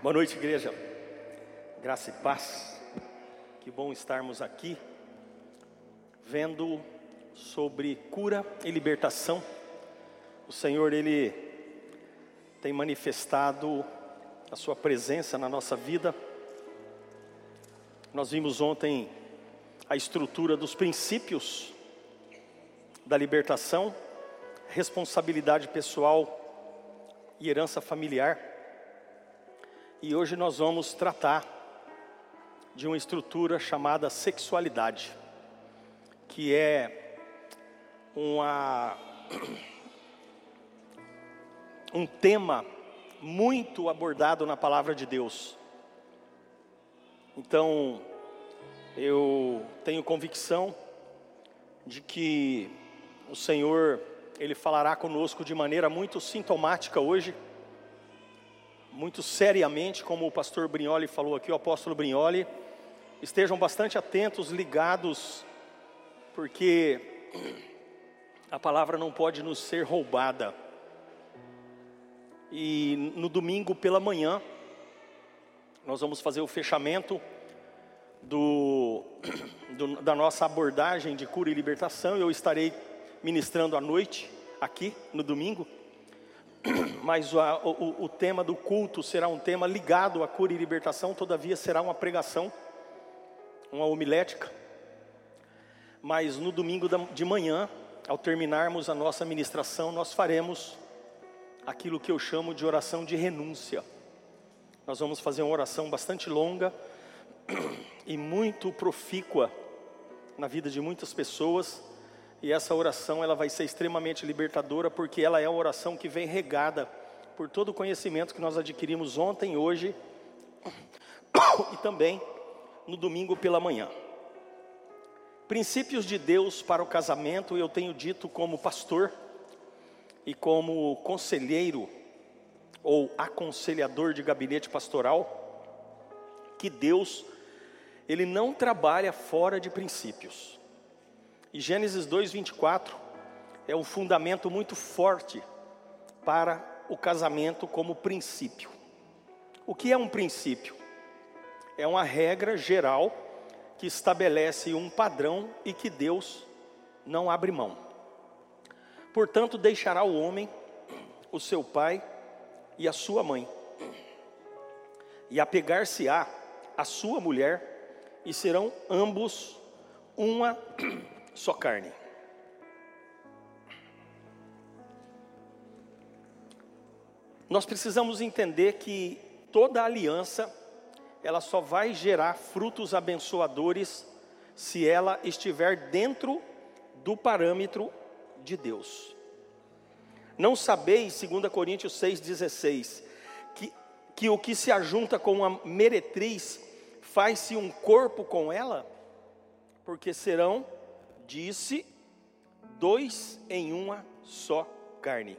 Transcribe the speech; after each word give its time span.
Boa 0.00 0.12
noite, 0.12 0.36
igreja. 0.36 0.72
Graça 1.82 2.10
e 2.10 2.12
paz. 2.22 2.80
Que 3.60 3.68
bom 3.68 3.90
estarmos 3.90 4.40
aqui 4.40 4.78
vendo 6.24 6.80
sobre 7.34 7.96
cura 8.08 8.46
e 8.64 8.70
libertação. 8.70 9.42
O 10.46 10.52
Senhor 10.52 10.92
ele 10.92 11.34
tem 12.62 12.72
manifestado 12.72 13.84
a 14.52 14.54
sua 14.54 14.76
presença 14.76 15.36
na 15.36 15.48
nossa 15.48 15.74
vida. 15.74 16.14
Nós 18.14 18.30
vimos 18.30 18.60
ontem 18.60 19.10
a 19.90 19.96
estrutura 19.96 20.56
dos 20.56 20.76
princípios 20.76 21.74
da 23.04 23.16
libertação, 23.16 23.92
responsabilidade 24.68 25.66
pessoal 25.66 26.38
e 27.40 27.50
herança 27.50 27.80
familiar. 27.80 28.47
E 30.00 30.14
hoje 30.14 30.36
nós 30.36 30.58
vamos 30.58 30.94
tratar 30.94 31.44
de 32.72 32.86
uma 32.86 32.96
estrutura 32.96 33.58
chamada 33.58 34.08
sexualidade, 34.08 35.12
que 36.28 36.54
é 36.54 37.18
uma, 38.14 38.96
um 41.92 42.06
tema 42.06 42.64
muito 43.20 43.88
abordado 43.88 44.46
na 44.46 44.56
palavra 44.56 44.94
de 44.94 45.04
Deus. 45.04 45.58
Então, 47.36 48.00
eu 48.96 49.66
tenho 49.84 50.04
convicção 50.04 50.72
de 51.84 52.00
que 52.00 52.70
o 53.28 53.34
Senhor, 53.34 54.00
Ele 54.38 54.54
falará 54.54 54.94
conosco 54.94 55.44
de 55.44 55.56
maneira 55.56 55.90
muito 55.90 56.20
sintomática 56.20 57.00
hoje 57.00 57.34
muito 58.98 59.22
seriamente, 59.22 60.02
como 60.02 60.26
o 60.26 60.30
pastor 60.30 60.66
Brignoli 60.66 61.06
falou 61.06 61.36
aqui, 61.36 61.52
o 61.52 61.54
apóstolo 61.54 61.94
Brignoli. 61.94 62.44
Estejam 63.22 63.56
bastante 63.56 63.96
atentos, 63.96 64.50
ligados, 64.50 65.46
porque 66.34 67.00
a 68.50 68.58
palavra 68.58 68.98
não 68.98 69.12
pode 69.12 69.40
nos 69.40 69.60
ser 69.60 69.84
roubada. 69.84 70.52
E 72.50 73.12
no 73.14 73.28
domingo 73.28 73.72
pela 73.72 74.00
manhã, 74.00 74.42
nós 75.86 76.00
vamos 76.00 76.20
fazer 76.20 76.40
o 76.40 76.48
fechamento 76.48 77.20
do, 78.20 79.04
do, 79.76 80.02
da 80.02 80.16
nossa 80.16 80.44
abordagem 80.44 81.14
de 81.14 81.24
cura 81.24 81.48
e 81.48 81.54
libertação. 81.54 82.16
Eu 82.16 82.32
estarei 82.32 82.72
ministrando 83.22 83.76
à 83.76 83.80
noite, 83.80 84.28
aqui 84.60 84.92
no 85.12 85.22
domingo 85.22 85.68
mas 87.02 87.32
o, 87.32 87.38
o, 87.38 88.04
o, 88.04 88.08
tema 88.08 88.42
do 88.44 88.54
culto 88.54 89.02
será 89.02 89.28
um 89.28 89.38
tema 89.38 89.66
ligado 89.66 90.22
à 90.22 90.28
cura 90.28 90.52
e 90.52 90.56
libertação, 90.56 91.14
todavia 91.14 91.56
será 91.56 91.80
uma 91.82 91.94
pregação, 91.94 92.52
uma 93.72 93.86
homilética. 93.86 94.50
Mas 96.02 96.36
no 96.36 96.52
domingo 96.52 96.88
de 97.12 97.24
manhã, 97.24 97.68
ao 98.06 98.16
terminarmos 98.16 98.88
a 98.88 98.94
nossa 98.94 99.24
ministração, 99.24 99.92
nós 99.92 100.12
faremos 100.12 100.76
aquilo 101.66 102.00
que 102.00 102.10
eu 102.10 102.18
chamo 102.18 102.54
de 102.54 102.64
oração 102.64 103.04
de 103.04 103.16
renúncia. 103.16 103.84
Nós 104.86 105.00
vamos 105.00 105.20
fazer 105.20 105.42
uma 105.42 105.52
oração 105.52 105.90
bastante 105.90 106.30
longa 106.30 106.72
e 108.06 108.16
muito 108.16 108.72
profícua 108.72 109.50
na 110.38 110.46
vida 110.46 110.70
de 110.70 110.80
muitas 110.80 111.12
pessoas 111.12 111.82
e 112.42 112.52
essa 112.52 112.74
oração 112.74 113.22
ela 113.22 113.34
vai 113.34 113.48
ser 113.48 113.64
extremamente 113.64 114.24
libertadora 114.24 114.90
porque 114.90 115.22
ela 115.22 115.40
é 115.40 115.48
uma 115.48 115.58
oração 115.58 115.96
que 115.96 116.08
vem 116.08 116.26
regada 116.26 116.86
por 117.36 117.48
todo 117.48 117.70
o 117.70 117.74
conhecimento 117.74 118.34
que 118.34 118.40
nós 118.40 118.56
adquirimos 118.56 119.18
ontem, 119.18 119.56
hoje 119.56 119.94
e 121.72 121.76
também 121.78 122.20
no 122.86 122.96
domingo 122.96 123.36
pela 123.36 123.60
manhã. 123.60 123.88
Princípios 125.46 126.04
de 126.04 126.18
Deus 126.18 126.62
para 126.62 126.82
o 126.82 126.86
casamento, 126.86 127.56
eu 127.56 127.68
tenho 127.68 127.94
dito 127.94 128.28
como 128.28 128.58
pastor 128.58 129.12
e 130.26 130.34
como 130.34 130.96
conselheiro 130.96 131.88
ou 132.82 133.10
aconselhador 133.16 134.12
de 134.12 134.22
gabinete 134.22 134.68
pastoral, 134.68 135.64
que 136.58 136.68
Deus 136.68 137.24
ele 138.08 138.24
não 138.24 138.52
trabalha 138.52 139.12
fora 139.12 139.60
de 139.60 139.68
princípios. 139.68 140.57
E 141.52 141.60
Gênesis 141.60 142.06
2:24 142.06 142.94
é 143.66 143.74
um 143.74 143.84
fundamento 143.84 144.50
muito 144.50 144.76
forte 144.76 145.42
para 146.24 146.62
o 146.88 146.96
casamento 146.96 147.66
como 147.66 147.94
princípio. 147.94 148.70
O 149.66 149.74
que 149.74 149.92
é 149.92 149.96
um 149.96 150.08
princípio? 150.08 150.76
É 151.76 151.86
uma 151.86 152.02
regra 152.02 152.56
geral 152.56 153.14
que 153.78 153.86
estabelece 153.86 154.74
um 154.74 154.90
padrão 154.90 155.48
e 155.64 155.72
que 155.72 155.88
Deus 155.88 156.44
não 157.06 157.30
abre 157.30 157.52
mão. 157.52 157.78
Portanto, 159.14 159.56
deixará 159.56 160.02
o 160.02 160.20
homem 160.20 160.48
o 161.30 161.38
seu 161.38 161.62
pai 161.62 162.02
e 162.78 162.88
a 162.88 162.92
sua 162.92 163.22
mãe, 163.22 163.46
e 165.30 165.40
apegar-se-á 165.40 166.26
a 166.76 166.84
sua 166.84 167.20
mulher, 167.20 168.20
e 168.24 168.32
serão 168.32 168.72
ambos 168.88 169.56
uma 170.16 170.56
só 171.38 171.54
carne. 171.54 171.92
Nós 177.48 177.64
precisamos 177.64 178.20
entender 178.20 178.74
que 178.74 179.18
toda 179.52 179.82
aliança, 179.82 180.52
ela 181.22 181.40
só 181.40 181.60
vai 181.60 181.94
gerar 181.94 182.34
frutos 182.34 182.92
abençoadores 182.92 184.06
se 184.54 184.86
ela 184.86 185.18
estiver 185.22 185.90
dentro 185.90 186.42
do 187.04 187.16
parâmetro 187.16 187.90
de 188.42 188.56
Deus. 188.56 189.16
Não 190.36 190.54
sabeis, 190.56 191.20
2 191.20 191.50
Coríntios 191.50 191.94
6,16, 191.94 193.02
que, 193.54 193.72
que 194.14 194.28
o 194.28 194.36
que 194.36 194.54
se 194.54 194.70
ajunta 194.70 195.18
com 195.18 195.34
uma 195.34 195.60
meretriz 195.64 196.60
faz-se 197.00 197.56
um 197.56 197.70
corpo 197.70 198.24
com 198.24 198.52
ela, 198.52 198.84
porque 199.84 200.12
serão 200.12 200.66
disse: 201.28 201.86
dois 202.80 203.38
em 203.48 203.72
uma 203.72 204.04
só 204.22 204.66
carne. 205.00 205.38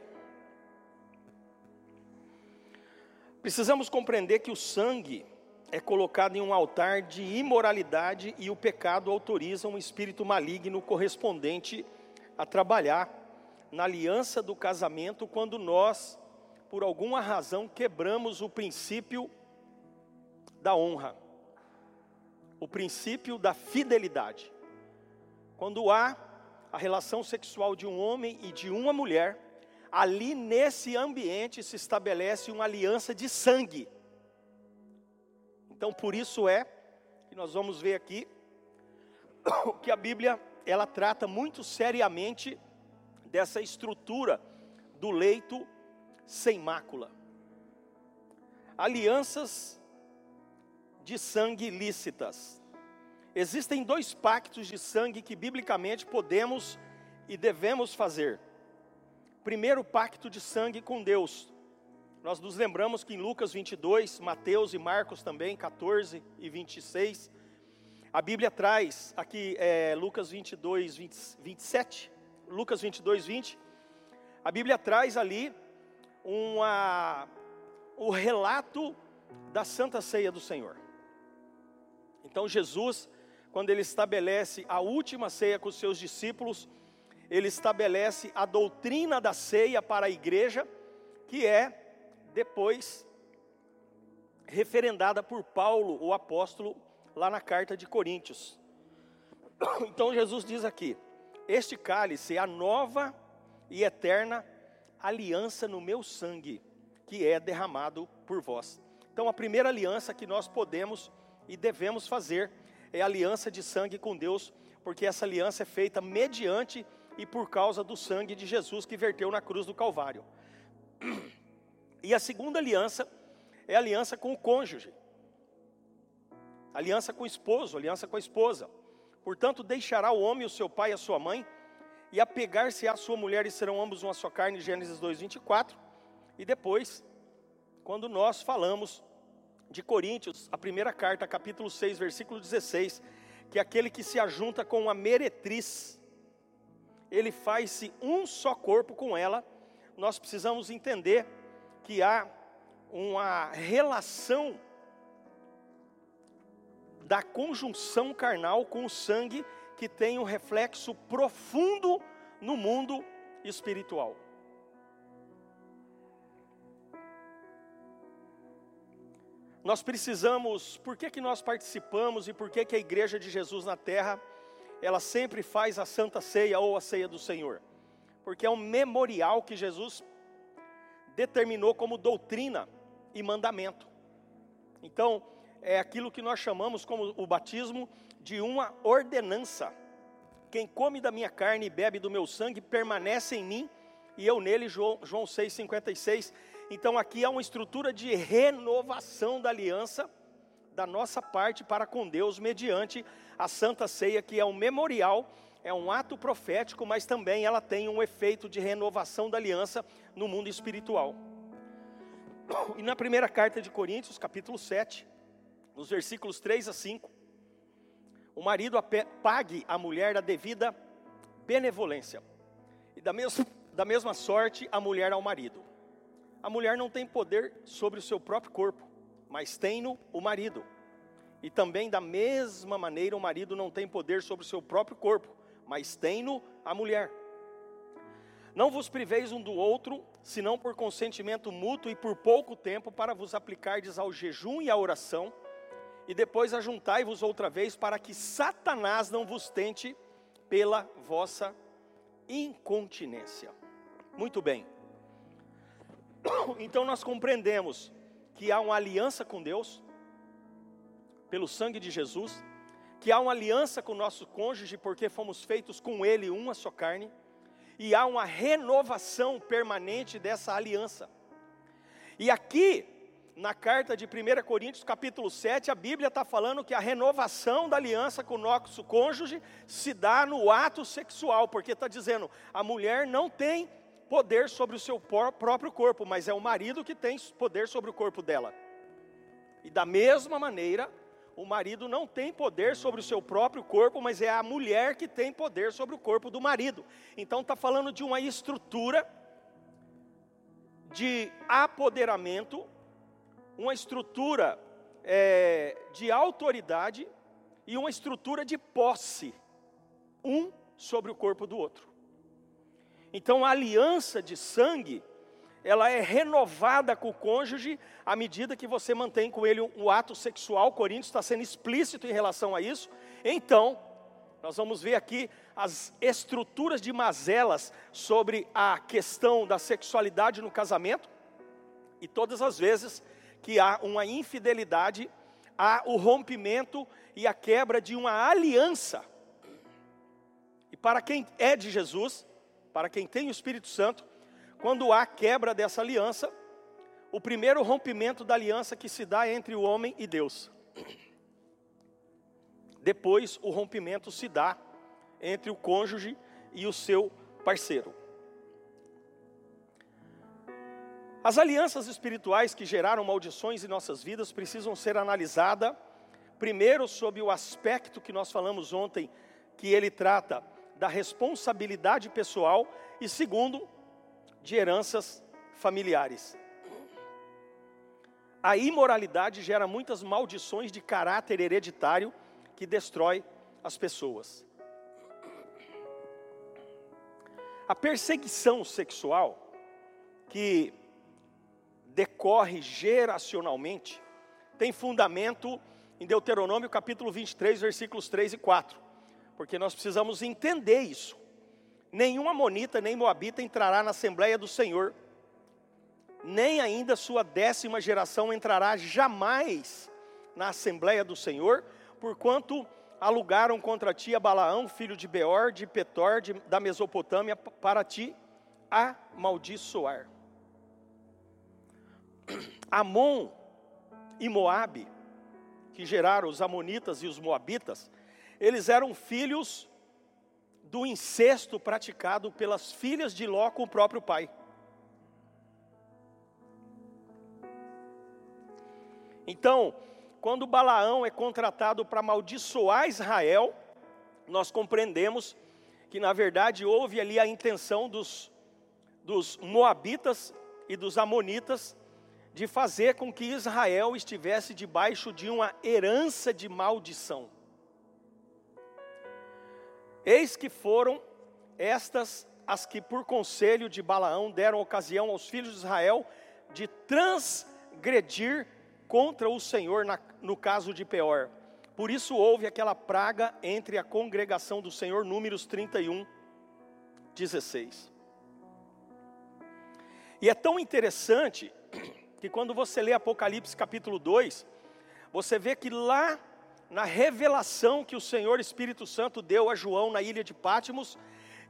Precisamos 3.42 3.88
compreender 3.88 4.38
que 4.38 4.50
o 4.50 4.56
sangue 4.56 5.26
é 5.72 5.80
colocado 5.80 6.36
em 6.36 6.40
um 6.40 6.54
altar 6.54 7.02
de 7.02 7.22
imoralidade 7.22 8.34
e 8.38 8.50
o 8.50 8.56
pecado 8.56 9.10
autoriza 9.10 9.68
um 9.68 9.78
espírito 9.78 10.24
maligno 10.24 10.80
correspondente 10.80 11.84
a 12.38 12.46
trabalhar 12.46 13.08
na 13.72 13.84
aliança 13.84 14.42
do 14.42 14.54
casamento 14.54 15.26
quando 15.26 15.58
nós, 15.58 16.18
por 16.68 16.82
alguma 16.82 17.20
razão, 17.20 17.68
quebramos 17.68 18.40
o 18.40 18.48
princípio 18.48 19.30
da 20.60 20.74
honra, 20.74 21.16
o 22.58 22.68
princípio 22.68 23.38
da 23.38 23.54
fidelidade. 23.54 24.52
Quando 25.60 25.90
há 25.90 26.16
a 26.72 26.78
relação 26.78 27.22
sexual 27.22 27.76
de 27.76 27.86
um 27.86 28.00
homem 28.00 28.38
e 28.40 28.50
de 28.50 28.70
uma 28.70 28.94
mulher, 28.94 29.38
ali 29.92 30.34
nesse 30.34 30.96
ambiente 30.96 31.62
se 31.62 31.76
estabelece 31.76 32.50
uma 32.50 32.64
aliança 32.64 33.14
de 33.14 33.28
sangue. 33.28 33.86
Então, 35.70 35.92
por 35.92 36.14
isso 36.14 36.48
é 36.48 36.64
que 37.28 37.36
nós 37.36 37.52
vamos 37.52 37.78
ver 37.78 37.94
aqui 37.94 38.26
que 39.82 39.90
a 39.90 39.96
Bíblia 39.96 40.40
ela 40.64 40.86
trata 40.86 41.26
muito 41.26 41.62
seriamente 41.62 42.58
dessa 43.26 43.60
estrutura 43.60 44.40
do 44.98 45.10
leito 45.10 45.68
sem 46.24 46.58
mácula. 46.58 47.12
Alianças 48.78 49.78
de 51.04 51.18
sangue 51.18 51.68
lícitas. 51.68 52.59
Existem 53.34 53.84
dois 53.84 54.12
pactos 54.12 54.66
de 54.66 54.76
sangue 54.76 55.22
que 55.22 55.36
biblicamente 55.36 56.04
podemos 56.04 56.78
e 57.28 57.36
devemos 57.36 57.94
fazer. 57.94 58.40
Primeiro, 59.44 59.84
pacto 59.84 60.28
de 60.28 60.40
sangue 60.40 60.80
com 60.80 61.02
Deus. 61.02 61.52
Nós 62.24 62.40
nos 62.40 62.56
lembramos 62.56 63.04
que 63.04 63.14
em 63.14 63.18
Lucas 63.18 63.52
22, 63.52 64.18
Mateus 64.18 64.74
e 64.74 64.78
Marcos 64.78 65.22
também, 65.22 65.56
14 65.56 66.22
e 66.38 66.50
26, 66.50 67.30
a 68.12 68.20
Bíblia 68.20 68.50
traz, 68.50 69.14
aqui 69.16 69.56
é 69.58 69.94
Lucas 69.94 70.30
22, 70.30 70.96
20, 70.96 71.16
27, 71.40 72.12
Lucas 72.48 72.82
22, 72.82 73.24
20, 73.24 73.58
a 74.44 74.50
Bíblia 74.50 74.76
traz 74.76 75.16
ali 75.16 75.54
uma, 76.24 77.28
o 77.96 78.10
relato 78.10 78.94
da 79.52 79.64
Santa 79.64 80.00
Ceia 80.00 80.32
do 80.32 80.40
Senhor. 80.40 80.76
Então 82.24 82.48
Jesus 82.48 83.08
quando 83.52 83.70
ele 83.70 83.80
estabelece 83.80 84.64
a 84.68 84.80
última 84.80 85.28
ceia 85.28 85.58
com 85.58 85.68
os 85.68 85.76
seus 85.76 85.98
discípulos, 85.98 86.68
ele 87.30 87.48
estabelece 87.48 88.30
a 88.34 88.44
doutrina 88.46 89.20
da 89.20 89.32
ceia 89.32 89.80
para 89.80 90.06
a 90.06 90.10
igreja, 90.10 90.66
que 91.28 91.46
é 91.46 91.76
depois 92.32 93.06
referendada 94.46 95.22
por 95.22 95.44
Paulo, 95.44 95.98
o 96.02 96.12
apóstolo, 96.12 96.76
lá 97.14 97.30
na 97.30 97.40
carta 97.40 97.76
de 97.76 97.86
Coríntios. 97.86 98.58
Então 99.86 100.14
Jesus 100.14 100.44
diz 100.44 100.64
aqui: 100.64 100.96
Este 101.46 101.76
cálice 101.76 102.36
é 102.36 102.38
a 102.38 102.46
nova 102.46 103.14
e 103.68 103.84
eterna 103.84 104.44
aliança 105.00 105.68
no 105.68 105.80
meu 105.80 106.02
sangue, 106.02 106.62
que 107.06 107.26
é 107.26 107.38
derramado 107.38 108.08
por 108.26 108.40
vós. 108.40 108.80
Então, 109.12 109.28
a 109.28 109.32
primeira 109.32 109.68
aliança 109.68 110.14
que 110.14 110.26
nós 110.26 110.46
podemos 110.46 111.10
e 111.48 111.56
devemos 111.56 112.06
fazer 112.06 112.50
é 112.92 113.00
aliança 113.00 113.50
de 113.50 113.62
sangue 113.62 113.98
com 113.98 114.16
Deus, 114.16 114.52
porque 114.82 115.06
essa 115.06 115.24
aliança 115.24 115.62
é 115.62 115.66
feita 115.66 116.00
mediante 116.00 116.86
e 117.16 117.26
por 117.26 117.48
causa 117.50 117.84
do 117.84 117.96
sangue 117.96 118.34
de 118.34 118.46
Jesus 118.46 118.86
que 118.86 118.96
verteu 118.96 119.30
na 119.30 119.40
cruz 119.40 119.66
do 119.66 119.74
Calvário. 119.74 120.24
E 122.02 122.14
a 122.14 122.18
segunda 122.18 122.58
aliança 122.58 123.06
é 123.68 123.76
aliança 123.76 124.16
com 124.16 124.32
o 124.32 124.38
cônjuge, 124.38 124.92
aliança 126.72 127.12
com 127.12 127.24
o 127.24 127.26
esposo, 127.26 127.76
aliança 127.76 128.06
com 128.06 128.16
a 128.16 128.18
esposa. 128.18 128.70
Portanto, 129.22 129.62
deixará 129.62 130.10
o 130.10 130.20
homem 130.20 130.46
o 130.46 130.50
seu 130.50 130.68
pai 130.68 130.90
e 130.90 130.94
a 130.94 130.96
sua 130.96 131.18
mãe, 131.18 131.46
e 132.10 132.20
apegar-se 132.20 132.88
à 132.88 132.96
sua 132.96 133.16
mulher, 133.16 133.46
e 133.46 133.50
serão 133.50 133.80
ambos 133.80 134.02
uma 134.02 134.14
só 134.14 134.30
carne, 134.30 134.60
Gênesis 134.60 134.98
2, 134.98 135.20
24. 135.20 135.78
E 136.38 136.44
depois, 136.44 137.04
quando 137.84 138.08
nós 138.08 138.42
falamos 138.42 139.04
de 139.70 139.82
Coríntios, 139.82 140.48
a 140.50 140.58
primeira 140.58 140.92
carta, 140.92 141.26
capítulo 141.26 141.70
6, 141.70 141.98
versículo 141.98 142.40
16, 142.40 143.00
que 143.50 143.58
é 143.58 143.62
aquele 143.62 143.88
que 143.88 144.02
se 144.02 144.18
ajunta 144.18 144.64
com 144.64 144.82
uma 144.82 144.94
meretriz, 144.94 145.98
ele 147.10 147.30
faz-se 147.30 147.92
um 148.02 148.26
só 148.26 148.54
corpo 148.54 148.94
com 148.94 149.16
ela, 149.16 149.44
nós 149.96 150.18
precisamos 150.18 150.70
entender 150.70 151.26
que 151.84 152.02
há 152.02 152.28
uma 152.90 153.50
relação 153.52 154.58
da 157.02 157.22
conjunção 157.22 158.12
carnal 158.12 158.64
com 158.64 158.84
o 158.84 158.90
sangue 158.90 159.44
que 159.76 159.88
tem 159.88 160.18
um 160.18 160.24
reflexo 160.24 160.94
profundo 160.94 162.00
no 162.40 162.56
mundo 162.56 163.04
espiritual. 163.44 164.16
Nós 169.62 169.82
precisamos, 169.82 170.78
por 170.78 170.96
que, 170.96 171.10
que 171.10 171.20
nós 171.20 171.42
participamos 171.42 172.28
e 172.28 172.32
por 172.32 172.48
que, 172.48 172.64
que 172.64 172.76
a 172.76 172.78
igreja 172.78 173.18
de 173.18 173.30
Jesus 173.30 173.64
na 173.64 173.76
terra, 173.76 174.20
ela 174.80 175.00
sempre 175.00 175.42
faz 175.42 175.78
a 175.78 175.84
santa 175.84 176.20
ceia 176.20 176.58
ou 176.58 176.76
a 176.76 176.80
ceia 176.80 177.06
do 177.06 177.18
Senhor? 177.18 177.60
Porque 178.24 178.46
é 178.46 178.50
um 178.50 178.56
memorial 178.56 179.42
que 179.42 179.54
Jesus 179.54 180.02
determinou 181.14 181.74
como 181.74 181.98
doutrina 181.98 182.68
e 183.14 183.22
mandamento. 183.22 183.86
Então, 184.82 185.22
é 185.60 185.78
aquilo 185.78 186.10
que 186.10 186.22
nós 186.22 186.38
chamamos 186.38 186.84
como 186.84 187.12
o 187.16 187.26
batismo 187.26 187.88
de 188.20 188.40
uma 188.40 188.74
ordenança. 188.82 189.72
Quem 190.50 190.66
come 190.66 191.00
da 191.00 191.10
minha 191.10 191.28
carne 191.28 191.66
e 191.66 191.70
bebe 191.70 191.98
do 191.98 192.10
meu 192.10 192.26
sangue 192.26 192.60
permanece 192.60 193.36
em 193.36 193.44
mim 193.44 193.70
e 194.16 194.26
eu 194.26 194.40
nele, 194.40 194.68
João, 194.68 194.98
João 195.02 195.24
6,56. 195.24 196.32
Então 196.70 196.96
aqui 196.96 197.24
há 197.24 197.30
uma 197.30 197.40
estrutura 197.40 197.92
de 197.92 198.14
renovação 198.14 199.40
da 199.40 199.48
aliança 199.48 200.08
da 200.72 200.86
nossa 200.86 201.20
parte 201.20 201.64
para 201.64 201.84
com 201.84 202.08
Deus 202.08 202.38
mediante 202.38 203.04
a 203.36 203.48
Santa 203.48 203.88
Ceia, 203.88 204.22
que 204.22 204.38
é 204.38 204.44
um 204.44 204.52
memorial, 204.52 205.28
é 205.64 205.74
um 205.74 205.90
ato 205.90 206.16
profético, 206.16 206.86
mas 206.86 207.04
também 207.04 207.44
ela 207.44 207.60
tem 207.60 207.88
um 207.88 208.00
efeito 208.00 208.48
de 208.48 208.60
renovação 208.60 209.28
da 209.28 209.36
aliança 209.36 209.84
no 210.14 210.28
mundo 210.28 210.48
espiritual. 210.48 211.16
E 212.76 212.82
na 212.82 212.94
primeira 212.94 213.28
carta 213.28 213.60
de 213.60 213.68
Coríntios, 213.68 214.16
capítulo 214.16 214.56
7, 214.56 215.06
nos 215.74 215.90
versículos 215.90 216.38
3 216.38 216.68
a 216.68 216.72
5, 216.72 217.10
o 218.36 218.42
marido 218.42 218.80
pague 219.22 219.64
a 219.66 219.76
mulher 219.76 220.16
a 220.16 220.20
devida 220.20 220.74
benevolência, 221.46 222.22
e 222.96 223.00
da 223.00 223.12
mesma, 223.12 223.44
da 223.74 223.84
mesma 223.84 224.14
sorte 224.14 224.68
a 224.70 224.80
mulher 224.80 225.12
ao 225.12 225.20
marido. 225.20 225.69
A 226.42 226.48
mulher 226.48 226.76
não 226.76 226.88
tem 226.88 227.06
poder 227.06 227.52
sobre 227.64 227.98
o 227.98 228.02
seu 228.02 228.18
próprio 228.18 228.52
corpo, 228.52 228.86
mas 229.28 229.58
tem-no 229.58 229.98
o 230.12 230.20
marido. 230.20 230.64
E 231.42 231.50
também 231.50 231.88
da 231.88 232.00
mesma 232.00 232.78
maneira 232.78 233.16
o 233.16 233.20
marido 233.20 233.54
não 233.54 233.70
tem 233.70 233.86
poder 233.86 234.22
sobre 234.22 234.44
o 234.44 234.48
seu 234.48 234.60
próprio 234.60 234.96
corpo, 234.96 235.28
mas 235.66 235.96
tem-no 235.96 236.42
a 236.64 236.74
mulher. 236.74 237.10
Não 238.54 238.70
vos 238.70 238.88
priveis 238.88 239.32
um 239.32 239.40
do 239.40 239.52
outro, 239.52 240.04
senão 240.22 240.58
por 240.58 240.74
consentimento 240.74 241.52
mútuo 241.52 241.90
e 241.90 241.94
por 241.94 242.16
pouco 242.16 242.56
tempo, 242.56 242.90
para 242.90 243.14
vos 243.14 243.34
aplicardes 243.34 243.98
ao 243.98 244.12
jejum 244.12 244.60
e 244.60 244.70
à 244.70 244.76
oração, 244.76 245.32
e 246.08 246.14
depois 246.14 246.52
ajuntai-vos 246.52 247.22
outra 247.22 247.48
vez, 247.48 247.76
para 247.76 247.98
que 247.98 248.12
Satanás 248.12 249.10
não 249.10 249.24
vos 249.24 249.48
tente 249.48 249.96
pela 250.48 250.90
vossa 251.06 251.54
incontinência. 252.28 253.50
Muito 254.18 254.42
bem. 254.42 254.66
Então 256.58 256.84
nós 256.84 257.02
compreendemos 257.02 257.92
que 258.34 258.50
há 258.50 258.60
uma 258.60 258.74
aliança 258.74 259.24
com 259.24 259.42
Deus, 259.42 259.82
pelo 261.28 261.46
sangue 261.46 261.78
de 261.78 261.90
Jesus, 261.90 262.42
que 263.00 263.10
há 263.10 263.18
uma 263.18 263.32
aliança 263.32 263.82
com 263.82 263.92
o 263.92 263.96
nosso 263.96 264.26
cônjuge, 264.26 264.76
porque 264.76 265.08
fomos 265.08 265.42
feitos 265.44 265.80
com 265.80 266.04
ele 266.04 266.28
uma 266.28 266.54
só 266.54 266.70
carne, 266.70 267.10
e 267.78 267.94
há 267.94 268.04
uma 268.04 268.24
renovação 268.24 269.40
permanente 269.40 270.18
dessa 270.18 270.54
aliança. 270.54 271.08
E 272.18 272.30
aqui, 272.30 272.86
na 273.34 273.54
carta 273.54 273.96
de 273.96 274.04
1 274.04 274.42
Coríntios, 274.44 274.84
capítulo 274.84 275.30
7, 275.30 275.70
a 275.70 275.74
Bíblia 275.74 276.08
está 276.08 276.22
falando 276.22 276.62
que 276.62 276.74
a 276.74 276.78
renovação 276.78 277.70
da 277.70 277.78
aliança 277.78 278.22
com 278.22 278.34
o 278.34 278.38
nosso 278.38 278.84
cônjuge 278.84 279.40
se 279.66 279.94
dá 279.94 280.26
no 280.26 280.50
ato 280.50 280.84
sexual, 280.84 281.48
porque 281.48 281.72
está 281.72 281.88
dizendo, 281.88 282.30
a 282.52 282.62
mulher 282.62 283.06
não 283.06 283.30
tem 283.30 283.66
poder 284.10 284.50
sobre 284.50 284.76
o 284.76 284.78
seu 284.78 285.00
próprio 285.00 285.72
corpo, 285.72 286.04
mas 286.04 286.28
é 286.28 286.34
o 286.34 286.40
marido 286.40 286.84
que 286.84 286.94
tem 286.94 287.16
poder 287.38 287.66
sobre 287.66 287.88
o 287.88 287.94
corpo 287.94 288.20
dela. 288.20 288.52
E 289.64 289.70
da 289.70 289.86
mesma 289.86 290.38
maneira, 290.38 290.90
o 291.34 291.46
marido 291.46 291.88
não 291.88 292.06
tem 292.06 292.30
poder 292.30 292.76
sobre 292.76 293.00
o 293.00 293.02
seu 293.04 293.22
próprio 293.22 293.64
corpo, 293.64 294.02
mas 294.02 294.20
é 294.20 294.28
a 294.28 294.42
mulher 294.42 294.96
que 294.96 295.08
tem 295.08 295.32
poder 295.32 295.72
sobre 295.72 295.94
o 295.94 295.98
corpo 295.98 296.28
do 296.30 296.40
marido. 296.40 296.84
Então 297.16 297.40
está 297.40 297.56
falando 297.56 297.90
de 297.90 298.04
uma 298.04 298.20
estrutura 298.20 299.08
de 300.92 301.32
apoderamento 301.48 302.66
uma 303.60 303.74
estrutura 303.74 304.58
é, 305.04 305.76
de 305.92 306.10
autoridade 306.10 307.06
e 307.66 307.76
uma 307.76 307.90
estrutura 307.90 308.42
de 308.42 308.56
posse, 308.56 309.34
um 310.24 310.50
sobre 310.78 311.12
o 311.12 311.14
corpo 311.14 311.46
do 311.46 311.58
outro. 311.58 311.89
Então 313.12 313.44
a 313.44 313.50
aliança 313.50 314.22
de 314.22 314.36
sangue, 314.36 315.02
ela 315.62 315.90
é 315.90 316.00
renovada 316.00 316.96
com 316.96 317.10
o 317.10 317.14
cônjuge 317.14 317.78
à 318.06 318.16
medida 318.16 318.56
que 318.56 318.66
você 318.66 318.94
mantém 318.94 319.30
com 319.30 319.46
ele 319.46 319.60
um 319.60 319.90
ato 319.90 320.14
sexual. 320.14 320.72
Coríntios 320.72 321.08
está 321.08 321.20
sendo 321.20 321.42
explícito 321.42 322.06
em 322.06 322.12
relação 322.12 322.54
a 322.54 322.60
isso. 322.60 322.88
Então, 323.24 323.78
nós 324.42 324.56
vamos 324.56 324.82
ver 324.82 324.94
aqui 324.94 325.28
as 325.54 325.92
estruturas 326.00 326.80
de 326.80 326.92
mazelas 326.92 327.72
sobre 327.92 328.46
a 328.54 328.78
questão 328.78 329.46
da 329.46 329.58
sexualidade 329.58 330.40
no 330.40 330.50
casamento. 330.50 331.10
E 332.00 332.08
todas 332.08 332.40
as 332.40 332.58
vezes 332.58 333.02
que 333.42 333.58
há 333.58 333.78
uma 333.82 334.06
infidelidade, 334.06 335.10
há 335.58 335.82
o 335.84 335.96
rompimento 335.96 336.86
e 337.14 337.26
a 337.26 337.34
quebra 337.34 337.80
de 337.80 337.94
uma 337.94 338.28
aliança. 338.28 339.04
E 340.72 340.76
para 340.76 341.02
quem 341.02 341.26
é 341.38 341.54
de 341.54 341.70
Jesus, 341.70 342.26
para 342.72 342.88
quem 342.88 343.06
tem 343.06 343.28
o 343.28 343.30
Espírito 343.30 343.68
Santo, 343.68 344.04
quando 344.60 344.92
há 344.92 345.06
quebra 345.06 345.54
dessa 345.54 345.80
aliança, 345.80 346.30
o 347.12 347.20
primeiro 347.20 347.62
rompimento 347.62 348.24
da 348.24 348.34
aliança 348.34 348.76
que 348.76 348.88
se 348.88 349.04
dá 349.04 349.28
entre 349.28 349.54
o 349.54 349.62
homem 349.62 349.94
e 349.98 350.06
Deus. 350.06 350.50
Depois, 352.82 353.38
o 353.42 353.50
rompimento 353.50 354.10
se 354.10 354.28
dá 354.28 354.56
entre 355.20 355.50
o 355.50 355.56
cônjuge 355.56 356.16
e 356.52 356.66
o 356.66 356.72
seu 356.72 357.10
parceiro. 357.44 357.94
As 361.22 361.36
alianças 361.36 361.86
espirituais 361.86 362.54
que 362.54 362.64
geraram 362.64 363.04
maldições 363.04 363.62
em 363.62 363.68
nossas 363.68 364.02
vidas 364.02 364.32
precisam 364.32 364.74
ser 364.74 364.96
analisadas, 364.96 365.74
primeiro, 366.38 366.88
sob 366.88 367.20
o 367.20 367.30
aspecto 367.30 368.00
que 368.00 368.12
nós 368.12 368.32
falamos 368.32 368.72
ontem, 368.72 369.10
que 369.58 369.68
ele 369.68 369.90
trata 369.90 370.42
da 370.80 370.88
responsabilidade 370.88 372.08
pessoal, 372.08 372.66
e 373.02 373.06
segundo, 373.06 373.68
de 374.42 374.56
heranças 374.56 375.22
familiares. 375.54 376.34
A 378.42 378.56
imoralidade 378.56 379.42
gera 379.42 379.66
muitas 379.66 380.02
maldições 380.02 380.72
de 380.72 380.80
caráter 380.80 381.38
hereditário 381.38 382.10
que 382.56 382.66
destrói 382.66 383.22
as 383.62 383.76
pessoas. 383.76 384.42
A 387.68 387.74
perseguição 387.74 388.64
sexual, 388.64 389.52
que 390.30 390.72
decorre 391.88 392.62
geracionalmente, 392.62 394.02
tem 394.56 394.72
fundamento 394.72 395.60
em 396.00 396.06
Deuteronômio 396.06 396.70
capítulo 396.70 397.12
23, 397.12 397.60
versículos 397.60 398.08
3 398.08 398.32
e 398.32 398.38
4, 398.38 398.80
porque 399.40 399.58
nós 399.58 399.72
precisamos 399.72 400.20
entender 400.20 400.82
isso. 400.82 401.18
Nenhum 401.90 402.28
amonita 402.28 402.78
nem 402.78 402.94
moabita 402.94 403.40
entrará 403.40 403.82
na 403.82 403.88
Assembleia 403.88 404.36
do 404.36 404.46
Senhor, 404.46 404.92
nem 406.22 406.60
ainda 406.60 406.94
sua 406.94 407.22
décima 407.22 407.80
geração 407.80 408.34
entrará 408.34 408.76
jamais 408.76 409.90
na 410.36 410.50
Assembleia 410.50 411.02
do 411.02 411.16
Senhor, 411.16 411.64
porquanto 411.98 412.66
alugaram 413.00 413.58
contra 413.58 413.94
ti 413.94 414.14
a 414.14 414.20
Balaão, 414.20 414.68
filho 414.68 414.94
de 414.94 415.08
Beor, 415.08 415.52
de 415.52 415.66
Petor, 415.66 416.20
de, 416.20 416.34
da 416.34 416.60
Mesopotâmia, 416.60 417.34
para 417.34 417.82
ti 417.82 418.14
amaldiçoar. 418.70 420.06
Amon 422.70 423.30
e 424.18 424.28
Moabe, 424.28 424.86
que 425.72 425.86
geraram 425.86 426.28
os 426.28 426.42
amonitas 426.42 427.02
e 427.02 427.06
os 427.06 427.18
moabitas, 427.18 427.90
eles 428.40 428.68
eram 428.68 428.94
filhos 428.94 429.68
do 430.64 430.86
incesto 430.86 431.60
praticado 431.60 432.32
pelas 432.32 432.72
filhas 432.72 433.14
de 433.14 433.26
Ló 433.26 433.50
com 433.50 433.64
o 433.64 433.68
próprio 433.68 434.00
pai. 434.00 434.30
Então, 439.26 439.74
quando 440.20 440.46
Balaão 440.46 441.04
é 441.04 441.10
contratado 441.10 441.84
para 441.84 442.00
amaldiçoar 442.00 442.88
Israel, 442.88 443.54
nós 444.26 444.50
compreendemos 444.50 445.36
que 445.90 446.00
na 446.00 446.12
verdade 446.12 446.64
houve 446.64 447.00
ali 447.00 447.18
a 447.18 447.26
intenção 447.26 447.88
dos, 447.88 448.30
dos 449.04 449.36
moabitas 449.38 450.32
e 450.68 450.76
dos 450.76 450.96
amonitas 450.96 451.76
de 452.32 452.46
fazer 452.46 452.94
com 452.94 453.12
que 453.12 453.24
Israel 453.24 453.96
estivesse 453.96 454.54
debaixo 454.54 455.12
de 455.12 455.28
uma 455.28 455.52
herança 455.64 456.32
de 456.32 456.48
maldição. 456.48 457.28
Eis 460.04 460.36
que 460.36 460.48
foram 460.48 461.00
estas 461.58 462.26
as 462.46 462.66
que, 462.66 462.80
por 462.80 463.04
conselho 463.04 463.68
de 463.68 463.80
Balaão, 463.80 464.28
deram 464.30 464.60
ocasião 464.60 465.08
aos 465.10 465.28
filhos 465.28 465.52
de 465.52 465.58
Israel 465.58 466.04
de 466.52 466.66
transgredir 466.66 468.46
contra 468.88 469.30
o 469.30 469.38
Senhor 469.38 469.84
na, 469.84 470.00
no 470.20 470.36
caso 470.36 470.74
de 470.74 470.84
Peor. 470.84 471.30
Por 471.76 471.92
isso 471.92 472.16
houve 472.16 472.46
aquela 472.46 472.74
praga 472.74 473.32
entre 473.40 473.78
a 473.78 473.84
congregação 473.84 474.60
do 474.60 474.70
Senhor, 474.70 475.04
Números 475.04 475.46
31, 475.46 476.04
16. 477.14 477.92
E 480.20 480.28
é 480.28 480.34
tão 480.34 480.58
interessante 480.58 481.52
que 482.20 482.28
quando 482.28 482.52
você 482.52 482.82
lê 482.82 482.92
Apocalipse 482.92 483.56
capítulo 483.56 483.98
2, 483.98 484.44
você 485.12 485.38
vê 485.38 485.54
que 485.54 485.70
lá 485.70 486.18
na 486.70 486.84
revelação 486.84 487.84
que 487.84 487.96
o 487.96 488.00
Senhor 488.00 488.38
Espírito 488.38 488.86
Santo 488.86 489.20
deu 489.20 489.50
a 489.50 489.56
João 489.56 489.90
na 489.90 490.00
ilha 490.00 490.22
de 490.22 490.32
Pátimos, 490.32 490.96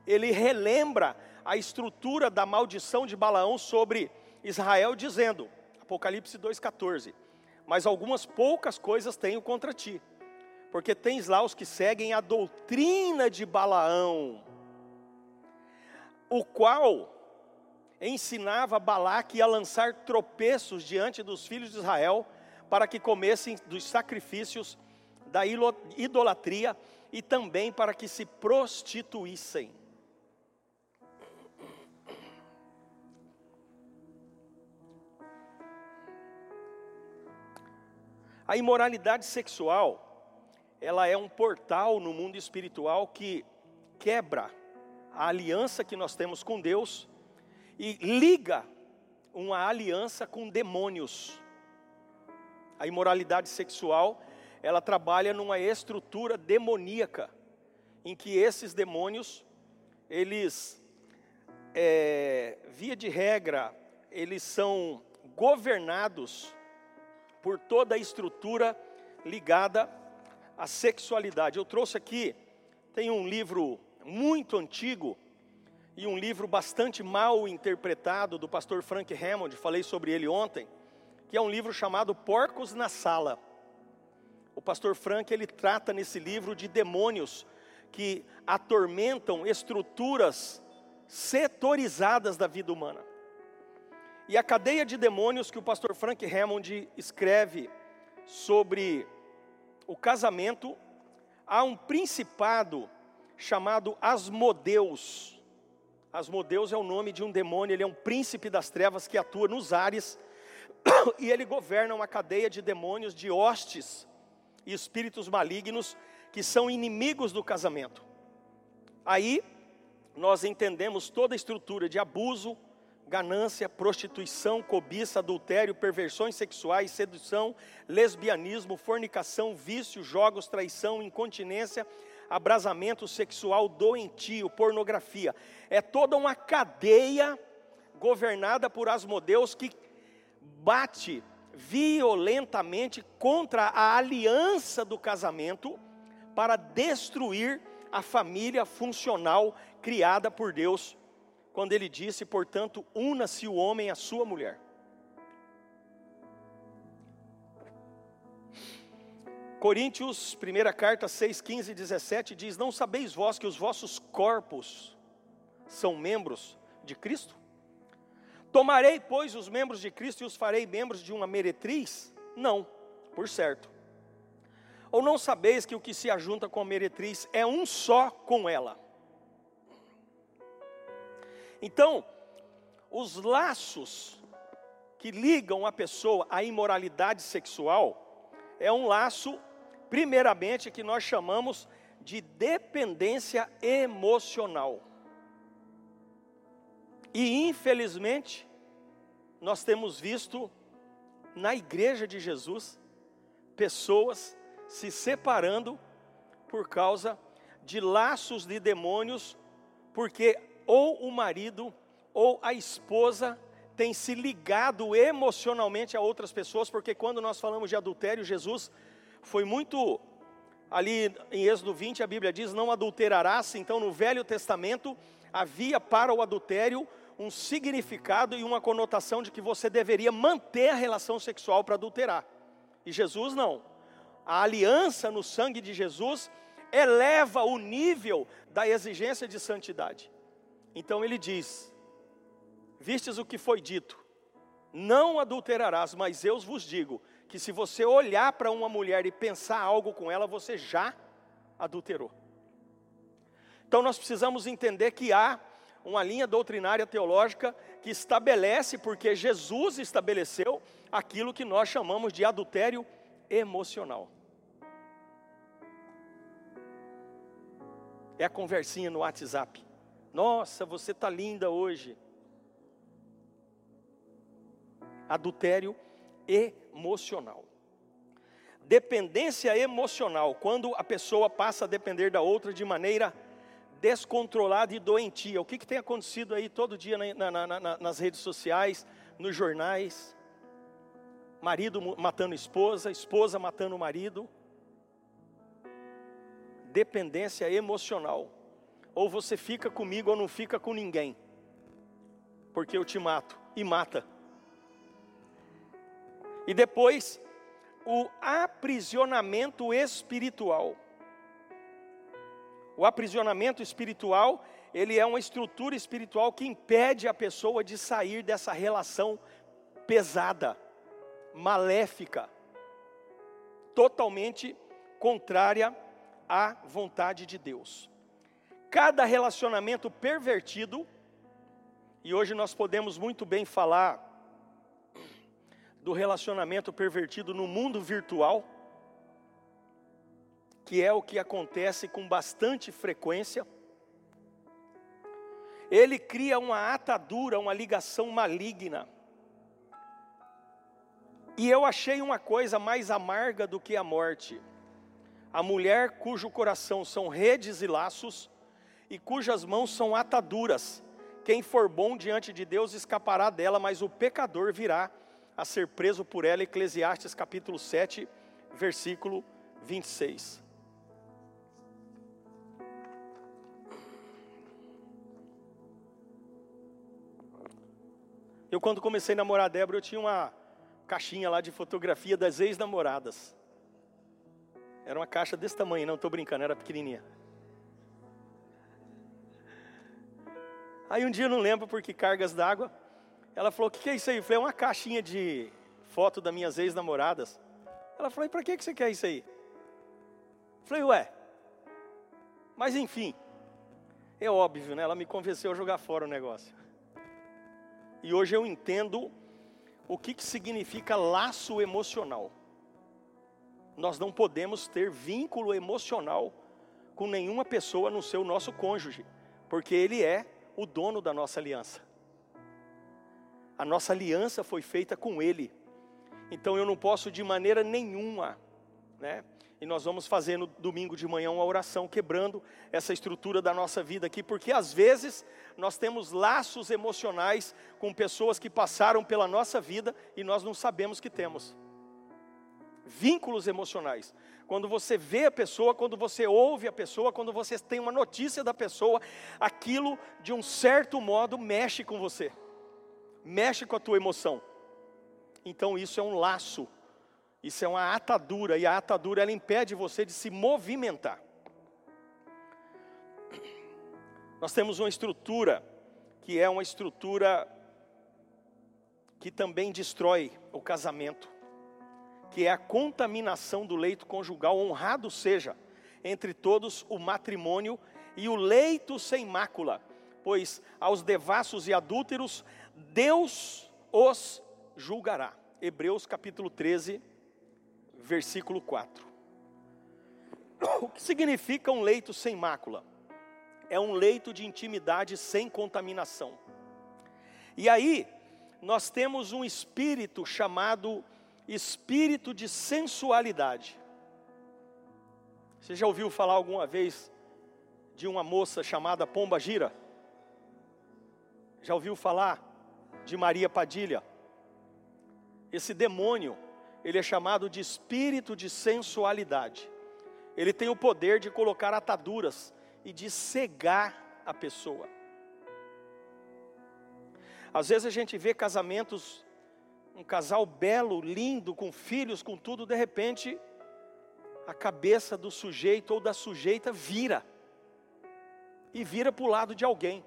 ele 0.07 0.31
relembra 0.31 1.15
a 1.45 1.59
estrutura 1.59 2.31
da 2.31 2.47
maldição 2.47 3.07
de 3.07 3.15
Balaão 3.15 3.59
sobre 3.59 4.11
Israel, 4.43 4.97
dizendo, 4.97 5.49
Apocalipse 5.83 6.39
2,14: 6.39 7.13
Mas 7.67 7.85
algumas 7.85 8.25
poucas 8.25 8.79
coisas 8.79 9.15
tenho 9.15 9.43
contra 9.43 9.75
ti, 9.75 10.01
porque 10.73 10.95
tens 10.95 11.29
lá 11.29 11.43
os 11.43 11.55
que 11.55 11.67
seguem 11.67 12.15
a 12.15 12.23
doutrina 12.23 13.29
de 13.29 13.45
Balaão, 13.45 14.43
o 16.31 16.43
qual 16.43 17.15
ensinava 18.01 18.79
Balaque 18.79 19.43
a 19.43 19.47
lançar 19.47 19.93
tropeços 19.93 20.83
diante 20.83 21.23
dos 21.23 21.47
filhos 21.47 21.73
de 21.73 21.79
Israel, 21.79 22.27
para 22.71 22.87
que 22.87 22.99
comessem 22.99 23.59
dos 23.67 23.85
sacrifícios 23.85 24.79
da 25.31 25.43
idolatria 25.97 26.77
e 27.13 27.23
também 27.23 27.73
para 27.73 27.95
que 27.95 28.09
se 28.09 28.25
prostituíssem. 28.25 29.73
A 38.47 38.57
imoralidade 38.57 39.25
sexual, 39.27 40.37
ela 40.81 41.07
é 41.07 41.17
um 41.17 41.29
portal 41.29 42.01
no 42.01 42.13
mundo 42.13 42.37
espiritual 42.37 43.07
que 43.07 43.45
quebra 43.97 44.51
a 45.13 45.29
aliança 45.29 45.85
que 45.85 45.95
nós 45.95 46.17
temos 46.17 46.43
com 46.43 46.61
Deus 46.61 47.09
e 47.79 47.93
liga 48.03 48.65
uma 49.33 49.69
aliança 49.69 50.27
com 50.27 50.49
demônios. 50.49 51.41
A 52.77 52.89
imoralidade 52.89 53.49
sexual, 53.49 54.21
ela 54.63 54.81
trabalha 54.81 55.33
numa 55.33 55.59
estrutura 55.59 56.37
demoníaca, 56.37 57.31
em 58.05 58.15
que 58.15 58.37
esses 58.37 58.75
demônios, 58.75 59.45
eles, 60.09 60.83
é, 61.75 62.59
via 62.69 62.97
de 62.97 63.09
regra, 63.09 63.75
eles 64.11 64.43
são 64.43 65.03
governados 65.37 66.55
por 67.43 67.59
toda 67.59 67.95
a 67.95 67.99
estrutura 67.99 68.77
ligada 69.25 69.89
à 70.57 70.67
sexualidade. 70.67 71.59
Eu 71.59 71.65
trouxe 71.65 71.97
aqui, 71.97 72.35
tem 72.95 73.11
um 73.11 73.27
livro 73.27 73.79
muito 74.05 74.57
antigo, 74.57 75.17
e 75.97 76.07
um 76.07 76.17
livro 76.17 76.49
bastante 76.49 77.03
mal 77.03 77.47
interpretado 77.47 78.39
do 78.39 78.49
pastor 78.49 78.83
Frank 78.83 79.13
Hammond, 79.13 79.55
falei 79.57 79.83
sobre 79.83 80.11
ele 80.13 80.27
ontem, 80.27 80.67
que 81.29 81.37
é 81.37 81.41
um 81.41 81.51
livro 81.51 81.75
chamado 81.75 82.15
Porcos 82.15 82.73
na 82.73 82.89
Sala. 82.89 83.39
O 84.55 84.63
pastor 84.63 84.95
Frank 84.95 85.33
ele 85.33 85.47
trata 85.47 85.93
nesse 85.93 86.19
livro 86.19 86.55
de 86.55 86.69
demônios 86.69 87.47
que 87.93 88.25
atormentam 88.47 89.47
estruturas 89.47 90.63
setorizadas 91.07 92.37
da 92.37 92.47
vida 92.47 92.73
humana. 92.73 93.01
E 94.29 94.37
a 94.37 94.43
cadeia 94.43 94.85
de 94.85 94.97
demônios 94.97 95.51
que 95.51 95.59
o 95.59 95.63
pastor 95.63 95.95
Frank 95.95 96.25
Hammond 96.25 96.89
escreve 96.97 97.69
sobre 98.25 99.07
o 99.87 99.97
casamento, 99.97 100.77
há 101.45 101.65
um 101.65 101.77
principado 101.77 102.89
chamado 103.37 103.99
Asmodeus. 104.01 105.43
Asmodeus 106.13 106.73
é 106.73 106.77
o 106.77 106.85
nome 106.85 107.11
de 107.13 107.25
um 107.25 107.33
demônio, 107.33 107.75
ele 107.75 107.83
é 107.83 107.87
um 107.87 107.95
príncipe 107.95 108.49
das 108.49 108.71
trevas 108.71 109.09
que 109.09 109.19
atua 109.19 109.49
nos 109.49 109.73
ares 109.73 110.17
e 111.19 111.31
ele 111.31 111.45
governa 111.45 111.95
uma 111.95 112.07
cadeia 112.07 112.49
de 112.49 112.63
demônios, 112.63 113.15
de 113.15 113.31
hostes 113.31 114.07
e 114.67 114.73
espíritos 114.73 115.29
malignos 115.29 115.97
que 116.33 116.43
são 116.43 116.71
inimigos 116.71 117.33
do 117.33 117.43
casamento. 117.43 118.05
Aí 119.05 119.43
nós 120.17 120.45
entendemos 120.45 121.09
toda 121.09 121.35
a 121.35 121.37
estrutura 121.37 121.89
de 121.89 121.99
abuso, 121.99 122.57
ganância, 123.09 123.69
prostituição, 123.69 124.63
cobiça, 124.63 125.19
adultério, 125.19 125.75
perversões 125.75 126.37
sexuais, 126.37 126.93
sedução, 126.93 127.57
lesbianismo, 127.89 128.77
fornicação, 128.77 129.55
vício, 129.55 130.03
jogos, 130.03 130.47
traição, 130.47 131.03
incontinência, 131.03 131.85
abrasamento 132.29 133.09
sexual 133.09 133.69
doentio, 133.69 134.49
pornografia. 134.49 135.35
É 135.69 135.83
toda 135.83 136.17
uma 136.17 136.37
cadeia 136.37 137.37
governada 137.99 138.71
por 138.71 138.89
Asmodeus 138.89 139.55
que 139.57 139.73
bate 140.41 141.23
violentamente 141.55 143.05
contra 143.19 143.65
a 143.65 143.97
aliança 143.97 144.85
do 144.85 144.99
casamento 144.99 145.79
para 146.35 146.57
destruir 146.57 147.61
a 147.93 148.03
família 148.03 148.65
funcional 148.65 149.55
criada 149.83 150.31
por 150.31 150.53
Deus, 150.53 150.97
quando 151.53 151.73
ele 151.73 151.89
disse, 151.89 152.25
portanto, 152.25 152.85
una-se 152.95 153.49
o 153.49 153.55
homem 153.55 153.91
à 153.91 153.95
sua 153.95 154.25
mulher. 154.25 154.59
Coríntios, 159.59 160.35
primeira 160.35 160.73
carta 160.73 161.07
6, 161.07 161.43
15 161.43 161.73
e 161.73 161.75
17 161.75 162.35
diz: 162.35 162.57
Não 162.57 162.73
sabeis 162.73 163.13
vós 163.13 163.39
que 163.39 163.47
os 163.47 163.59
vossos 163.59 163.99
corpos 163.99 164.97
são 165.67 165.95
membros 165.95 166.59
de 166.83 166.95
Cristo? 166.95 167.40
Tomarei, 168.53 168.99
pois, 168.99 169.35
os 169.35 169.49
membros 169.49 169.81
de 169.81 169.91
Cristo 169.91 170.23
e 170.23 170.27
os 170.27 170.37
farei 170.37 170.67
membros 170.67 171.03
de 171.03 171.13
uma 171.13 171.27
meretriz? 171.27 172.13
Não, 172.37 172.67
por 173.15 173.29
certo. 173.29 173.71
Ou 174.91 175.01
não 175.03 175.17
sabeis 175.17 175.65
que 175.65 175.75
o 175.75 175.81
que 175.81 175.95
se 175.95 176.11
ajunta 176.11 176.49
com 176.49 176.61
a 176.61 176.65
meretriz 176.65 177.29
é 177.33 177.47
um 177.47 177.65
só 177.65 178.11
com 178.11 178.49
ela? 178.49 178.79
Então, 181.63 182.05
os 182.91 183.17
laços 183.17 184.19
que 184.99 185.11
ligam 185.11 185.65
a 185.65 185.73
pessoa 185.73 186.27
à 186.29 186.43
imoralidade 186.43 187.23
sexual 187.23 188.31
é 188.59 188.73
um 188.73 188.87
laço 188.87 189.39
primeiramente, 189.91 190.71
que 190.71 190.85
nós 190.85 191.03
chamamos 191.03 191.69
de 192.01 192.21
dependência 192.21 193.51
emocional. 193.61 194.81
E 197.13 197.49
infelizmente, 197.49 198.49
nós 199.41 199.65
temos 199.65 199.99
visto 199.99 200.51
na 201.35 201.55
igreja 201.55 202.07
de 202.07 202.21
Jesus 202.21 202.79
pessoas 203.57 204.37
se 204.69 204.91
separando 204.91 205.79
por 206.49 206.69
causa 206.69 207.19
de 207.63 207.81
laços 207.81 208.47
de 208.47 208.59
demônios, 208.61 209.37
porque 209.93 210.39
ou 210.67 210.95
o 211.07 211.11
marido 211.11 211.73
ou 212.13 212.39
a 212.43 212.53
esposa 212.53 213.39
tem 213.77 213.95
se 213.95 214.15
ligado 214.15 214.95
emocionalmente 214.95 215.97
a 215.97 216.01
outras 216.01 216.33
pessoas, 216.33 216.69
porque 216.69 216.95
quando 216.95 217.21
nós 217.21 217.41
falamos 217.41 217.71
de 217.71 217.77
adultério, 217.77 218.25
Jesus 218.25 218.71
foi 219.23 219.45
muito 219.45 220.01
ali 220.71 221.15
em 221.33 221.47
Êxodo 221.47 221.75
20, 221.75 222.03
a 222.03 222.07
Bíblia 222.07 222.33
diz: 222.33 222.53
Não 222.53 222.71
adulterarás. 222.71 223.55
Então, 223.55 223.81
no 223.81 223.91
Velho 223.91 224.23
Testamento, 224.23 224.97
havia 225.33 225.81
para 225.81 226.15
o 226.15 226.23
adultério 226.23 226.87
um 227.21 227.31
significado 227.31 228.35
e 228.35 228.43
uma 228.43 228.63
conotação 228.63 229.23
de 229.23 229.31
que 229.31 229.43
você 229.43 229.69
deveria 229.69 230.11
manter 230.11 230.71
a 230.71 230.75
relação 230.75 231.19
sexual 231.19 231.63
para 231.63 231.75
adulterar. 231.75 232.25
E 232.87 232.91
Jesus 232.91 233.35
não. 233.35 233.63
A 234.25 234.41
aliança 234.41 235.11
no 235.11 235.23
sangue 235.23 235.61
de 235.61 235.75
Jesus 235.75 236.31
eleva 236.73 237.45
o 237.45 237.59
nível 237.59 238.27
da 238.49 238.67
exigência 238.67 239.29
de 239.29 239.39
santidade. 239.39 240.11
Então 240.75 241.05
ele 241.05 241.19
diz: 241.19 241.71
Vistes 242.81 243.19
o 243.19 243.25
que 243.27 243.37
foi 243.37 243.61
dito, 243.61 244.03
não 244.73 245.21
adulterarás, 245.21 245.95
mas 245.95 246.25
eu 246.25 246.41
vos 246.41 246.63
digo 246.63 247.03
que 247.29 247.39
se 247.39 247.53
você 247.53 247.85
olhar 247.85 248.33
para 248.33 248.51
uma 248.51 248.69
mulher 248.69 249.05
e 249.05 249.13
pensar 249.13 249.61
algo 249.61 249.93
com 249.93 250.11
ela, 250.11 250.27
você 250.27 250.57
já 250.57 250.95
adulterou. 251.59 252.11
Então 253.69 253.83
nós 253.83 253.99
precisamos 253.99 254.47
entender 254.47 254.93
que 254.93 255.13
há 255.13 255.39
uma 255.85 256.03
linha 256.03 256.27
doutrinária 256.27 256.87
teológica 256.87 257.55
que 257.83 257.91
estabelece, 257.91 258.77
porque 258.79 259.15
Jesus 259.15 259.79
estabeleceu 259.79 260.61
aquilo 260.91 261.33
que 261.33 261.45
nós 261.45 261.69
chamamos 261.69 262.13
de 262.13 262.25
adultério 262.25 262.85
emocional. 263.29 264.09
É 268.19 268.25
a 268.25 268.29
conversinha 268.29 268.91
no 268.91 268.99
WhatsApp. 268.99 269.65
Nossa, 270.13 270.67
você 270.67 270.93
está 270.93 271.09
linda 271.09 271.49
hoje. 271.49 271.97
Adultério 275.09 275.75
emocional. 276.29 277.45
Dependência 278.63 279.57
emocional, 279.59 280.35
quando 280.35 280.75
a 280.77 280.85
pessoa 280.85 281.29
passa 281.29 281.65
a 281.65 281.69
depender 281.69 282.11
da 282.11 282.21
outra 282.21 282.53
de 282.53 282.65
maneira 282.65 283.13
descontrolada 283.81 284.75
e 284.75 284.79
doentia. 284.79 285.41
O 285.41 285.45
que, 285.45 285.59
que 285.59 285.67
tem 285.67 285.79
acontecido 285.79 286.35
aí 286.35 286.49
todo 286.49 286.77
dia 286.77 286.99
na, 286.99 287.31
na, 287.31 287.47
na, 287.47 287.79
nas 287.79 287.99
redes 287.99 288.21
sociais, 288.21 288.87
nos 289.19 289.35
jornais? 289.35 290.17
Marido 291.41 291.81
matando 291.97 292.35
esposa, 292.35 292.91
esposa 292.91 293.39
matando 293.39 293.79
marido 293.79 294.29
dependência 296.71 297.51
emocional. 297.51 298.29
Ou 298.95 299.09
você 299.09 299.37
fica 299.37 299.71
comigo 299.71 300.11
ou 300.11 300.17
não 300.17 300.29
fica 300.29 300.59
com 300.59 300.73
ninguém. 300.73 301.17
Porque 302.53 302.77
eu 302.77 302.85
te 302.85 302.99
mato 302.99 303.39
e 303.55 303.63
mata. 303.63 304.05
E 306.47 306.55
depois, 306.55 307.21
o 307.85 308.09
aprisionamento 308.21 309.73
espiritual. 309.73 310.77
O 312.81 312.87
aprisionamento 312.87 313.63
espiritual, 313.63 314.43
ele 314.73 314.99
é 314.99 315.05
uma 315.05 315.19
estrutura 315.19 315.77
espiritual 315.77 316.33
que 316.33 316.47
impede 316.47 317.07
a 317.07 317.13
pessoa 317.13 317.63
de 317.63 317.77
sair 317.77 318.23
dessa 318.23 318.53
relação 318.53 319.19
pesada, 319.87 320.57
maléfica, 321.35 322.31
totalmente 323.75 324.57
contrária 324.99 325.77
à 326.27 326.57
vontade 326.65 327.27
de 327.27 327.37
Deus. 327.37 327.91
Cada 328.71 329.05
relacionamento 329.05 329.91
pervertido, 329.91 330.89
e 332.03 332.15
hoje 332.15 332.33
nós 332.33 332.55
podemos 332.55 332.97
muito 332.97 333.27
bem 333.27 333.45
falar 333.45 334.03
do 335.83 335.93
relacionamento 335.93 336.73
pervertido 336.73 337.35
no 337.35 337.47
mundo 337.47 337.79
virtual, 337.79 338.43
que 340.65 340.83
é 340.83 340.93
o 340.93 341.03
que 341.03 341.19
acontece 341.19 341.89
com 341.89 342.09
bastante 342.09 342.71
frequência. 342.71 343.47
Ele 345.71 345.99
cria 345.99 346.39
uma 346.39 346.73
atadura, 346.73 347.39
uma 347.39 347.53
ligação 347.53 348.11
maligna. 348.11 348.89
E 351.37 351.49
eu 351.49 351.65
achei 351.65 352.03
uma 352.03 352.19
coisa 352.19 352.59
mais 352.59 352.91
amarga 352.91 353.47
do 353.47 353.61
que 353.61 353.77
a 353.77 353.85
morte 353.85 354.41
a 355.33 355.43
mulher 355.43 355.91
cujo 355.91 356.29
coração 356.29 356.85
são 356.85 357.09
redes 357.09 357.63
e 357.63 357.67
laços, 357.67 358.29
e 358.89 358.99
cujas 358.99 359.45
mãos 359.45 359.71
são 359.71 359.95
ataduras. 359.95 360.83
Quem 361.25 361.43
for 361.43 361.69
bom 361.69 361.97
diante 361.97 362.33
de 362.33 362.45
Deus 362.45 362.75
escapará 362.75 363.31
dela, 363.31 363.61
mas 363.61 363.83
o 363.83 363.89
pecador 363.89 364.53
virá 364.53 364.91
a 365.37 365.45
ser 365.45 365.69
preso 365.69 366.05
por 366.05 366.25
ela. 366.25 366.43
Eclesiastes 366.43 367.15
capítulo 367.15 367.59
7, 367.59 368.09
versículo 368.55 369.25
26. 369.63 370.43
Eu, 378.51 378.61
quando 378.61 378.81
comecei 378.81 379.13
a 379.13 379.17
namorar 379.17 379.47
a 379.47 379.49
Débora, 379.49 379.79
eu 379.79 379.83
tinha 379.83 380.01
uma 380.01 380.33
caixinha 380.87 381.31
lá 381.31 381.41
de 381.41 381.53
fotografia 381.53 382.17
das 382.17 382.41
ex-namoradas. 382.41 383.37
Era 384.85 384.99
uma 384.99 385.07
caixa 385.07 385.37
desse 385.37 385.57
tamanho, 385.57 385.87
não 385.87 385.95
estou 385.95 386.11
brincando, 386.11 386.43
era 386.43 386.57
pequenininha. 386.57 387.05
Aí 390.89 391.07
um 391.07 391.11
dia 391.11 391.29
não 391.29 391.39
lembro 391.39 391.69
porque 391.69 391.95
cargas 391.95 392.35
d'água. 392.35 392.73
Ela 393.37 393.53
falou: 393.53 393.69
O 393.69 393.71
que, 393.71 393.79
que 393.79 393.91
é 393.91 393.95
isso 393.95 394.11
aí? 394.11 394.17
Eu 394.17 394.23
falei: 394.25 394.37
É 394.37 394.41
uma 394.41 394.53
caixinha 394.53 395.01
de 395.01 395.49
foto 395.91 396.21
das 396.21 396.35
minhas 396.35 396.59
ex-namoradas. 396.59 397.39
Ela 397.97 398.11
falou: 398.11 398.27
E 398.27 398.29
para 398.29 398.43
que, 398.43 398.57
que 398.57 398.65
você 398.65 398.75
quer 398.75 398.91
isso 398.91 399.07
aí? 399.07 399.25
Eu 400.63 400.67
falei: 400.67 400.83
Ué, 400.83 401.13
mas 402.57 402.75
enfim, 402.75 403.15
é 404.21 404.29
óbvio, 404.29 404.75
né? 404.75 404.83
Ela 404.83 404.97
me 404.97 405.07
convenceu 405.07 405.53
a 405.53 405.55
jogar 405.55 405.79
fora 405.79 406.05
o 406.05 406.09
negócio. 406.09 406.53
E 408.03 408.15
hoje 408.15 408.35
eu 408.35 408.47
entendo 408.47 409.11
o 409.87 409.99
que, 409.99 410.15
que 410.15 410.23
significa 410.23 410.97
laço 410.97 411.61
emocional 411.61 412.33
nós 413.81 413.99
não 413.99 414.13
podemos 414.13 414.69
ter 414.69 414.91
vínculo 414.91 415.55
emocional 415.55 416.33
com 416.95 417.07
nenhuma 417.07 417.45
pessoa 417.45 417.91
no 417.91 418.03
seu 418.03 418.23
nosso 418.23 418.53
cônjuge, 418.53 419.05
porque 419.49 419.75
ele 419.75 420.03
é 420.03 420.27
o 420.57 420.67
dono 420.67 421.01
da 421.01 421.13
nossa 421.13 421.41
aliança. 421.41 421.81
A 423.57 423.65
nossa 423.65 423.93
aliança 423.93 424.45
foi 424.45 424.63
feita 424.63 424.97
com 424.97 425.23
ele. 425.23 425.51
Então 426.31 426.57
eu 426.57 426.67
não 426.67 426.77
posso 426.77 427.11
de 427.11 427.23
maneira 427.23 427.65
nenhuma, 427.65 428.39
né? 428.99 429.25
E 429.61 429.67
nós 429.67 429.85
vamos 429.85 430.07
fazer 430.07 430.39
no 430.39 430.47
domingo 430.47 430.97
de 430.97 431.07
manhã 431.07 431.31
uma 431.31 431.45
oração 431.45 431.87
quebrando 431.87 432.43
essa 432.73 432.93
estrutura 432.93 433.43
da 433.43 433.53
nossa 433.53 433.83
vida 433.83 434.07
aqui, 434.07 434.23
porque 434.23 434.51
às 434.51 434.73
vezes 434.73 435.25
nós 435.57 435.77
temos 435.77 436.13
laços 436.13 436.71
emocionais 436.71 437.55
com 437.79 437.93
pessoas 437.93 438.39
que 438.39 438.49
passaram 438.49 439.05
pela 439.05 439.29
nossa 439.29 439.61
vida 439.61 439.95
e 440.17 440.25
nós 440.25 440.43
não 440.43 440.55
sabemos 440.55 440.99
que 440.99 441.11
temos 441.11 441.55
vínculos 442.91 443.47
emocionais. 443.47 444.15
Quando 444.47 444.69
você 444.69 444.99
vê 444.99 445.27
a 445.27 445.31
pessoa, 445.31 445.75
quando 445.75 445.97
você 445.97 446.27
ouve 446.27 446.67
a 446.67 446.73
pessoa, 446.73 447.13
quando 447.13 447.33
você 447.33 447.57
tem 447.59 447.79
uma 447.79 447.93
notícia 447.93 448.43
da 448.43 448.53
pessoa, 448.53 449.01
aquilo 449.39 449.97
de 450.21 450.33
um 450.33 450.43
certo 450.43 451.01
modo 451.01 451.39
mexe 451.39 451.85
com 451.85 452.01
você, 452.01 452.33
mexe 453.25 453.65
com 453.65 453.77
a 453.77 453.81
tua 453.81 453.97
emoção. 453.97 454.43
Então 455.45 455.79
isso 455.79 456.01
é 456.01 456.03
um 456.03 456.19
laço, 456.19 456.67
isso 457.43 457.65
é 457.65 457.69
uma 457.69 457.95
atadura, 457.95 458.59
e 458.59 458.67
a 458.67 458.77
atadura 458.77 459.23
ela 459.23 459.33
impede 459.33 459.75
você 459.75 460.05
de 460.05 460.13
se 460.13 460.31
movimentar. 460.31 461.21
Nós 464.41 464.53
temos 464.53 464.79
uma 464.79 464.89
estrutura 464.89 465.63
que 466.23 466.39
é 466.39 466.49
uma 466.49 466.63
estrutura 466.63 467.47
que 469.19 469.31
também 469.31 469.71
destrói 469.71 470.33
o 470.53 470.61
casamento 470.61 471.31
que 472.31 472.47
é 472.47 472.51
a 472.51 472.59
contaminação 472.59 473.67
do 473.67 473.77
leito 473.77 474.07
conjugal, 474.07 474.57
honrado 474.57 475.11
seja 475.11 475.57
entre 476.03 476.33
todos 476.33 476.87
o 476.89 476.99
matrimônio 476.99 477.79
e 478.17 478.29
o 478.29 478.37
leito 478.37 478.99
sem 478.99 479.27
mácula, 479.27 479.83
pois 480.23 480.63
aos 480.79 481.03
devassos 481.03 481.69
e 481.69 481.75
adúlteros 481.75 482.45
Deus 482.93 483.71
os 483.93 484.43
julgará. 484.77 485.35
Hebreus 485.61 486.07
capítulo 486.07 486.49
13, 486.49 487.03
versículo 488.11 488.61
4. 488.61 489.09
O 490.83 490.89
que 490.89 491.01
significa 491.01 491.71
um 491.71 491.81
leito 491.81 492.13
sem 492.13 492.35
mácula? 492.35 492.85
É 493.69 493.79
um 493.79 493.93
leito 493.93 494.33
de 494.33 494.45
intimidade 494.45 495.17
sem 495.17 495.49
contaminação. 495.49 496.37
E 497.57 497.69
aí, 497.69 498.07
nós 498.61 498.91
temos 498.91 499.33
um 499.33 499.45
espírito 499.45 500.27
chamado 500.27 501.05
espírito 501.47 502.35
de 502.35 502.49
sensualidade. 502.49 503.79
Você 505.61 505.75
já 505.77 505.87
ouviu 505.87 506.11
falar 506.11 506.35
alguma 506.35 506.67
vez 506.67 507.13
de 507.95 508.07
uma 508.09 508.25
moça 508.25 508.63
chamada 508.63 509.07
Pomba 509.07 509.39
Gira? 509.39 509.73
Já 511.63 511.75
ouviu 511.75 511.95
falar 511.95 512.43
de 513.05 513.17
Maria 513.17 513.49
Padilha? 513.49 514.03
Esse 515.53 515.73
demônio, 515.75 516.37
ele 516.85 516.99
é 516.99 517.03
chamado 517.03 517.49
de 517.49 517.61
espírito 517.61 518.35
de 518.35 518.49
sensualidade. 518.49 519.71
Ele 520.37 520.53
tem 520.53 520.69
o 520.69 520.77
poder 520.77 521.21
de 521.21 521.31
colocar 521.31 521.75
ataduras 521.75 522.55
e 522.85 522.93
de 522.93 523.11
cegar 523.11 524.23
a 524.25 524.33
pessoa. 524.33 524.89
Às 527.53 527.69
vezes 527.69 527.87
a 527.87 527.91
gente 527.91 528.17
vê 528.17 528.33
casamentos, 528.33 529.25
um 529.95 530.05
casal 530.05 530.47
belo, 530.47 531.01
lindo, 531.01 531.55
com 531.55 531.73
filhos, 531.73 532.23
com 532.23 532.37
tudo, 532.37 532.65
de 532.65 532.75
repente 532.75 533.39
a 534.47 534.55
cabeça 534.55 535.17
do 535.17 535.31
sujeito 535.31 535.93
ou 535.93 536.01
da 536.01 536.13
sujeita 536.13 536.73
vira 536.73 537.25
e 538.73 538.83
vira 538.83 539.13
para 539.13 539.25
o 539.25 539.29
lado 539.29 539.55
de 539.55 539.65
alguém. 539.65 540.05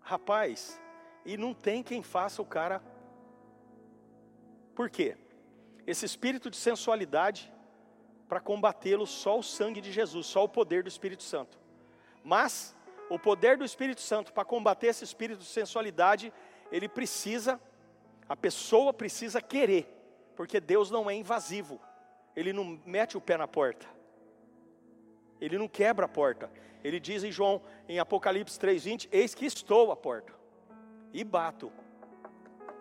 Rapaz, 0.00 0.80
e 1.24 1.36
não 1.36 1.52
tem 1.52 1.82
quem 1.82 2.02
faça 2.02 2.40
o 2.40 2.46
cara. 2.46 2.82
Por 4.78 4.88
quê? 4.88 5.16
Esse 5.84 6.06
espírito 6.06 6.48
de 6.48 6.56
sensualidade, 6.56 7.52
para 8.28 8.38
combatê-lo, 8.38 9.08
só 9.08 9.36
o 9.36 9.42
sangue 9.42 9.80
de 9.80 9.90
Jesus, 9.90 10.24
só 10.28 10.44
o 10.44 10.48
poder 10.48 10.84
do 10.84 10.88
Espírito 10.88 11.24
Santo. 11.24 11.58
Mas 12.22 12.76
o 13.10 13.18
poder 13.18 13.56
do 13.56 13.64
Espírito 13.64 14.00
Santo 14.00 14.32
para 14.32 14.44
combater 14.44 14.86
esse 14.86 15.02
espírito 15.02 15.40
de 15.40 15.46
sensualidade, 15.46 16.32
ele 16.70 16.88
precisa, 16.88 17.60
a 18.28 18.36
pessoa 18.36 18.92
precisa 18.92 19.42
querer, 19.42 19.92
porque 20.36 20.60
Deus 20.60 20.92
não 20.92 21.10
é 21.10 21.14
invasivo, 21.16 21.80
ele 22.36 22.52
não 22.52 22.80
mete 22.86 23.16
o 23.16 23.20
pé 23.20 23.36
na 23.36 23.48
porta, 23.48 23.84
ele 25.40 25.58
não 25.58 25.66
quebra 25.66 26.06
a 26.06 26.08
porta. 26.08 26.48
Ele 26.84 27.00
diz 27.00 27.24
em 27.24 27.32
João, 27.32 27.60
em 27.88 27.98
Apocalipse 27.98 28.56
3,20: 28.56 29.08
Eis 29.10 29.34
que 29.34 29.44
estou 29.44 29.90
à 29.90 29.96
porta 29.96 30.32
e 31.12 31.24
bato. 31.24 31.72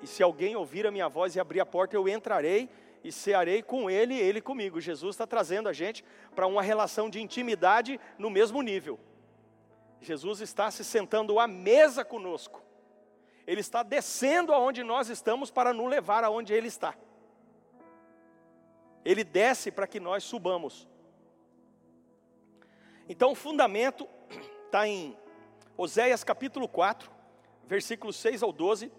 E 0.02 0.08
se 0.08 0.22
alguém 0.22 0.56
ouvir 0.56 0.86
a 0.86 0.92
minha 0.92 1.08
voz 1.08 1.36
e 1.36 1.40
abrir 1.40 1.60
a 1.60 1.66
porta, 1.66 1.96
eu 1.96 2.08
entrarei 2.08 2.70
e 3.04 3.12
cearei 3.12 3.62
com 3.62 3.90
ele 3.90 4.14
e 4.14 4.20
ele 4.20 4.42
comigo. 4.42 4.82
Jesus 4.82 5.16
está 5.16 5.26
trazendo 5.26 5.70
a 5.70 5.74
gente 5.74 6.04
para 6.36 6.48
uma 6.48 6.62
relação 6.62 7.10
de 7.10 7.22
intimidade 7.22 8.00
no 8.18 8.30
mesmo 8.30 8.62
nível. 8.62 9.00
Jesus 10.02 10.42
está 10.42 10.70
se 10.70 10.84
sentando 10.84 11.40
à 11.40 11.48
mesa 11.48 12.06
conosco. 12.06 12.62
Ele 13.46 13.62
está 13.62 13.82
descendo 13.82 14.54
aonde 14.54 14.84
nós 14.84 15.10
estamos 15.10 15.50
para 15.50 15.74
nos 15.74 15.90
levar 15.90 16.24
aonde 16.24 16.54
Ele 16.54 16.68
está. 16.68 16.96
Ele 19.06 19.24
desce 19.24 19.72
para 19.72 19.88
que 19.88 20.00
nós 20.00 20.24
subamos. 20.24 20.88
Então 23.08 23.32
o 23.32 23.36
fundamento 23.36 24.08
está 24.66 24.86
em 24.86 25.18
Oséias 25.78 26.24
capítulo 26.24 26.68
4, 26.68 27.10
versículos 27.66 28.18
6 28.18 28.44
ao 28.44 28.52
12. 28.52 28.92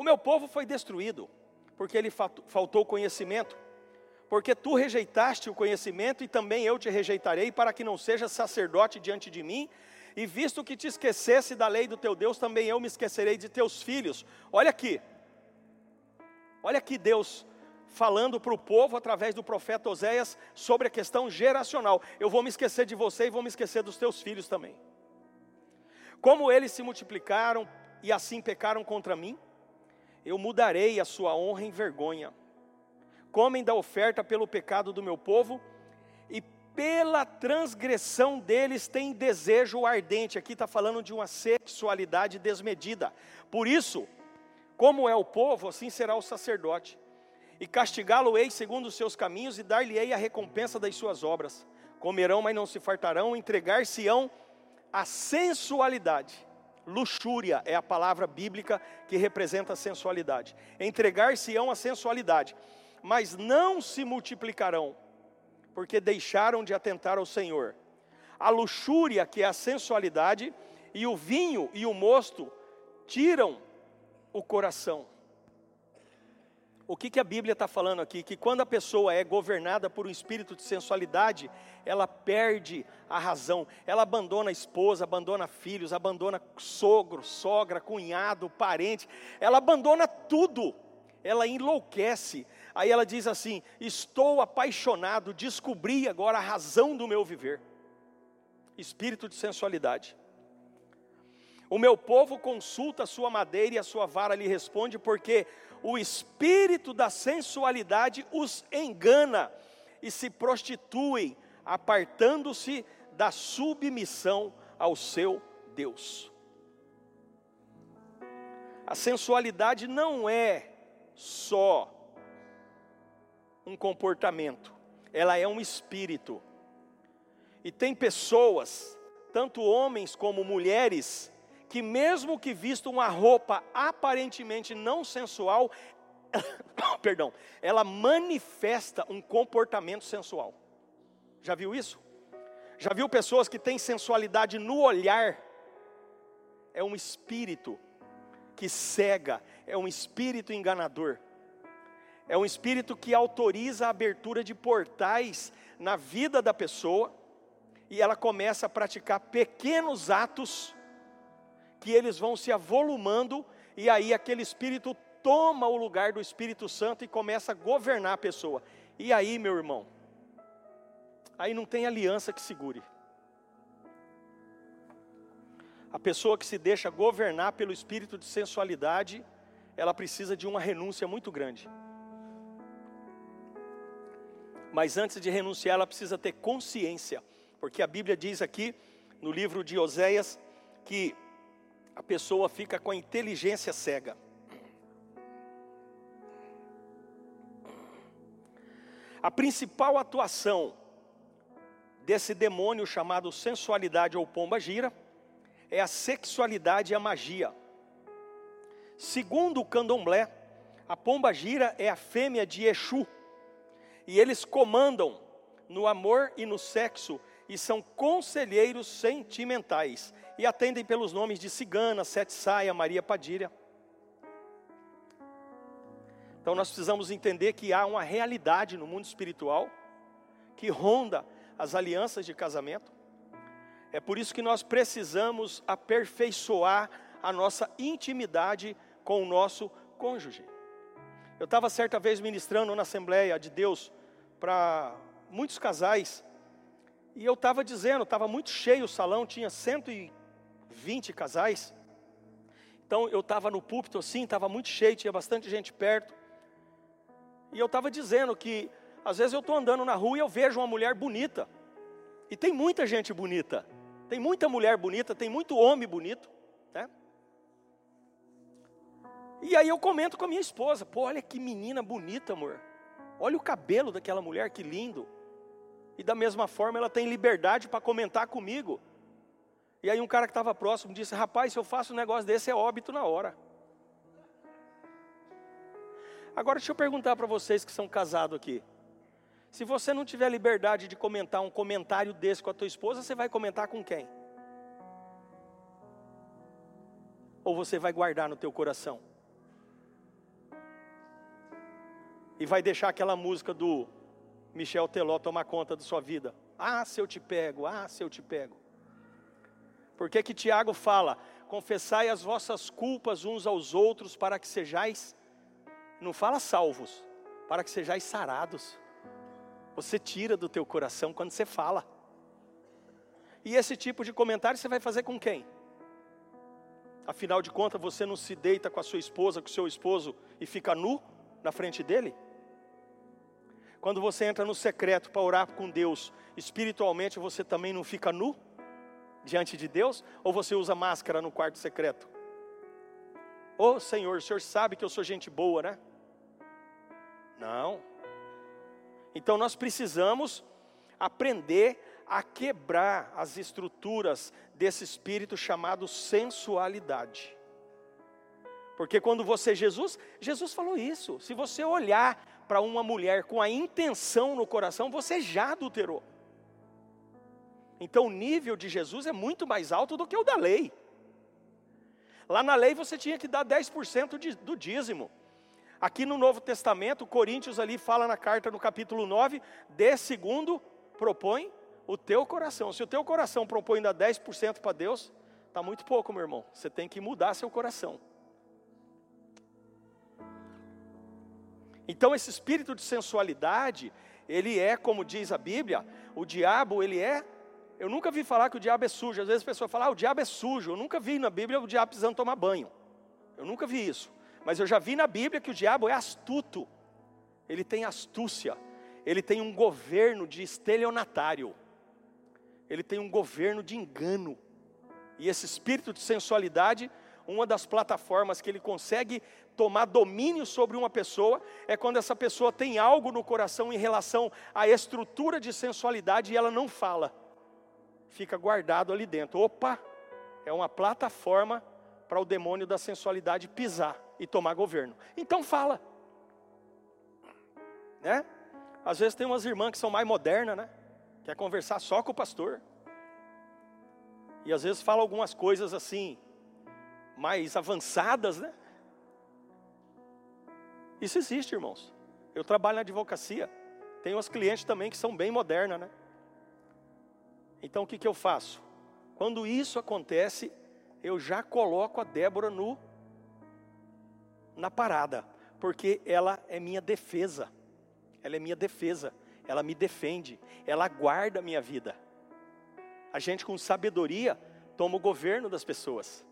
O 0.00 0.02
meu 0.02 0.16
povo 0.16 0.48
foi 0.48 0.64
destruído, 0.64 1.28
porque 1.76 1.94
ele 1.94 2.10
faltou 2.10 2.86
conhecimento. 2.86 3.54
Porque 4.30 4.54
tu 4.54 4.74
rejeitaste 4.74 5.50
o 5.50 5.54
conhecimento, 5.54 6.24
e 6.24 6.28
também 6.28 6.64
eu 6.64 6.78
te 6.78 6.88
rejeitarei, 6.88 7.52
para 7.52 7.70
que 7.70 7.84
não 7.84 7.98
sejas 7.98 8.32
sacerdote 8.32 8.98
diante 8.98 9.28
de 9.28 9.42
mim, 9.42 9.68
e 10.16 10.24
visto 10.24 10.64
que 10.64 10.74
te 10.74 10.86
esquecesse 10.86 11.54
da 11.54 11.68
lei 11.68 11.86
do 11.86 11.98
teu 11.98 12.14
Deus, 12.14 12.38
também 12.38 12.66
eu 12.66 12.80
me 12.80 12.86
esquecerei 12.86 13.36
de 13.36 13.50
teus 13.50 13.82
filhos. 13.82 14.24
Olha 14.50 14.70
aqui, 14.70 15.02
olha 16.62 16.78
aqui 16.78 16.96
Deus 16.96 17.44
falando 17.86 18.40
para 18.40 18.54
o 18.54 18.58
povo 18.58 18.96
através 18.96 19.34
do 19.34 19.44
profeta 19.44 19.90
Oséias 19.90 20.38
sobre 20.54 20.86
a 20.86 20.90
questão 20.90 21.28
geracional. 21.28 22.00
Eu 22.18 22.30
vou 22.30 22.42
me 22.42 22.48
esquecer 22.48 22.86
de 22.86 22.94
você 22.94 23.26
e 23.26 23.30
vou 23.30 23.42
me 23.42 23.48
esquecer 23.48 23.82
dos 23.82 23.98
teus 23.98 24.22
filhos 24.22 24.48
também. 24.48 24.74
Como 26.22 26.50
eles 26.50 26.72
se 26.72 26.82
multiplicaram 26.82 27.68
e 28.02 28.10
assim 28.10 28.40
pecaram 28.40 28.82
contra 28.82 29.14
mim, 29.14 29.38
eu 30.24 30.38
mudarei 30.38 31.00
a 31.00 31.04
sua 31.04 31.34
honra 31.34 31.64
em 31.64 31.70
vergonha. 31.70 32.32
Comem 33.32 33.62
da 33.62 33.74
oferta 33.74 34.24
pelo 34.24 34.46
pecado 34.46 34.92
do 34.92 35.02
meu 35.02 35.16
povo 35.16 35.60
pela 36.74 37.24
transgressão 37.24 38.38
deles 38.38 38.88
tem 38.88 39.12
desejo 39.12 39.84
ardente. 39.84 40.38
Aqui 40.38 40.54
está 40.54 40.66
falando 40.66 41.02
de 41.02 41.12
uma 41.12 41.26
sexualidade 41.26 42.38
desmedida. 42.38 43.12
Por 43.50 43.66
isso, 43.66 44.08
como 44.76 45.08
é 45.08 45.14
o 45.14 45.22
povo, 45.22 45.68
assim 45.68 45.90
será 45.90 46.14
o 46.14 46.22
sacerdote. 46.22 46.98
E 47.60 47.66
castigá-lo-ei 47.66 48.50
segundo 48.50 48.86
os 48.86 48.94
seus 48.94 49.14
caminhos, 49.14 49.58
e 49.58 49.62
dar-lhe-ei 49.62 50.12
a 50.14 50.16
recompensa 50.16 50.80
das 50.80 50.96
suas 50.96 51.22
obras. 51.22 51.66
Comerão, 51.98 52.40
mas 52.40 52.54
não 52.54 52.64
se 52.64 52.80
fartarão, 52.80 53.36
entregar-se-ão 53.36 54.30
à 54.90 55.04
sensualidade. 55.04 56.46
Luxúria 56.90 57.62
é 57.64 57.74
a 57.74 57.82
palavra 57.82 58.26
bíblica 58.26 58.80
que 59.08 59.16
representa 59.16 59.72
a 59.72 59.76
sensualidade. 59.76 60.56
Entregar-se-ão 60.78 61.70
à 61.70 61.74
sensualidade, 61.74 62.54
mas 63.02 63.36
não 63.36 63.80
se 63.80 64.04
multiplicarão 64.04 64.96
porque 65.74 66.00
deixaram 66.00 66.64
de 66.64 66.74
atentar 66.74 67.18
ao 67.18 67.26
Senhor. 67.26 67.74
A 68.38 68.50
luxúria, 68.50 69.24
que 69.26 69.42
é 69.42 69.46
a 69.46 69.52
sensualidade, 69.52 70.52
e 70.92 71.06
o 71.06 71.16
vinho 71.16 71.70
e 71.72 71.86
o 71.86 71.94
mosto 71.94 72.50
tiram 73.06 73.58
o 74.32 74.42
coração. 74.42 75.06
O 76.90 76.96
que, 76.96 77.08
que 77.08 77.20
a 77.20 77.24
Bíblia 77.24 77.52
está 77.52 77.68
falando 77.68 78.02
aqui? 78.02 78.20
Que 78.20 78.36
quando 78.36 78.62
a 78.62 78.66
pessoa 78.66 79.14
é 79.14 79.22
governada 79.22 79.88
por 79.88 80.08
um 80.08 80.10
espírito 80.10 80.56
de 80.56 80.62
sensualidade, 80.62 81.48
ela 81.86 82.04
perde 82.08 82.84
a 83.08 83.16
razão, 83.16 83.64
ela 83.86 84.02
abandona 84.02 84.48
a 84.48 84.52
esposa, 84.52 85.04
abandona 85.04 85.46
filhos, 85.46 85.92
abandona 85.92 86.42
sogro, 86.56 87.22
sogra, 87.22 87.80
cunhado, 87.80 88.50
parente, 88.50 89.08
ela 89.38 89.58
abandona 89.58 90.08
tudo, 90.08 90.74
ela 91.22 91.46
enlouquece, 91.46 92.44
Aí 92.74 92.90
ela 92.90 93.06
diz 93.06 93.28
assim: 93.28 93.62
Estou 93.80 94.40
apaixonado, 94.40 95.32
descobri 95.32 96.08
agora 96.08 96.38
a 96.38 96.40
razão 96.40 96.96
do 96.96 97.06
meu 97.06 97.24
viver. 97.24 97.60
Espírito 98.76 99.28
de 99.28 99.36
sensualidade. 99.36 100.16
O 101.68 101.78
meu 101.78 101.96
povo 101.96 102.36
consulta 102.36 103.04
a 103.04 103.06
sua 103.06 103.30
madeira 103.30 103.76
e 103.76 103.78
a 103.78 103.84
sua 103.84 104.04
vara 104.04 104.34
lhe 104.34 104.48
responde, 104.48 104.98
porque 104.98 105.46
o 105.82 105.96
espírito 105.98 106.92
da 106.92 107.10
sensualidade 107.10 108.26
os 108.32 108.64
engana 108.70 109.50
e 110.02 110.10
se 110.10 110.30
prostituem, 110.30 111.36
apartando-se 111.64 112.84
da 113.12 113.30
submissão 113.30 114.52
ao 114.78 114.96
seu 114.96 115.42
Deus. 115.74 116.30
A 118.86 118.94
sensualidade 118.94 119.86
não 119.86 120.28
é 120.28 120.68
só 121.14 121.94
um 123.64 123.76
comportamento, 123.76 124.74
ela 125.12 125.36
é 125.36 125.46
um 125.46 125.60
espírito. 125.60 126.42
E 127.62 127.70
tem 127.70 127.94
pessoas, 127.94 128.98
tanto 129.32 129.62
homens 129.62 130.16
como 130.16 130.42
mulheres, 130.42 131.30
que 131.70 131.80
mesmo 131.80 132.36
que 132.36 132.52
vistam 132.52 132.90
uma 132.90 133.06
roupa 133.06 133.62
aparentemente 133.72 134.74
não 134.74 135.04
sensual, 135.04 135.70
perdão, 137.00 137.32
ela 137.62 137.84
manifesta 137.84 139.06
um 139.08 139.22
comportamento 139.22 140.02
sensual. 140.02 140.52
Já 141.40 141.54
viu 141.54 141.72
isso? 141.72 142.00
Já 142.76 142.92
viu 142.92 143.08
pessoas 143.08 143.48
que 143.48 143.56
têm 143.56 143.78
sensualidade 143.78 144.58
no 144.58 144.80
olhar? 144.80 145.40
É 146.74 146.82
um 146.82 146.92
espírito 146.92 147.78
que 148.56 148.68
cega, 148.68 149.40
é 149.64 149.78
um 149.78 149.86
espírito 149.86 150.52
enganador. 150.52 151.20
É 152.28 152.36
um 152.36 152.44
espírito 152.44 152.96
que 152.96 153.14
autoriza 153.14 153.86
a 153.86 153.90
abertura 153.90 154.42
de 154.42 154.56
portais 154.56 155.52
na 155.78 155.94
vida 155.94 156.42
da 156.42 156.52
pessoa 156.52 157.14
e 157.88 158.02
ela 158.02 158.16
começa 158.16 158.66
a 158.66 158.68
praticar 158.68 159.20
pequenos 159.20 160.10
atos 160.10 160.74
que 161.80 161.90
eles 161.90 162.18
vão 162.18 162.36
se 162.36 162.52
avolumando 162.52 163.44
e 163.76 163.88
aí 163.88 164.12
aquele 164.12 164.42
espírito 164.42 164.94
toma 165.22 165.66
o 165.66 165.76
lugar 165.76 166.12
do 166.12 166.20
Espírito 166.20 166.68
Santo 166.68 167.04
e 167.04 167.08
começa 167.08 167.52
a 167.52 167.54
governar 167.54 168.14
a 168.14 168.18
pessoa. 168.18 168.62
E 168.98 169.12
aí, 169.12 169.38
meu 169.38 169.56
irmão, 169.56 169.86
aí 171.38 171.54
não 171.54 171.64
tem 171.64 171.86
aliança 171.86 172.32
que 172.32 172.40
segure. 172.40 172.82
A 175.92 175.98
pessoa 175.98 176.38
que 176.38 176.46
se 176.46 176.58
deixa 176.58 176.88
governar 176.88 177.52
pelo 177.52 177.72
espírito 177.72 178.16
de 178.16 178.24
sensualidade, 178.24 179.24
ela 179.76 179.92
precisa 179.92 180.36
de 180.36 180.46
uma 180.46 180.60
renúncia 180.60 181.08
muito 181.08 181.32
grande. 181.32 181.68
Mas 184.72 184.96
antes 184.96 185.20
de 185.20 185.28
renunciar, 185.30 185.74
ela 185.74 185.86
precisa 185.86 186.16
ter 186.16 186.32
consciência, 186.32 187.22
porque 187.58 187.82
a 187.82 187.86
Bíblia 187.86 188.16
diz 188.16 188.40
aqui 188.40 188.74
no 189.20 189.32
livro 189.32 189.64
de 189.64 189.78
Oséias 189.78 190.38
que 190.84 191.16
a 192.00 192.02
pessoa 192.02 192.48
fica 192.48 192.78
com 192.78 192.92
a 192.92 192.96
inteligência 192.96 193.74
cega. 193.74 194.16
A 199.22 199.30
principal 199.30 199.98
atuação 199.98 200.74
desse 202.06 202.32
demônio 202.32 202.86
chamado 202.86 203.30
sensualidade 203.30 204.16
ou 204.16 204.26
pomba 204.26 204.58
gira 204.58 204.90
é 205.70 205.78
a 205.78 205.86
sexualidade 205.86 206.94
e 206.94 206.96
a 206.96 206.98
magia. 206.98 207.52
Segundo 208.96 209.60
o 209.60 209.64
candomblé, 209.66 210.32
a 210.88 210.96
pomba 210.96 211.34
gira 211.34 211.74
é 211.76 211.90
a 211.90 211.96
fêmea 211.96 212.46
de 212.46 212.64
Exu, 212.64 213.06
e 214.06 214.18
eles 214.18 214.46
comandam 214.46 215.20
no 215.68 215.86
amor 215.86 216.32
e 216.34 216.46
no 216.46 216.58
sexo 216.58 217.20
e 217.50 217.58
são 217.58 217.82
conselheiros 217.82 218.86
sentimentais 218.86 220.14
e 220.38 220.46
atendem 220.46 220.84
pelos 220.84 221.12
nomes 221.12 221.36
de 221.36 221.50
Cigana, 221.50 222.04
Sete 222.04 222.32
Saia, 222.32 222.72
Maria 222.72 223.02
Padilha. 223.02 223.50
Então 226.40 226.54
nós 226.54 226.68
precisamos 226.68 227.10
entender 227.10 227.54
que 227.54 227.72
há 227.72 227.84
uma 227.84 228.04
realidade 228.04 228.76
no 228.76 228.86
mundo 228.86 229.04
espiritual 229.04 229.68
que 230.56 230.68
ronda 230.68 231.26
as 231.58 231.74
alianças 231.74 232.24
de 232.24 232.32
casamento. 232.32 232.92
É 233.92 233.98
por 233.98 234.16
isso 234.16 234.32
que 234.32 234.42
nós 234.42 234.62
precisamos 234.62 235.60
aperfeiçoar 235.66 236.88
a 237.20 237.32
nossa 237.32 237.68
intimidade 237.76 238.76
com 239.02 239.24
o 239.24 239.26
nosso 239.26 239.68
cônjuge. 239.98 240.44
Eu 241.40 241.46
estava 241.46 241.68
certa 241.68 241.98
vez 241.98 242.20
ministrando 242.20 242.76
na 242.76 242.82
Assembleia 242.82 243.40
de 243.40 243.50
Deus 243.50 243.92
para 244.38 244.94
muitos 245.28 245.58
casais, 245.58 246.24
e 247.14 247.24
eu 247.24 247.34
estava 247.34 247.64
dizendo, 247.64 248.04
estava 248.04 248.28
muito 248.28 248.50
cheio 248.50 248.84
o 248.84 248.88
salão, 248.88 249.26
tinha 249.26 249.50
120 249.50 251.12
casais. 251.12 251.74
Então 252.86 253.08
eu 253.08 253.20
estava 253.20 253.50
no 253.50 253.60
púlpito 253.60 253.98
assim, 253.98 254.24
estava 254.24 254.48
muito 254.48 254.68
cheio, 254.68 254.96
tinha 254.96 255.12
bastante 255.12 255.48
gente 255.48 255.72
perto. 255.72 256.14
E 257.52 257.58
eu 257.58 257.66
estava 257.66 257.90
dizendo 257.90 258.34
que 258.36 258.70
às 259.04 259.18
vezes 259.18 259.32
eu 259.32 259.40
estou 259.40 259.56
andando 259.56 259.84
na 259.84 259.94
rua 259.94 260.16
e 260.16 260.20
eu 260.20 260.28
vejo 260.28 260.60
uma 260.60 260.66
mulher 260.66 260.94
bonita. 260.94 261.48
E 262.30 262.36
tem 262.36 262.52
muita 262.52 262.86
gente 262.86 263.12
bonita. 263.12 263.66
Tem 264.08 264.18
muita 264.18 264.48
mulher 264.48 264.76
bonita, 264.76 265.14
tem 265.14 265.28
muito 265.28 265.56
homem 265.56 265.88
bonito. 265.88 266.28
Né? 266.74 266.88
E 269.42 269.56
aí 269.56 269.68
eu 269.68 269.78
comento 269.78 270.18
com 270.18 270.24
a 270.24 270.28
minha 270.28 270.40
esposa: 270.40 270.84
pô, 270.84 271.02
olha 271.02 271.22
que 271.22 271.38
menina 271.38 271.82
bonita, 271.82 272.32
amor. 272.32 272.60
Olha 273.18 273.36
o 273.36 273.40
cabelo 273.40 273.92
daquela 273.92 274.20
mulher, 274.20 274.50
que 274.50 274.62
lindo. 274.62 275.06
E 276.00 276.02
da 276.02 276.14
mesma 276.14 276.48
forma 276.48 276.78
ela 276.78 276.88
tem 276.88 277.06
liberdade 277.06 277.68
para 277.68 277.78
comentar 277.78 278.26
comigo. 278.26 278.80
E 279.82 279.90
aí 279.90 280.00
um 280.00 280.06
cara 280.06 280.26
que 280.26 280.30
estava 280.30 280.54
próximo 280.54 280.94
disse: 280.94 281.14
Rapaz, 281.14 281.52
se 281.52 281.58
eu 281.58 281.62
faço 281.62 281.92
um 281.92 281.96
negócio 281.96 282.26
desse 282.26 282.50
é 282.50 282.54
óbito 282.54 282.90
na 282.90 283.04
hora. 283.04 283.36
Agora 286.34 286.58
deixa 286.58 286.72
eu 286.72 286.74
perguntar 286.74 287.16
para 287.16 287.26
vocês 287.26 287.66
que 287.66 287.70
são 287.70 287.86
casados 287.86 288.34
aqui. 288.34 288.62
Se 289.50 289.62
você 289.62 289.92
não 289.92 290.06
tiver 290.06 290.30
liberdade 290.30 290.88
de 290.88 290.96
comentar 290.96 291.42
um 291.42 291.50
comentário 291.50 292.14
desse 292.14 292.42
com 292.42 292.48
a 292.48 292.54
tua 292.54 292.66
esposa, 292.66 293.02
você 293.02 293.14
vai 293.14 293.28
comentar 293.28 293.68
com 293.68 293.84
quem? 293.84 294.08
Ou 297.44 297.54
você 297.54 297.78
vai 297.78 297.92
guardar 297.92 298.26
no 298.26 298.36
teu 298.36 298.50
coração? 298.50 299.00
E 302.38 302.46
vai 302.46 302.62
deixar 302.62 302.88
aquela 302.88 303.14
música 303.14 303.52
do 303.52 303.86
Michel 304.54 304.88
Teló 304.88 305.18
tomar 305.18 305.44
conta 305.44 305.76
da 305.76 305.82
sua 305.82 306.00
vida. 306.00 306.34
Ah, 306.58 306.84
se 306.84 307.00
eu 307.00 307.06
te 307.06 307.20
pego, 307.20 307.66
ah, 307.66 307.88
se 307.88 308.02
eu 308.02 308.10
te 308.10 308.20
pego. 308.20 308.56
Por 309.96 310.08
que 310.08 310.22
que 310.22 310.34
Tiago 310.34 310.72
fala? 310.72 311.18
Confessai 311.46 312.08
as 312.08 312.22
vossas 312.22 312.70
culpas 312.70 313.24
uns 313.24 313.46
aos 313.46 313.74
outros 313.74 314.16
para 314.16 314.38
que 314.38 314.48
sejais 314.48 315.14
não 316.00 316.12
fala 316.12 316.40
salvos, 316.40 317.04
para 317.48 317.62
que 317.62 317.70
sejais 317.70 318.02
sarados. 318.02 318.78
Você 319.76 319.98
tira 319.98 320.36
do 320.36 320.48
teu 320.48 320.64
coração 320.64 321.12
quando 321.12 321.30
você 321.30 321.44
fala. 321.44 321.86
E 323.44 323.56
esse 323.56 323.76
tipo 323.76 324.04
de 324.04 324.12
comentário 324.12 324.58
você 324.58 324.68
vai 324.68 324.80
fazer 324.80 325.02
com 325.02 325.18
quem? 325.18 325.46
Afinal 327.06 327.42
de 327.42 327.50
contas, 327.50 327.80
você 327.80 328.06
não 328.06 328.16
se 328.16 328.36
deita 328.36 328.70
com 328.70 328.80
a 328.80 328.82
sua 328.82 328.98
esposa, 328.98 329.40
com 329.40 329.48
o 329.48 329.50
seu 329.50 329.66
esposo 329.66 330.14
e 330.40 330.46
fica 330.46 330.74
nu 330.74 331.02
na 331.42 331.50
frente 331.50 331.82
dele? 331.82 332.14
Quando 333.80 334.00
você 334.00 334.26
entra 334.26 334.44
no 334.44 334.54
secreto 334.54 335.10
para 335.10 335.22
orar 335.22 335.46
com 335.46 335.70
Deus, 335.70 336.12
espiritualmente 336.36 337.18
você 337.18 337.42
também 337.42 337.72
não 337.72 337.82
fica 337.82 338.12
nu 338.12 338.36
diante 339.24 339.56
de 339.56 339.66
Deus? 339.66 340.04
Ou 340.22 340.32
você 340.32 340.54
usa 340.54 340.74
máscara 340.74 341.22
no 341.22 341.30
quarto 341.30 341.58
secreto? 341.58 342.08
Ô 343.56 343.72
oh, 343.72 343.80
Senhor, 343.80 344.18
o 344.18 344.20
Senhor 344.20 344.40
sabe 344.40 344.76
que 344.76 344.84
eu 344.84 344.88
sou 344.88 345.02
gente 345.02 345.30
boa, 345.30 345.62
né? 345.62 345.78
Não. 347.38 347.80
Então 349.14 349.38
nós 349.38 349.56
precisamos 349.56 350.44
aprender 350.98 351.82
a 352.06 352.22
quebrar 352.22 353.12
as 353.16 353.36
estruturas 353.36 354.32
desse 354.54 354.84
espírito 354.84 355.36
chamado 355.36 355.88
sensualidade. 355.88 357.36
Porque 358.76 359.00
quando 359.00 359.22
você, 359.24 359.54
Jesus, 359.54 359.98
Jesus 360.20 360.54
falou 360.54 360.76
isso. 360.76 361.20
Se 361.20 361.34
você 361.34 361.62
olhar 361.62 362.18
para 362.50 362.60
uma 362.60 362.82
mulher 362.82 363.22
com 363.22 363.40
a 363.40 363.48
intenção 363.48 364.34
no 364.34 364.44
coração, 364.44 364.90
você 364.90 365.20
já 365.20 365.52
adulterou. 365.52 366.02
Então 367.78 368.06
o 368.06 368.10
nível 368.10 368.56
de 368.56 368.68
Jesus 368.68 369.06
é 369.06 369.12
muito 369.12 369.46
mais 369.46 369.70
alto 369.70 369.96
do 369.96 370.04
que 370.04 370.16
o 370.16 370.24
da 370.24 370.34
lei. 370.34 370.72
Lá 372.28 372.42
na 372.42 372.56
lei 372.56 372.74
você 372.74 372.98
tinha 372.98 373.16
que 373.16 373.28
dar 373.28 373.44
10% 373.44 374.18
de, 374.18 374.34
do 374.34 374.56
dízimo. 374.56 375.08
Aqui 375.80 376.04
no 376.04 376.18
Novo 376.18 376.40
Testamento, 376.40 377.06
Coríntios 377.06 377.60
ali 377.60 377.78
fala 377.78 378.08
na 378.08 378.16
carta 378.16 378.50
no 378.50 378.58
capítulo 378.58 379.06
9, 379.06 379.40
de 379.68 379.96
segundo 379.96 380.60
propõe 380.98 381.52
o 381.86 381.96
teu 381.96 382.26
coração. 382.26 382.72
Se 382.72 382.82
o 382.82 382.86
teu 382.88 383.04
coração 383.04 383.46
propõe 383.46 383.76
ainda 383.76 383.94
10% 383.94 384.58
para 384.58 384.72
Deus, 384.72 385.12
está 385.46 385.62
muito 385.62 385.84
pouco, 385.84 386.12
meu 386.12 386.22
irmão. 386.22 386.44
Você 386.52 386.68
tem 386.68 386.88
que 386.88 387.00
mudar 387.00 387.34
seu 387.34 387.48
coração. 387.48 388.00
Então 391.90 392.14
esse 392.14 392.30
espírito 392.30 392.74
de 392.74 392.82
sensualidade, 392.82 393.92
ele 394.28 394.58
é, 394.58 394.76
como 394.76 395.04
diz 395.04 395.32
a 395.32 395.38
Bíblia, 395.38 395.84
o 396.14 396.24
diabo, 396.24 396.82
ele 396.82 396.98
é 396.98 397.24
eu 397.80 397.88
nunca 397.88 398.10
vi 398.10 398.22
falar 398.22 398.50
que 398.50 398.58
o 398.58 398.60
diabo 398.60 398.84
é 398.84 398.88
sujo. 398.88 399.22
Às 399.22 399.26
vezes 399.26 399.42
a 399.42 399.46
pessoa 399.46 399.66
fala, 399.66 399.86
ah, 399.86 399.90
o 399.90 399.94
diabo 399.94 400.20
é 400.20 400.24
sujo. 400.24 400.72
Eu 400.72 400.76
nunca 400.76 401.00
vi 401.00 401.18
na 401.18 401.30
Bíblia 401.30 401.58
o 401.58 401.66
diabo 401.66 401.88
precisando 401.88 402.14
tomar 402.14 402.36
banho. 402.36 402.70
Eu 403.38 403.46
nunca 403.46 403.66
vi 403.66 403.88
isso. 403.88 404.12
Mas 404.44 404.60
eu 404.60 404.66
já 404.66 404.78
vi 404.78 404.94
na 404.94 405.06
Bíblia 405.06 405.40
que 405.40 405.50
o 405.50 405.54
diabo 405.54 405.88
é 405.88 405.92
astuto, 405.94 406.68
ele 407.48 407.64
tem 407.64 407.86
astúcia, 407.86 408.56
ele 409.04 409.22
tem 409.22 409.40
um 409.40 409.52
governo 409.52 410.26
de 410.26 410.42
estelionatário, 410.42 411.54
ele 412.68 412.82
tem 412.82 412.98
um 412.98 413.10
governo 413.10 413.62
de 413.62 413.76
engano. 413.76 414.38
E 415.18 415.28
esse 415.28 415.46
espírito 415.46 415.92
de 415.92 416.00
sensualidade, 416.00 416.90
uma 417.26 417.46
das 417.46 417.66
plataformas 417.66 418.40
que 418.40 418.50
ele 418.50 418.60
consegue 418.60 419.22
tomar 419.56 419.84
domínio 419.84 420.46
sobre 420.46 420.76
uma 420.76 420.88
pessoa 420.88 421.40
é 421.68 421.76
quando 421.76 421.96
essa 421.96 422.16
pessoa 422.16 422.52
tem 422.52 422.78
algo 422.78 423.12
no 423.12 423.22
coração 423.22 423.72
em 423.72 423.76
relação 423.76 424.30
à 424.54 424.66
estrutura 424.66 425.38
de 425.38 425.52
sensualidade 425.52 426.32
e 426.32 426.36
ela 426.36 426.50
não 426.50 426.68
fala, 426.68 427.14
fica 428.08 428.36
guardado 428.36 428.92
ali 428.92 429.06
dentro. 429.06 429.40
Opa, 429.40 429.78
é 430.44 430.52
uma 430.52 430.68
plataforma 430.68 431.62
para 432.08 432.20
o 432.20 432.24
demônio 432.24 432.66
da 432.66 432.78
sensualidade 432.78 433.48
pisar 433.48 433.96
e 434.18 434.26
tomar 434.26 434.54
governo. 434.54 434.96
Então 435.16 435.42
fala. 435.42 435.80
Né? 438.00 438.24
Às 438.84 438.98
vezes 438.98 439.14
tem 439.14 439.26
umas 439.26 439.44
irmãs 439.44 439.70
que 439.70 439.78
são 439.78 439.90
mais 439.90 440.06
modernas, 440.06 440.56
né? 440.56 440.68
Quer 441.22 441.36
conversar 441.36 441.78
só 441.78 442.02
com 442.02 442.12
o 442.12 442.14
pastor. 442.14 442.60
E 444.44 444.52
às 444.52 444.62
vezes 444.62 444.82
fala 444.82 445.02
algumas 445.02 445.34
coisas 445.34 445.74
assim, 445.74 446.18
mais 447.20 447.54
avançadas, 447.54 448.40
né? 448.40 448.50
Isso 451.02 451.18
existe, 451.18 451.54
irmãos. 451.54 451.92
Eu 452.34 452.42
trabalho 452.42 452.76
na 452.76 452.80
advocacia. 452.80 453.50
Tenho 454.02 454.16
umas 454.16 454.30
clientes 454.30 454.64
também 454.64 454.90
que 454.90 454.96
são 454.96 455.14
bem 455.14 455.30
modernas, 455.30 455.78
né? 455.80 455.90
Então 457.62 457.82
o 457.82 457.86
que, 457.86 457.98
que 457.98 458.08
eu 458.08 458.14
faço? 458.14 458.62
Quando 459.16 459.46
isso 459.46 459.78
acontece, 459.78 460.50
eu 461.02 461.20
já 461.20 461.42
coloco 461.42 462.00
a 462.00 462.04
Débora 462.04 462.48
no 462.48 462.78
na 464.56 464.70
parada, 464.70 465.22
porque 465.58 466.00
ela 466.06 466.42
é 466.48 466.58
minha 466.58 466.80
defesa. 466.80 467.52
Ela 468.22 468.36
é 468.36 468.38
minha 468.38 468.56
defesa. 468.56 469.12
Ela 469.46 469.62
me 469.62 469.74
defende. 469.74 470.40
Ela 470.66 470.88
guarda 470.88 471.40
a 471.40 471.42
minha 471.42 471.60
vida. 471.60 471.94
A 473.12 473.18
gente 473.18 473.44
com 473.44 473.58
sabedoria 473.58 474.40
toma 474.74 474.96
o 474.96 475.00
governo 475.00 475.50
das 475.50 475.64
pessoas. 475.64 476.24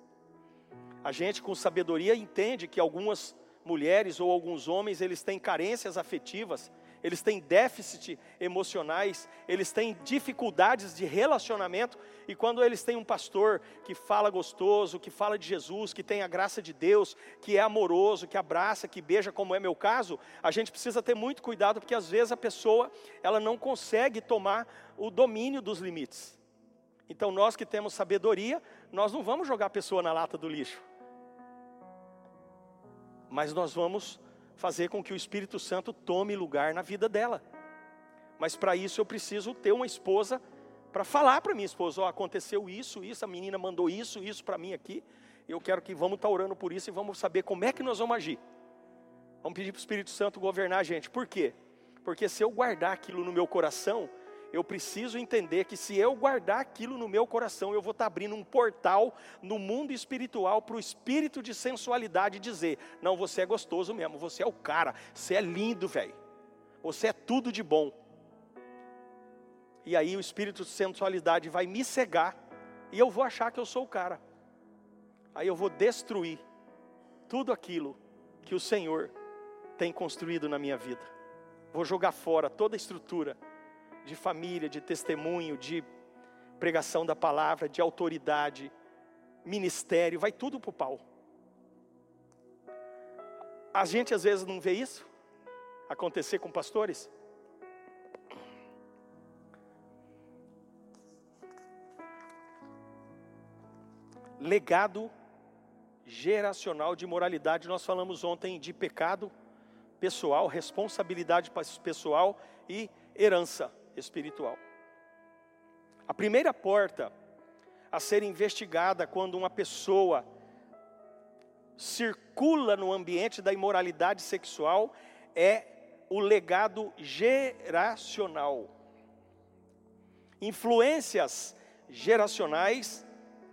A 1.04 1.12
gente 1.12 1.42
com 1.42 1.54
sabedoria 1.54 2.14
entende 2.14 2.66
que 2.66 2.80
algumas 2.80 3.34
mulheres 3.64 4.18
ou 4.18 4.30
alguns 4.30 4.66
homens, 4.66 5.00
eles 5.00 5.22
têm 5.22 5.38
carências 5.38 5.98
afetivas, 5.98 6.72
eles 7.02 7.22
têm 7.22 7.38
déficit 7.38 8.18
emocionais, 8.40 9.28
eles 9.46 9.70
têm 9.70 9.96
dificuldades 10.02 10.96
de 10.96 11.04
relacionamento, 11.04 11.98
e 12.26 12.34
quando 12.34 12.64
eles 12.64 12.82
têm 12.82 12.96
um 12.96 13.04
pastor 13.04 13.60
que 13.84 13.94
fala 13.94 14.30
gostoso, 14.30 14.98
que 14.98 15.10
fala 15.10 15.38
de 15.38 15.46
Jesus, 15.46 15.92
que 15.92 16.02
tem 16.02 16.22
a 16.22 16.28
graça 16.28 16.60
de 16.60 16.72
Deus, 16.72 17.16
que 17.40 17.56
é 17.56 17.60
amoroso, 17.60 18.26
que 18.26 18.36
abraça, 18.36 18.88
que 18.88 19.00
beija, 19.00 19.30
como 19.30 19.54
é 19.54 19.60
meu 19.60 19.74
caso, 19.74 20.18
a 20.42 20.50
gente 20.50 20.72
precisa 20.72 21.02
ter 21.02 21.14
muito 21.14 21.42
cuidado, 21.42 21.80
porque 21.80 21.94
às 21.94 22.10
vezes 22.10 22.32
a 22.32 22.36
pessoa, 22.36 22.90
ela 23.22 23.38
não 23.38 23.56
consegue 23.56 24.20
tomar 24.20 24.66
o 24.96 25.10
domínio 25.10 25.62
dos 25.62 25.78
limites. 25.78 26.36
Então 27.08 27.30
nós 27.30 27.54
que 27.54 27.64
temos 27.64 27.94
sabedoria, 27.94 28.60
nós 28.90 29.12
não 29.12 29.22
vamos 29.22 29.46
jogar 29.46 29.66
a 29.66 29.70
pessoa 29.70 30.02
na 30.02 30.12
lata 30.12 30.36
do 30.36 30.48
lixo. 30.48 30.87
Mas 33.30 33.52
nós 33.52 33.74
vamos 33.74 34.20
fazer 34.56 34.88
com 34.88 35.02
que 35.02 35.12
o 35.12 35.16
Espírito 35.16 35.58
Santo 35.58 35.92
tome 35.92 36.34
lugar 36.34 36.74
na 36.74 36.82
vida 36.82 37.08
dela. 37.08 37.42
Mas 38.38 38.56
para 38.56 38.74
isso 38.76 39.00
eu 39.00 39.06
preciso 39.06 39.54
ter 39.54 39.72
uma 39.72 39.86
esposa 39.86 40.40
para 40.92 41.04
falar 41.04 41.40
para 41.40 41.54
minha 41.54 41.66
esposa, 41.66 42.00
oh, 42.00 42.04
aconteceu 42.06 42.68
isso, 42.68 43.04
isso, 43.04 43.24
a 43.24 43.28
menina 43.28 43.58
mandou 43.58 43.90
isso, 43.90 44.22
isso 44.22 44.42
para 44.42 44.56
mim 44.56 44.72
aqui. 44.72 45.02
Eu 45.48 45.60
quero 45.60 45.80
que 45.80 45.94
vamos 45.94 46.16
estar 46.16 46.28
tá 46.28 46.34
orando 46.34 46.56
por 46.56 46.72
isso 46.72 46.90
e 46.90 46.92
vamos 46.92 47.18
saber 47.18 47.42
como 47.42 47.64
é 47.64 47.72
que 47.72 47.82
nós 47.82 47.98
vamos 47.98 48.16
agir. 48.16 48.38
Vamos 49.42 49.56
pedir 49.56 49.72
para 49.72 49.78
o 49.78 49.80
Espírito 49.80 50.10
Santo 50.10 50.40
governar 50.40 50.80
a 50.80 50.82
gente. 50.82 51.08
Por 51.08 51.26
quê? 51.26 51.54
Porque 52.04 52.28
se 52.28 52.42
eu 52.42 52.50
guardar 52.50 52.92
aquilo 52.92 53.24
no 53.24 53.32
meu 53.32 53.46
coração, 53.46 54.08
eu 54.52 54.64
preciso 54.64 55.18
entender 55.18 55.64
que 55.64 55.76
se 55.76 55.96
eu 55.98 56.14
guardar 56.14 56.60
aquilo 56.60 56.96
no 56.96 57.08
meu 57.08 57.26
coração, 57.26 57.74
eu 57.74 57.82
vou 57.82 57.90
estar 57.90 58.06
abrindo 58.06 58.34
um 58.34 58.42
portal 58.42 59.14
no 59.42 59.58
mundo 59.58 59.92
espiritual 59.92 60.62
para 60.62 60.76
o 60.76 60.80
espírito 60.80 61.42
de 61.42 61.54
sensualidade 61.54 62.38
dizer: 62.38 62.78
não, 63.02 63.16
você 63.16 63.42
é 63.42 63.46
gostoso 63.46 63.92
mesmo, 63.92 64.18
você 64.18 64.42
é 64.42 64.46
o 64.46 64.52
cara, 64.52 64.94
você 65.12 65.34
é 65.34 65.40
lindo, 65.40 65.86
velho, 65.86 66.14
você 66.82 67.08
é 67.08 67.12
tudo 67.12 67.52
de 67.52 67.62
bom. 67.62 67.92
E 69.84 69.96
aí 69.96 70.16
o 70.16 70.20
espírito 70.20 70.64
de 70.64 70.70
sensualidade 70.70 71.48
vai 71.48 71.66
me 71.66 71.84
cegar 71.84 72.36
e 72.90 72.98
eu 72.98 73.10
vou 73.10 73.24
achar 73.24 73.50
que 73.50 73.60
eu 73.60 73.66
sou 73.66 73.84
o 73.84 73.88
cara. 73.88 74.20
Aí 75.34 75.46
eu 75.46 75.54
vou 75.54 75.68
destruir 75.68 76.38
tudo 77.28 77.52
aquilo 77.52 77.96
que 78.42 78.54
o 78.54 78.60
Senhor 78.60 79.10
tem 79.76 79.92
construído 79.92 80.48
na 80.48 80.58
minha 80.58 80.76
vida. 80.76 81.00
Vou 81.72 81.84
jogar 81.84 82.12
fora 82.12 82.48
toda 82.48 82.74
a 82.74 82.78
estrutura 82.78 83.36
de 84.04 84.14
família, 84.14 84.68
de 84.68 84.80
testemunho, 84.80 85.56
de 85.56 85.84
pregação 86.58 87.06
da 87.06 87.14
palavra, 87.14 87.68
de 87.68 87.80
autoridade, 87.80 88.72
ministério, 89.44 90.18
vai 90.18 90.32
tudo 90.32 90.58
para 90.60 90.70
o 90.70 90.72
pau. 90.72 91.00
A 93.72 93.84
gente 93.84 94.12
às 94.12 94.24
vezes 94.24 94.44
não 94.44 94.60
vê 94.60 94.72
isso 94.72 95.06
acontecer 95.88 96.38
com 96.38 96.50
pastores. 96.50 97.10
Legado 104.40 105.10
geracional 106.04 106.96
de 106.96 107.06
moralidade, 107.06 107.68
nós 107.68 107.84
falamos 107.84 108.24
ontem 108.24 108.58
de 108.58 108.72
pecado 108.72 109.30
pessoal, 110.00 110.46
responsabilidade 110.46 111.50
pessoal 111.82 112.38
e 112.68 112.88
herança 113.16 113.70
espiritual. 113.98 114.56
A 116.06 116.14
primeira 116.14 116.54
porta 116.54 117.12
a 117.90 118.00
ser 118.00 118.22
investigada 118.22 119.06
quando 119.06 119.36
uma 119.36 119.50
pessoa 119.50 120.24
circula 121.76 122.76
no 122.76 122.92
ambiente 122.92 123.40
da 123.40 123.52
imoralidade 123.52 124.22
sexual 124.22 124.92
é 125.34 125.64
o 126.10 126.18
legado 126.18 126.92
geracional. 126.96 128.68
Influências 130.40 131.54
geracionais 131.88 133.06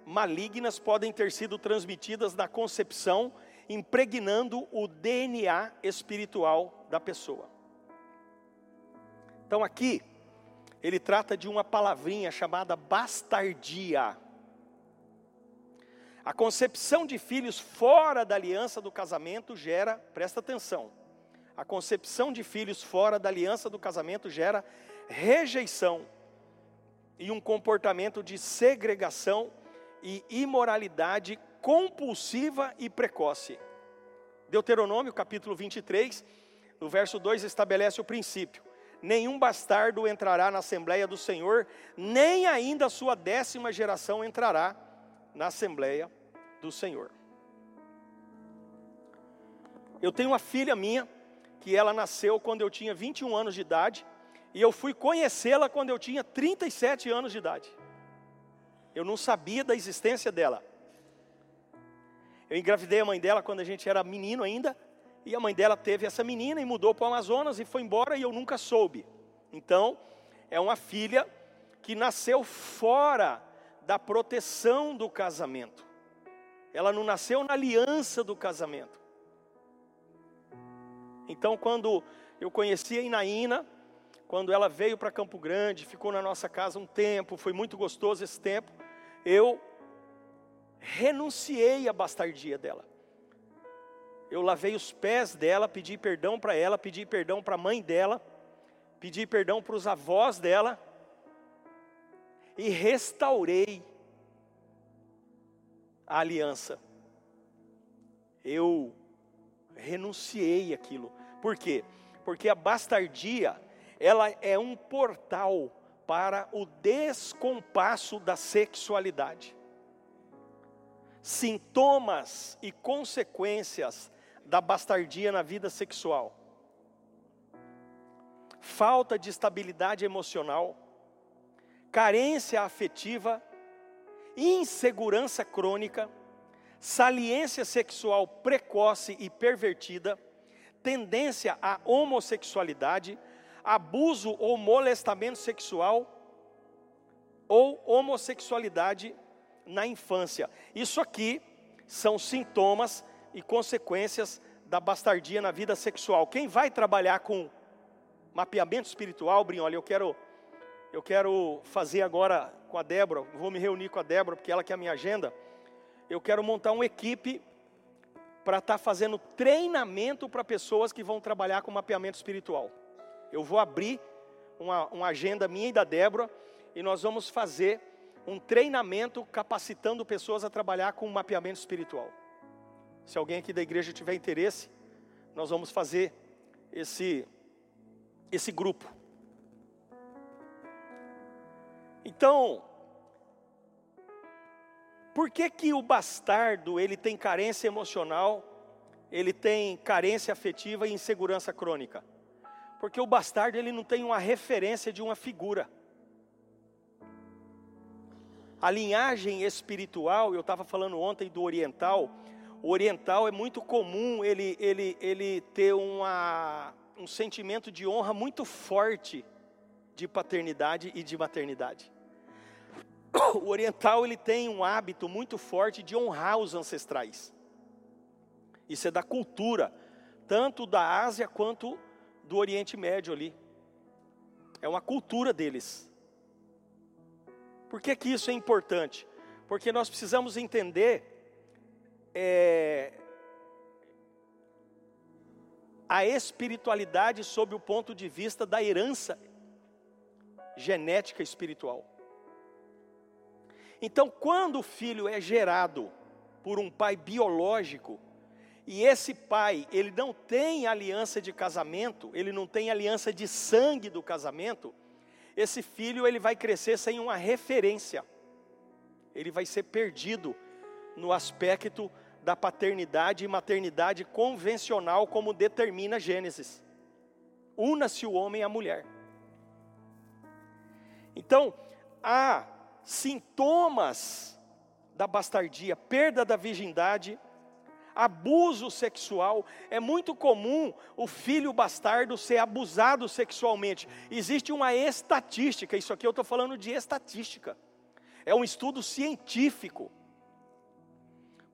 malignas 0.05 0.77
podem 0.79 1.11
ter 1.11 1.31
sido 1.31 1.57
transmitidas 1.57 2.35
na 2.35 2.47
concepção, 2.47 3.33
impregnando 3.67 4.67
o 4.71 4.87
DNA 4.87 5.71
espiritual 5.81 6.85
da 6.89 6.99
pessoa. 6.99 7.49
Então, 9.47 9.63
aqui, 9.63 10.01
ele 10.85 10.99
trata 10.99 11.35
de 11.35 11.49
uma 11.49 11.63
palavrinha 11.63 12.29
chamada 12.29 12.75
bastardia. 12.75 14.15
A 16.23 16.31
concepção 16.31 17.07
de 17.07 17.17
filhos 17.17 17.59
fora 17.59 18.23
da 18.23 18.35
aliança 18.35 18.79
do 18.79 18.91
casamento 18.91 19.55
gera, 19.55 19.97
presta 20.13 20.41
atenção, 20.41 20.91
a 21.57 21.65
concepção 21.65 22.31
de 22.31 22.43
filhos 22.43 22.83
fora 22.83 23.17
da 23.17 23.29
aliança 23.29 23.67
do 23.67 23.79
casamento 23.79 24.29
gera 24.29 24.63
rejeição 25.07 26.05
e 27.17 27.31
um 27.31 27.41
comportamento 27.41 28.21
de 28.21 28.37
segregação 28.37 29.51
e 30.03 30.23
imoralidade 30.29 31.39
compulsiva 31.61 32.75
e 32.77 32.91
precoce. 32.91 33.57
Deuteronômio 34.49 35.11
capítulo 35.11 35.55
23, 35.55 36.23
no 36.79 36.87
verso 36.87 37.17
2 37.17 37.43
estabelece 37.43 37.99
o 37.99 38.03
princípio: 38.03 38.64
nenhum 39.05 39.37
bastardo 39.37 40.07
entrará 40.07 40.49
na 40.49 40.59
Assembleia 40.59 41.07
do 41.07 41.15
Senhor, 41.15 41.67
nem 41.95 42.47
ainda 42.47 42.87
a 42.87 42.89
sua 42.89 43.15
décima 43.15 43.71
geração 43.71 44.25
entrará 44.25 44.75
na 45.33 45.47
Assembleia 45.47 46.11
do 46.61 46.71
Senhor. 46.71 47.11
Eu 50.01 50.11
tenho 50.11 50.29
uma 50.29 50.39
filha 50.39 50.75
minha, 50.75 51.07
que 51.61 51.75
ela 51.75 51.93
nasceu 51.93 52.39
quando 52.39 52.61
eu 52.61 52.69
tinha 52.69 52.93
21 52.93 53.35
anos 53.35 53.53
de 53.53 53.61
idade, 53.61 54.05
e 54.53 54.61
eu 54.61 54.71
fui 54.71 54.93
conhecê-la 54.93 55.69
quando 55.69 55.89
eu 55.89 55.99
tinha 55.99 56.23
37 56.23 57.09
anos 57.09 57.31
de 57.31 57.37
idade. 57.37 57.69
Eu 58.93 59.05
não 59.05 59.17
sabia 59.17 59.63
da 59.63 59.75
existência 59.75 60.31
dela. 60.31 60.63
Eu 62.49 62.57
engravidei 62.57 62.99
a 63.01 63.05
mãe 63.05 63.19
dela 63.19 63.43
quando 63.43 63.59
a 63.59 63.63
gente 63.63 63.87
era 63.87 64.03
menino 64.03 64.43
ainda, 64.43 64.75
e 65.25 65.35
a 65.35 65.39
mãe 65.39 65.55
dela 65.55 65.75
teve 65.75 66.05
essa 66.05 66.23
menina 66.23 66.61
e 66.61 66.65
mudou 66.65 66.93
para 66.93 67.05
o 67.05 67.07
Amazonas 67.07 67.59
e 67.59 67.65
foi 67.65 67.81
embora 67.81 68.15
e 68.15 68.21
eu 68.21 68.31
nunca 68.31 68.57
soube. 68.57 69.03
Então, 69.51 69.97
é 70.51 70.59
uma 70.59 70.75
filha 70.75 71.27
que 71.81 71.95
nasceu 71.95 72.43
fora 72.43 73.41
da 73.81 73.97
proteção 73.97 74.95
do 74.95 75.09
casamento. 75.09 75.83
Ela 76.71 76.93
não 76.93 77.03
nasceu 77.03 77.43
na 77.43 77.53
aliança 77.53 78.23
do 78.23 78.35
casamento. 78.35 78.99
Então, 81.27 81.57
quando 81.57 82.03
eu 82.39 82.51
conheci 82.51 82.99
a 82.99 83.01
Inaína, 83.01 83.65
quando 84.27 84.53
ela 84.53 84.69
veio 84.69 84.97
para 84.97 85.11
Campo 85.11 85.39
Grande, 85.39 85.85
ficou 85.85 86.11
na 86.11 86.21
nossa 86.21 86.47
casa 86.47 86.77
um 86.77 86.85
tempo, 86.85 87.35
foi 87.35 87.53
muito 87.53 87.75
gostoso 87.77 88.23
esse 88.23 88.39
tempo, 88.39 88.71
eu 89.25 89.59
renunciei 90.79 91.89
à 91.89 91.93
bastardia 91.93 92.59
dela 92.59 92.85
eu 94.35 94.41
lavei 94.41 94.75
os 94.75 94.91
pés 94.91 95.33
dela, 95.33 95.65
pedi 95.65 95.97
perdão 95.97 96.37
para 96.37 96.53
ela, 96.53 96.77
pedi 96.77 97.05
perdão 97.05 97.41
para 97.41 97.55
a 97.55 97.57
mãe 97.57 97.81
dela, 97.81 98.21
pedi 98.99 99.25
perdão 99.25 99.63
para 99.63 99.75
os 99.75 99.87
avós 99.87 100.39
dela 100.39 100.77
e 102.57 102.67
restaurei 102.67 103.81
a 106.05 106.19
aliança. 106.19 106.77
Eu 108.43 108.93
renunciei 109.73 110.73
aquilo. 110.73 111.13
Por 111.41 111.55
quê? 111.55 111.85
Porque 112.25 112.49
a 112.49 112.55
bastardia, 112.55 113.55
ela 113.97 114.29
é 114.41 114.59
um 114.59 114.75
portal 114.75 115.71
para 116.05 116.49
o 116.51 116.65
descompasso 116.65 118.19
da 118.19 118.35
sexualidade. 118.35 119.55
Sintomas 121.21 122.57
e 122.61 122.73
consequências 122.73 124.11
da 124.45 124.61
bastardia 124.61 125.31
na 125.31 125.41
vida 125.41 125.69
sexual, 125.69 126.37
falta 128.59 129.17
de 129.17 129.29
estabilidade 129.29 130.05
emocional, 130.05 130.77
carência 131.91 132.61
afetiva, 132.61 133.41
insegurança 134.37 135.43
crônica, 135.43 136.09
saliência 136.79 137.65
sexual 137.65 138.27
precoce 138.27 139.15
e 139.19 139.29
pervertida, 139.29 140.19
tendência 140.83 141.57
à 141.61 141.79
homossexualidade, 141.83 143.17
abuso 143.63 144.35
ou 144.39 144.57
molestamento 144.57 145.39
sexual 145.39 146.11
ou 147.47 147.81
homossexualidade 147.85 149.15
na 149.65 149.87
infância. 149.87 150.49
Isso 150.75 151.01
aqui 151.01 151.41
são 151.87 152.19
sintomas 152.19 153.03
e 153.35 153.41
consequências 153.41 154.41
da 154.65 154.79
bastardia 154.79 155.41
na 155.41 155.51
vida 155.51 155.75
sexual. 155.75 156.25
Quem 156.25 156.47
vai 156.47 156.71
trabalhar 156.71 157.19
com 157.19 157.49
mapeamento 158.33 158.87
espiritual, 158.87 159.43
Brinholi, 159.43 159.75
eu 159.75 159.83
quero 159.83 160.15
eu 160.93 161.03
quero 161.03 161.59
fazer 161.65 162.01
agora 162.01 162.53
com 162.69 162.77
a 162.77 162.81
Débora, 162.81 163.21
vou 163.33 163.51
me 163.51 163.59
reunir 163.59 163.89
com 163.89 163.99
a 163.99 164.03
Débora, 164.03 164.37
porque 164.37 164.49
ela 164.49 164.63
que 164.63 164.71
é 164.71 164.75
a 164.75 164.77
minha 164.77 164.93
agenda. 164.93 165.33
Eu 166.09 166.21
quero 166.21 166.41
montar 166.41 166.71
uma 166.71 166.85
equipe 166.85 167.41
para 168.45 168.59
estar 168.59 168.75
tá 168.75 168.77
fazendo 168.77 169.17
treinamento 169.17 170.29
para 170.29 170.41
pessoas 170.41 170.93
que 170.93 171.03
vão 171.03 171.19
trabalhar 171.19 171.63
com 171.63 171.71
mapeamento 171.71 172.15
espiritual. 172.15 172.71
Eu 173.29 173.43
vou 173.43 173.59
abrir 173.59 173.99
uma, 174.57 174.87
uma 174.87 175.07
agenda 175.07 175.49
minha 175.49 175.67
e 175.67 175.73
da 175.73 175.83
Débora 175.83 176.29
e 176.73 176.81
nós 176.81 177.01
vamos 177.01 177.27
fazer 177.27 177.81
um 178.25 178.39
treinamento 178.39 179.25
capacitando 179.25 180.05
pessoas 180.05 180.45
a 180.45 180.49
trabalhar 180.49 180.93
com 180.93 181.09
mapeamento 181.09 181.59
espiritual. 181.59 182.09
Se 183.05 183.17
alguém 183.17 183.37
aqui 183.37 183.53
da 183.53 183.61
igreja 183.61 183.93
tiver 183.93 184.13
interesse, 184.13 184.69
nós 185.35 185.49
vamos 185.49 185.69
fazer 185.69 186.13
esse, 186.71 187.27
esse 188.31 188.51
grupo. 188.51 188.91
Então, 192.03 192.63
por 195.13 195.29
que 195.29 195.49
que 195.49 195.73
o 195.73 195.81
bastardo, 195.81 196.79
ele 196.79 196.97
tem 196.97 197.15
carência 197.15 197.67
emocional, 197.67 198.43
ele 199.11 199.31
tem 199.31 199.77
carência 199.77 200.31
afetiva 200.31 200.87
e 200.87 200.93
insegurança 200.93 201.53
crônica? 201.53 202.03
Porque 202.79 202.99
o 202.99 203.07
bastardo, 203.07 203.57
ele 203.57 203.71
não 203.71 203.83
tem 203.83 204.03
uma 204.03 204.17
referência 204.17 204.91
de 204.91 205.01
uma 205.01 205.15
figura. 205.15 205.69
A 208.61 208.71
linhagem 208.71 209.43
espiritual, 209.43 210.33
eu 210.33 210.41
estava 210.41 210.63
falando 210.63 210.99
ontem 210.99 211.29
do 211.29 211.41
oriental, 211.41 212.09
oriental 212.69 213.27
é 213.27 213.31
muito 213.31 213.61
comum 213.61 214.23
ele, 214.23 214.57
ele, 214.59 214.97
ele 214.99 215.41
ter 215.53 215.73
uma, 215.73 216.73
um 216.97 217.05
sentimento 217.05 217.71
de 217.71 217.87
honra 217.87 218.13
muito 218.13 218.43
forte 218.43 219.25
de 219.95 220.07
paternidade 220.07 220.91
e 220.95 221.03
de 221.03 221.17
maternidade. 221.17 221.91
O 223.35 223.49
oriental 223.49 224.05
ele 224.05 224.17
tem 224.17 224.49
um 224.49 224.63
hábito 224.63 225.07
muito 225.07 225.37
forte 225.37 225.81
de 225.81 225.95
honrar 225.95 226.37
os 226.37 226.53
ancestrais. 226.53 227.33
Isso 228.67 228.87
é 228.87 228.91
da 228.91 229.03
cultura, 229.03 229.73
tanto 230.27 230.65
da 230.65 231.03
Ásia 231.03 231.27
quanto 231.27 231.79
do 232.23 232.37
Oriente 232.37 232.75
Médio 232.75 233.13
ali. 233.13 233.33
É 234.61 234.67
uma 234.67 234.81
cultura 234.81 235.31
deles. 235.31 235.89
Por 237.69 237.79
que, 237.79 237.95
que 237.95 238.09
isso 238.09 238.29
é 238.29 238.33
importante? 238.33 239.07
Porque 239.47 239.71
nós 239.71 239.87
precisamos 239.87 240.35
entender 240.35 241.14
é, 242.15 242.93
a 245.87 246.05
espiritualidade 246.05 247.23
sob 247.23 247.53
o 247.53 247.59
ponto 247.59 247.93
de 247.93 248.07
vista 248.07 248.45
da 248.45 248.63
herança 248.63 249.19
genética 250.55 251.21
espiritual. 251.21 251.85
Então, 253.81 254.09
quando 254.09 254.59
o 254.59 254.63
filho 254.63 255.07
é 255.07 255.19
gerado 255.19 255.91
por 256.41 256.57
um 256.57 256.71
pai 256.71 256.95
biológico, 256.95 257.99
e 258.65 258.83
esse 258.83 259.13
pai, 259.13 259.67
ele 259.71 259.91
não 259.91 260.13
tem 260.13 260.65
aliança 260.65 261.21
de 261.21 261.31
casamento, 261.31 262.09
ele 262.13 262.31
não 262.31 262.47
tem 262.47 262.71
aliança 262.71 263.13
de 263.13 263.27
sangue 263.27 263.89
do 263.89 264.01
casamento, 264.01 264.73
esse 265.37 265.61
filho 265.61 266.07
ele 266.07 266.17
vai 266.17 266.35
crescer 266.35 266.77
sem 266.77 266.99
uma 266.99 267.15
referência. 267.15 268.03
Ele 269.13 269.29
vai 269.29 269.45
ser 269.45 269.63
perdido 269.63 270.35
no 270.95 271.11
aspecto 271.11 271.91
da 272.25 272.35
paternidade 272.35 273.23
e 273.23 273.27
maternidade 273.27 274.03
convencional, 274.03 275.05
como 275.05 275.31
determina 275.31 275.99
Gênesis. 275.99 276.61
Una-se 277.55 278.05
o 278.05 278.13
homem 278.13 278.41
à 278.41 278.49
mulher. 278.49 278.83
Então, 281.15 281.53
há 282.03 282.47
sintomas 282.83 284.37
da 284.95 285.05
bastardia, 285.05 285.75
perda 285.75 286.25
da 286.25 286.35
virgindade, 286.35 287.19
abuso 287.93 288.71
sexual. 288.71 289.45
É 289.69 289.79
muito 289.79 290.15
comum 290.15 290.73
o 290.97 291.05
filho 291.05 291.53
bastardo 291.53 292.17
ser 292.17 292.39
abusado 292.39 293.07
sexualmente. 293.07 293.87
Existe 294.09 294.51
uma 294.51 294.73
estatística, 294.73 295.77
isso 295.77 295.93
aqui 295.93 296.07
eu 296.07 296.09
estou 296.09 296.25
falando 296.25 296.57
de 296.57 296.71
estatística. 296.71 297.55
É 298.25 298.33
um 298.33 298.43
estudo 298.43 298.81
científico 298.81 299.91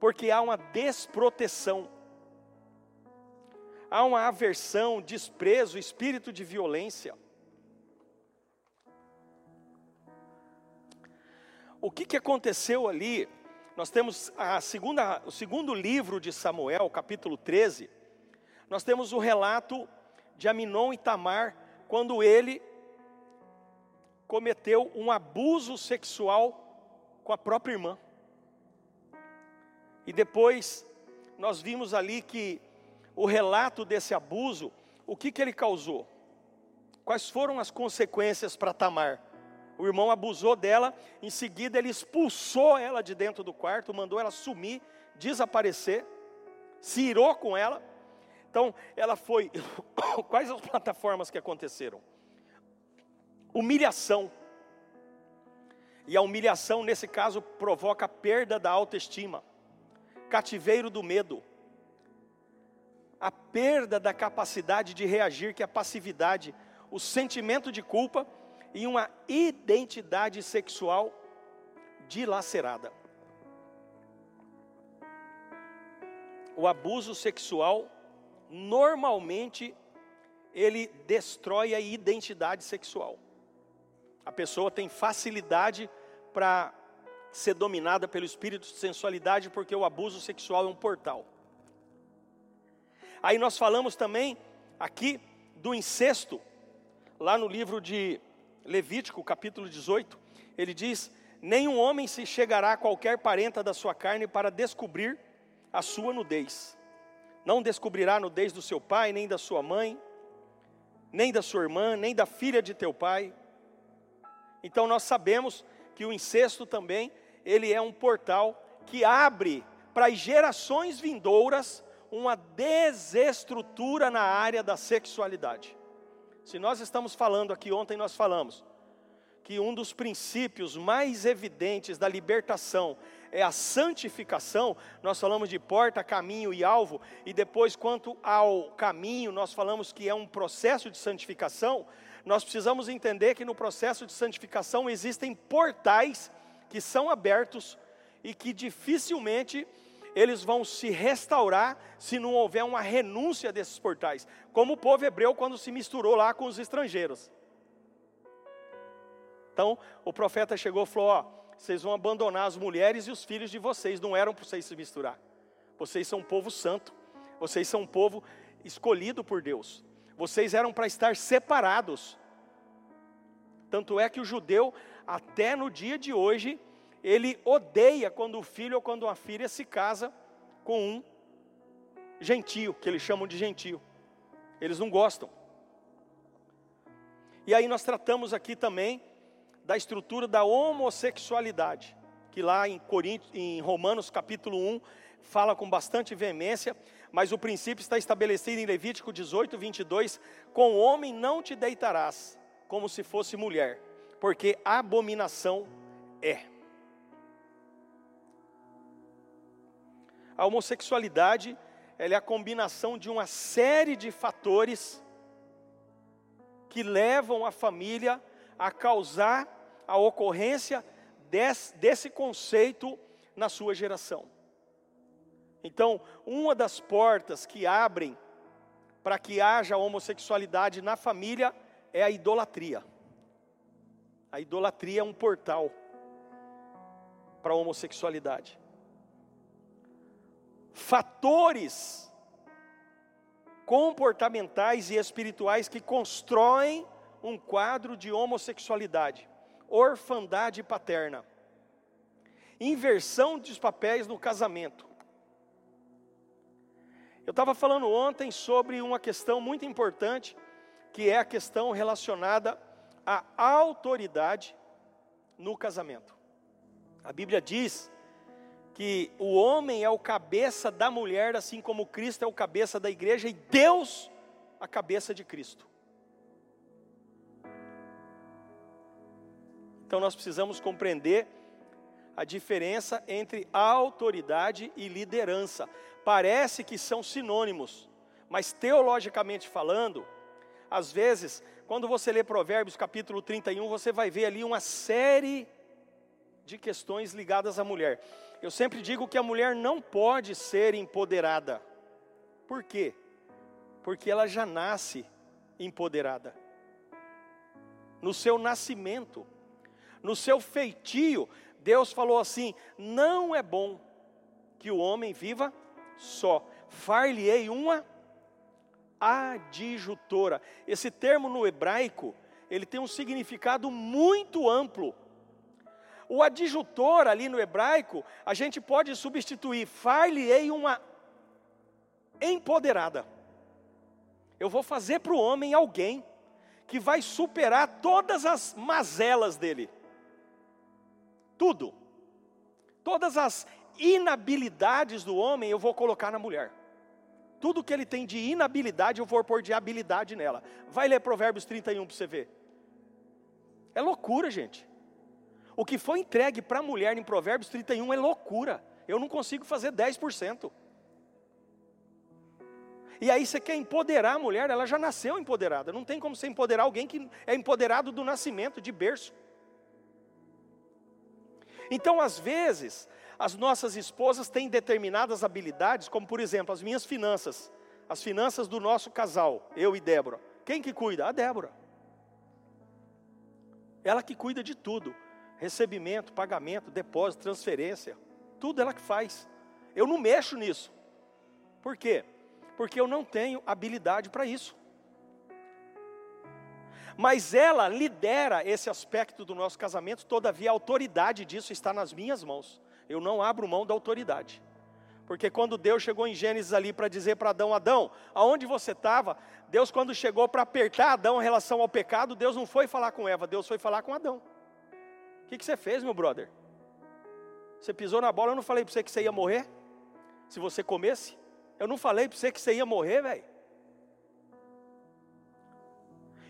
porque 0.01 0.31
há 0.31 0.41
uma 0.41 0.57
desproteção, 0.57 1.87
há 3.87 4.03
uma 4.03 4.27
aversão, 4.27 4.99
desprezo, 4.99 5.77
espírito 5.77 6.33
de 6.33 6.43
violência. 6.43 7.13
O 11.79 11.91
que, 11.91 12.03
que 12.03 12.17
aconteceu 12.17 12.87
ali? 12.87 13.29
Nós 13.77 13.91
temos 13.91 14.33
a 14.35 14.59
segunda, 14.59 15.21
o 15.23 15.31
segundo 15.31 15.71
livro 15.71 16.19
de 16.19 16.33
Samuel, 16.33 16.89
capítulo 16.89 17.37
13. 17.37 17.87
Nós 18.71 18.83
temos 18.83 19.13
o 19.13 19.19
relato 19.19 19.87
de 20.35 20.47
Aminon 20.47 20.93
e 20.93 20.97
Tamar, 20.97 21.55
quando 21.87 22.23
ele 22.23 22.59
cometeu 24.25 24.91
um 24.95 25.11
abuso 25.11 25.77
sexual 25.77 26.57
com 27.23 27.31
a 27.33 27.37
própria 27.37 27.73
irmã. 27.73 27.99
E 30.05 30.13
depois 30.13 30.85
nós 31.37 31.61
vimos 31.61 31.93
ali 31.93 32.21
que 32.21 32.61
o 33.15 33.25
relato 33.25 33.83
desse 33.83 34.13
abuso, 34.13 34.71
o 35.05 35.15
que, 35.15 35.31
que 35.31 35.41
ele 35.41 35.53
causou? 35.53 36.07
Quais 37.03 37.29
foram 37.29 37.59
as 37.59 37.69
consequências 37.69 38.55
para 38.55 38.73
Tamar? 38.73 39.21
O 39.77 39.85
irmão 39.85 40.11
abusou 40.11 40.55
dela, 40.55 40.93
em 41.21 41.29
seguida 41.29 41.77
ele 41.77 41.89
expulsou 41.89 42.77
ela 42.77 43.01
de 43.01 43.15
dentro 43.15 43.43
do 43.43 43.53
quarto, 43.53 43.93
mandou 43.93 44.19
ela 44.19 44.31
sumir, 44.31 44.81
desaparecer, 45.15 46.05
se 46.79 47.01
irou 47.01 47.33
com 47.35 47.57
ela. 47.57 47.81
Então, 48.49 48.73
ela 48.95 49.15
foi. 49.15 49.49
Quais 50.29 50.51
as 50.51 50.61
plataformas 50.61 51.31
que 51.31 51.37
aconteceram? 51.37 52.01
Humilhação. 53.53 54.31
E 56.07 56.15
a 56.15 56.21
humilhação, 56.21 56.83
nesse 56.83 57.07
caso, 57.07 57.41
provoca 57.41 58.05
a 58.05 58.09
perda 58.09 58.59
da 58.59 58.69
autoestima 58.69 59.43
cativeiro 60.31 60.89
do 60.89 61.03
medo, 61.03 61.43
a 63.19 63.29
perda 63.29 63.99
da 63.99 64.13
capacidade 64.13 64.93
de 64.93 65.05
reagir, 65.05 65.53
que 65.53 65.61
é 65.61 65.65
a 65.65 65.77
passividade, 65.79 66.55
o 66.89 66.99
sentimento 66.99 67.69
de 67.69 67.83
culpa 67.83 68.25
e 68.73 68.87
uma 68.87 69.11
identidade 69.27 70.41
sexual 70.41 71.13
dilacerada. 72.07 72.91
O 76.55 76.65
abuso 76.65 77.13
sexual 77.13 77.89
normalmente 78.49 79.75
ele 80.53 80.87
destrói 81.05 81.75
a 81.75 81.79
identidade 81.79 82.63
sexual. 82.63 83.19
A 84.25 84.31
pessoa 84.31 84.71
tem 84.71 84.87
facilidade 84.87 85.89
para 86.33 86.73
ser 87.31 87.53
dominada 87.53 88.07
pelo 88.07 88.25
espírito 88.25 88.67
de 88.67 88.73
sensualidade, 88.73 89.49
porque 89.49 89.75
o 89.75 89.85
abuso 89.85 90.19
sexual 90.19 90.65
é 90.65 90.69
um 90.69 90.75
portal. 90.75 91.25
Aí 93.23 93.37
nós 93.37 93.57
falamos 93.57 93.95
também 93.95 94.37
aqui 94.79 95.19
do 95.55 95.73
incesto, 95.73 96.41
lá 97.19 97.37
no 97.37 97.47
livro 97.47 97.79
de 97.79 98.19
Levítico, 98.65 99.23
capítulo 99.23 99.69
18, 99.69 100.17
ele 100.57 100.73
diz: 100.73 101.11
Nenhum 101.41 101.79
homem 101.79 102.07
se 102.07 102.25
chegará 102.25 102.73
a 102.73 102.77
qualquer 102.77 103.17
parenta 103.17 103.63
da 103.63 103.73
sua 103.73 103.93
carne 103.93 104.27
para 104.27 104.49
descobrir 104.49 105.19
a 105.71 105.81
sua 105.81 106.13
nudez. 106.13 106.77
Não 107.45 107.61
descobrirá 107.61 108.15
a 108.15 108.19
nudez 108.19 108.51
do 108.53 108.61
seu 108.61 108.79
pai, 108.79 109.11
nem 109.11 109.27
da 109.27 109.37
sua 109.37 109.63
mãe, 109.63 109.99
nem 111.11 111.31
da 111.31 111.41
sua 111.41 111.63
irmã, 111.63 111.95
nem 111.95 112.13
da 112.13 112.25
filha 112.25 112.61
de 112.61 112.73
teu 112.73 112.93
pai. 112.93 113.33
Então 114.63 114.85
nós 114.85 115.03
sabemos 115.03 115.65
que 115.95 116.05
o 116.05 116.13
incesto 116.13 116.65
também 116.65 117.11
ele 117.45 117.71
é 117.71 117.81
um 117.81 117.91
portal 117.91 118.61
que 118.85 119.03
abre 119.03 119.63
para 119.93 120.07
as 120.07 120.17
gerações 120.17 120.99
vindouras 120.99 121.83
uma 122.11 122.35
desestrutura 122.35 124.09
na 124.09 124.21
área 124.21 124.61
da 124.61 124.75
sexualidade. 124.75 125.75
Se 126.43 126.59
nós 126.59 126.79
estamos 126.79 127.15
falando 127.15 127.53
aqui, 127.53 127.71
ontem 127.71 127.95
nós 127.95 128.15
falamos, 128.15 128.63
que 129.43 129.59
um 129.59 129.73
dos 129.73 129.93
princípios 129.93 130.75
mais 130.75 131.25
evidentes 131.25 131.97
da 131.97 132.07
libertação 132.07 132.97
é 133.31 133.41
a 133.41 133.51
santificação, 133.51 134.75
nós 135.01 135.19
falamos 135.19 135.49
de 135.49 135.57
porta, 135.57 136.03
caminho 136.03 136.53
e 136.53 136.63
alvo, 136.63 136.99
e 137.25 137.33
depois, 137.33 137.75
quanto 137.75 138.17
ao 138.21 138.71
caminho, 138.71 139.31
nós 139.31 139.53
falamos 139.53 139.93
que 139.93 140.07
é 140.07 140.13
um 140.13 140.27
processo 140.27 140.91
de 140.91 140.97
santificação. 140.97 141.85
Nós 142.25 142.43
precisamos 142.43 142.89
entender 142.89 143.33
que 143.33 143.45
no 143.45 143.55
processo 143.55 144.05
de 144.05 144.11
santificação 144.11 144.89
existem 144.89 145.33
portais 145.33 146.29
que 146.71 146.79
são 146.79 147.09
abertos 147.09 147.77
e 148.23 148.33
que 148.33 148.53
dificilmente 148.53 149.67
eles 150.15 150.41
vão 150.43 150.63
se 150.63 150.89
restaurar 150.89 151.77
se 151.99 152.17
não 152.17 152.33
houver 152.33 152.63
uma 152.63 152.79
renúncia 152.79 153.51
desses 153.51 153.77
portais, 153.77 154.25
como 154.53 154.73
o 154.73 154.77
povo 154.77 155.05
hebreu 155.05 155.35
quando 155.35 155.57
se 155.57 155.71
misturou 155.71 156.15
lá 156.15 156.33
com 156.33 156.45
os 156.45 156.57
estrangeiros. 156.57 157.29
Então, 159.53 159.77
o 160.05 160.13
profeta 160.13 160.55
chegou 160.55 160.83
e 160.83 160.87
falou: 160.87 161.09
Ó, 161.09 161.25
vocês 161.57 161.83
vão 161.83 161.93
abandonar 161.93 162.47
as 162.47 162.55
mulheres 162.55 163.05
e 163.05 163.11
os 163.11 163.25
filhos 163.25 163.51
de 163.51 163.59
vocês, 163.59 163.99
não 163.99 164.15
eram 164.15 164.33
para 164.33 164.45
vocês 164.45 164.65
se 164.65 164.75
misturar, 164.75 165.19
Vocês 165.77 166.07
são 166.07 166.19
um 166.19 166.23
povo 166.23 166.49
santo. 166.49 166.93
Vocês 167.37 167.67
são 167.67 167.81
um 167.81 167.87
povo 167.87 168.23
escolhido 168.63 169.23
por 169.23 169.41
Deus. 169.41 169.83
Vocês 170.15 170.53
eram 170.53 170.71
para 170.71 170.87
estar 170.87 171.15
separados. 171.15 172.17
Tanto 173.71 173.99
é 173.99 174.09
que 174.09 174.19
o 174.19 174.25
judeu, 174.25 174.73
até 175.07 175.55
no 175.55 175.71
dia 175.71 175.97
de 175.97 176.13
hoje, 176.13 176.59
ele 177.01 177.39
odeia 177.45 178.11
quando 178.11 178.37
o 178.37 178.43
filho 178.43 178.75
ou 178.75 178.81
quando 178.81 179.07
a 179.07 179.15
filha 179.15 179.47
se 179.47 179.63
casa 179.63 180.13
com 180.65 180.79
um 180.79 181.03
gentio, 182.19 182.73
que 182.73 182.89
eles 182.89 183.01
chamam 183.01 183.25
de 183.25 183.37
gentio. 183.37 183.81
Eles 184.59 184.77
não 184.77 184.89
gostam. 184.89 185.29
E 187.47 187.55
aí 187.55 187.65
nós 187.67 187.81
tratamos 187.81 188.33
aqui 188.33 188.57
também 188.57 189.01
da 189.63 189.77
estrutura 189.77 190.27
da 190.27 190.43
homossexualidade, 190.43 191.95
que 192.29 192.41
lá 192.41 192.67
em, 192.67 192.79
em 193.33 193.61
Romanos 193.61 194.09
capítulo 194.09 194.57
1 194.57 194.81
fala 195.21 195.55
com 195.55 195.69
bastante 195.69 196.13
veemência, 196.13 196.75
mas 197.09 197.31
o 197.31 197.37
princípio 197.37 197.81
está 197.81 197.97
estabelecido 197.97 198.59
em 198.59 198.65
Levítico 198.65 199.13
18, 199.13 199.57
22, 199.57 200.19
com 200.53 200.77
homem 200.77 201.13
não 201.13 201.41
te 201.41 201.55
deitarás, 201.55 202.37
como 202.71 202.87
se 202.87 203.03
fosse 203.03 203.35
mulher, 203.35 203.81
porque 204.17 204.57
abominação 204.63 205.67
é. 206.21 206.45
A 210.37 210.45
homossexualidade 210.45 211.57
é 211.99 212.15
a 212.15 212.21
combinação 212.21 212.97
de 212.97 213.09
uma 213.09 213.27
série 213.27 213.97
de 213.97 214.09
fatores 214.09 215.03
que 216.69 216.81
levam 216.81 217.45
a 217.45 217.51
família 217.51 218.23
a 218.57 218.71
causar 218.71 219.45
a 219.85 219.97
ocorrência 219.97 220.81
desse, 221.29 221.75
desse 221.75 222.09
conceito 222.09 222.97
na 223.35 223.49
sua 223.49 223.75
geração. 223.75 224.29
Então, 225.61 225.99
uma 226.25 226.55
das 226.55 226.79
portas 226.79 227.45
que 227.45 227.67
abrem 227.67 228.17
para 229.03 229.19
que 229.19 229.41
haja 229.41 229.75
homossexualidade 229.75 230.81
na 230.81 230.95
família 230.95 231.53
é 231.93 232.03
a 232.03 232.09
idolatria. 232.09 232.83
A 234.31 234.39
idolatria 234.39 235.01
é 235.01 235.03
um 235.03 235.13
portal 235.13 235.71
para 237.41 237.53
a 237.53 237.55
homossexualidade 237.55 238.61
fatores 240.73 242.11
comportamentais 243.65 244.89
e 244.89 244.95
espirituais 244.95 245.67
que 245.67 245.79
constroem 245.79 246.85
um 247.23 247.37
quadro 247.37 247.95
de 247.95 248.11
homossexualidade, 248.11 249.29
orfandade 249.69 250.63
paterna, 250.63 251.23
inversão 252.59 253.37
dos 253.37 253.57
papéis 253.57 254.07
no 254.07 254.17
casamento. 254.17 254.85
Eu 257.25 257.31
estava 257.31 257.53
falando 257.53 257.89
ontem 257.89 258.31
sobre 258.31 258.81
uma 258.81 258.99
questão 258.99 259.39
muito 259.39 259.63
importante, 259.63 260.35
que 260.91 261.09
é 261.09 261.17
a 261.17 261.25
questão 261.25 261.71
relacionada 261.71 262.57
à 263.05 263.23
autoridade 263.37 264.55
no 265.37 265.57
casamento. 265.57 266.15
A 267.03 267.11
Bíblia 267.11 267.41
diz 267.41 267.91
que 268.73 269.11
o 269.17 269.35
homem 269.35 269.83
é 269.83 269.89
o 269.89 269.99
cabeça 269.99 270.71
da 270.71 270.89
mulher, 270.89 271.35
assim 271.35 271.61
como 271.61 271.85
Cristo 271.85 272.23
é 272.23 272.27
o 272.27 272.33
cabeça 272.33 272.79
da 272.79 272.89
igreja 272.89 273.27
e 273.27 273.33
Deus 273.33 274.09
a 274.59 274.67
cabeça 274.67 275.13
de 275.13 275.23
Cristo. 275.23 275.67
Então 279.85 279.99
nós 279.99 280.15
precisamos 280.15 280.59
compreender 280.59 281.27
a 282.15 282.23
diferença 282.23 283.03
entre 283.07 283.47
autoridade 283.51 284.71
e 284.75 284.87
liderança. 284.87 285.67
Parece 286.05 286.63
que 286.63 286.77
são 286.77 287.01
sinônimos, 287.03 287.89
mas 288.29 288.53
teologicamente 288.53 289.49
falando, 289.49 290.05
às 290.71 290.89
vezes, 290.89 291.43
quando 291.67 291.85
você 291.85 292.13
lê 292.13 292.23
Provérbios 292.23 292.77
capítulo 292.77 293.21
31, 293.21 293.67
você 293.67 293.91
vai 293.91 294.09
ver 294.09 294.23
ali 294.23 294.41
uma 294.41 294.61
série 294.61 295.45
de 296.45 296.57
questões 296.57 297.11
ligadas 297.11 297.59
à 297.59 297.63
mulher. 297.65 298.01
Eu 298.41 298.49
sempre 298.49 298.81
digo 298.81 299.05
que 299.05 299.17
a 299.17 299.23
mulher 299.23 299.53
não 299.53 299.81
pode 299.81 300.33
ser 300.33 300.73
empoderada. 300.73 301.61
Por 302.47 302.63
quê? 302.63 302.95
Porque 303.83 304.09
ela 304.09 304.27
já 304.27 304.45
nasce 304.45 305.05
empoderada. 305.59 306.33
No 308.01 308.13
seu 308.13 308.37
nascimento, 308.37 309.27
no 310.01 310.15
seu 310.15 310.39
feitio, 310.39 311.27
Deus 311.59 311.91
falou 311.91 312.17
assim: 312.17 312.55
não 312.77 313.35
é 313.35 313.43
bom 313.43 313.77
que 314.57 314.71
o 314.71 314.77
homem 314.77 315.11
viva 315.11 315.53
só. 315.97 316.47
Far-lhe-ei 316.69 317.49
uma 317.49 317.85
adjutora. 319.01 320.39
Esse 320.67 320.91
termo 320.91 321.27
no 321.27 321.47
hebraico, 321.47 322.15
ele 322.49 322.65
tem 322.65 322.79
um 322.79 322.87
significado 322.87 323.71
muito 323.71 324.47
amplo. 324.47 324.93
O 326.07 326.21
adjutor 326.21 327.07
ali 327.07 327.27
no 327.27 327.39
hebraico, 327.39 328.05
a 328.23 328.33
gente 328.35 328.61
pode 328.61 328.95
substituir, 328.95 329.65
far-lhe-ei 329.65 330.51
uma 330.51 330.79
empoderada. 332.21 333.05
Eu 334.39 334.49
vou 334.49 334.61
fazer 334.61 334.99
para 334.99 335.13
o 335.13 335.19
homem 335.19 335.53
alguém 335.53 336.05
que 336.67 336.79
vai 336.79 337.01
superar 337.01 337.79
todas 337.81 338.25
as 338.25 338.53
mazelas 338.55 339.37
dele. 339.37 339.69
Tudo. 341.37 341.73
Todas 342.83 343.17
as 343.17 343.47
inabilidades 343.77 345.03
do 345.03 345.15
homem 345.15 345.49
eu 345.49 345.59
vou 345.59 345.73
colocar 345.73 346.11
na 346.11 346.19
mulher. 346.19 346.51
Tudo 347.41 347.63
que 347.63 347.73
ele 347.73 347.85
tem 347.85 348.05
de 348.05 348.19
inabilidade 348.19 349.01
eu 349.01 349.05
vou 349.05 349.23
pôr 349.23 349.41
de 349.41 349.51
habilidade 349.51 350.15
nela. 350.15 350.43
Vai 350.69 350.87
ler 350.87 350.99
Provérbios 350.99 351.43
31 351.43 351.85
para 351.85 351.95
você 351.95 352.07
ver. 352.07 352.29
É 353.73 353.81
loucura, 353.81 354.29
gente. 354.29 354.65
O 355.55 355.65
que 355.65 355.77
foi 355.77 355.99
entregue 355.99 356.41
para 356.41 356.59
a 356.59 356.63
mulher 356.63 356.95
em 356.97 357.03
Provérbios 357.03 357.49
31 357.49 357.93
é 357.93 357.97
loucura. 357.97 358.63
Eu 358.87 358.99
não 358.99 359.09
consigo 359.09 359.43
fazer 359.43 359.71
10%. 359.71 360.51
E 363.01 363.09
aí 363.09 363.25
você 363.25 363.39
quer 363.39 363.55
empoderar 363.55 364.13
a 364.13 364.19
mulher, 364.19 364.51
ela 364.51 364.67
já 364.67 364.77
nasceu 364.77 365.17
empoderada. 365.17 365.73
Não 365.73 365.83
tem 365.83 365.99
como 365.99 366.15
você 366.15 366.27
empoderar 366.27 366.63
alguém 366.63 366.85
que 366.85 367.09
é 367.25 367.33
empoderado 367.33 367.91
do 367.91 368.03
nascimento, 368.03 368.61
de 368.61 368.71
berço. 368.71 369.11
Então, 371.71 371.99
às 371.99 372.19
vezes, 372.19 372.87
as 373.21 373.35
nossas 373.35 373.75
esposas 373.75 374.29
têm 374.29 374.49
determinadas 374.49 375.23
habilidades, 375.23 375.87
como 375.87 376.07
por 376.07 376.19
exemplo, 376.19 376.51
as 376.51 376.63
minhas 376.63 376.83
finanças, 376.83 377.51
as 377.87 378.01
finanças 378.01 378.47
do 378.47 378.59
nosso 378.59 378.89
casal, 378.89 379.47
eu 379.55 379.75
e 379.75 379.79
Débora. 379.79 380.19
Quem 380.43 380.59
que 380.59 380.73
cuida? 380.73 381.05
A 381.05 381.11
Débora. 381.11 381.51
Ela 383.83 384.01
que 384.01 384.15
cuida 384.15 384.43
de 384.43 384.55
tudo 384.55 384.95
recebimento, 385.37 386.11
pagamento, 386.13 386.71
depósito, 386.71 387.21
transferência, 387.21 387.95
tudo 388.39 388.59
ela 388.59 388.73
que 388.73 388.81
faz. 388.81 389.27
Eu 389.75 389.85
não 389.85 389.99
mexo 389.99 390.35
nisso. 390.35 390.73
Por 391.61 391.77
quê? 391.77 392.03
Porque 392.57 392.81
eu 392.81 392.87
não 392.87 393.03
tenho 393.03 393.41
habilidade 393.45 394.09
para 394.09 394.25
isso. 394.25 394.55
Mas 396.97 397.35
ela 397.35 397.67
lidera 397.67 398.43
esse 398.43 398.67
aspecto 398.67 399.23
do 399.23 399.35
nosso 399.35 399.59
casamento, 399.59 400.07
todavia 400.07 400.49
a 400.49 400.53
autoridade 400.53 401.23
disso 401.23 401.53
está 401.53 401.71
nas 401.71 401.93
minhas 401.93 402.23
mãos. 402.23 402.59
Eu 402.91 403.01
não 403.01 403.21
abro 403.21 403.47
mão 403.47 403.65
da 403.65 403.73
autoridade. 403.73 404.41
Porque 405.05 405.29
quando 405.29 405.57
Deus 405.57 405.83
chegou 405.83 406.07
em 406.07 406.13
Gênesis 406.13 406.53
ali 406.53 406.71
para 406.71 406.87
dizer 406.87 407.15
para 407.15 407.31
Adão, 407.31 407.53
Adão, 407.53 407.91
aonde 408.13 408.45
você 408.45 408.71
estava? 408.71 409.17
Deus 409.49 409.71
quando 409.71 409.93
chegou 409.93 410.27
para 410.27 410.43
apertar 410.43 410.93
Adão 410.93 411.19
em 411.19 411.23
relação 411.23 411.61
ao 411.61 411.67
pecado, 411.67 412.15
Deus 412.15 412.35
não 412.35 412.45
foi 412.45 412.67
falar 412.67 412.91
com 412.91 413.07
Eva, 413.07 413.27
Deus 413.27 413.47
foi 413.47 413.57
falar 413.57 413.81
com 413.81 413.93
Adão 413.93 414.21
que, 415.31 415.37
que 415.37 415.45
você 415.45 415.55
fez, 415.55 415.81
meu 415.81 415.93
brother? 415.93 416.29
Você 417.61 417.73
pisou 417.73 418.01
na 418.01 418.11
bola, 418.11 418.31
eu 418.33 418.35
não 418.35 418.43
falei 418.43 418.65
para 418.65 418.73
você 418.73 418.83
que 418.83 418.91
você 418.91 419.03
ia 419.03 419.13
morrer? 419.13 419.47
Se 420.27 420.41
você 420.41 420.61
comesse? 420.61 421.17
Eu 421.57 421.69
não 421.69 421.77
falei 421.77 422.09
para 422.09 422.17
você 422.17 422.33
que 422.33 422.41
você 422.41 422.53
ia 422.53 422.65
morrer, 422.65 423.01
velho? 423.01 423.23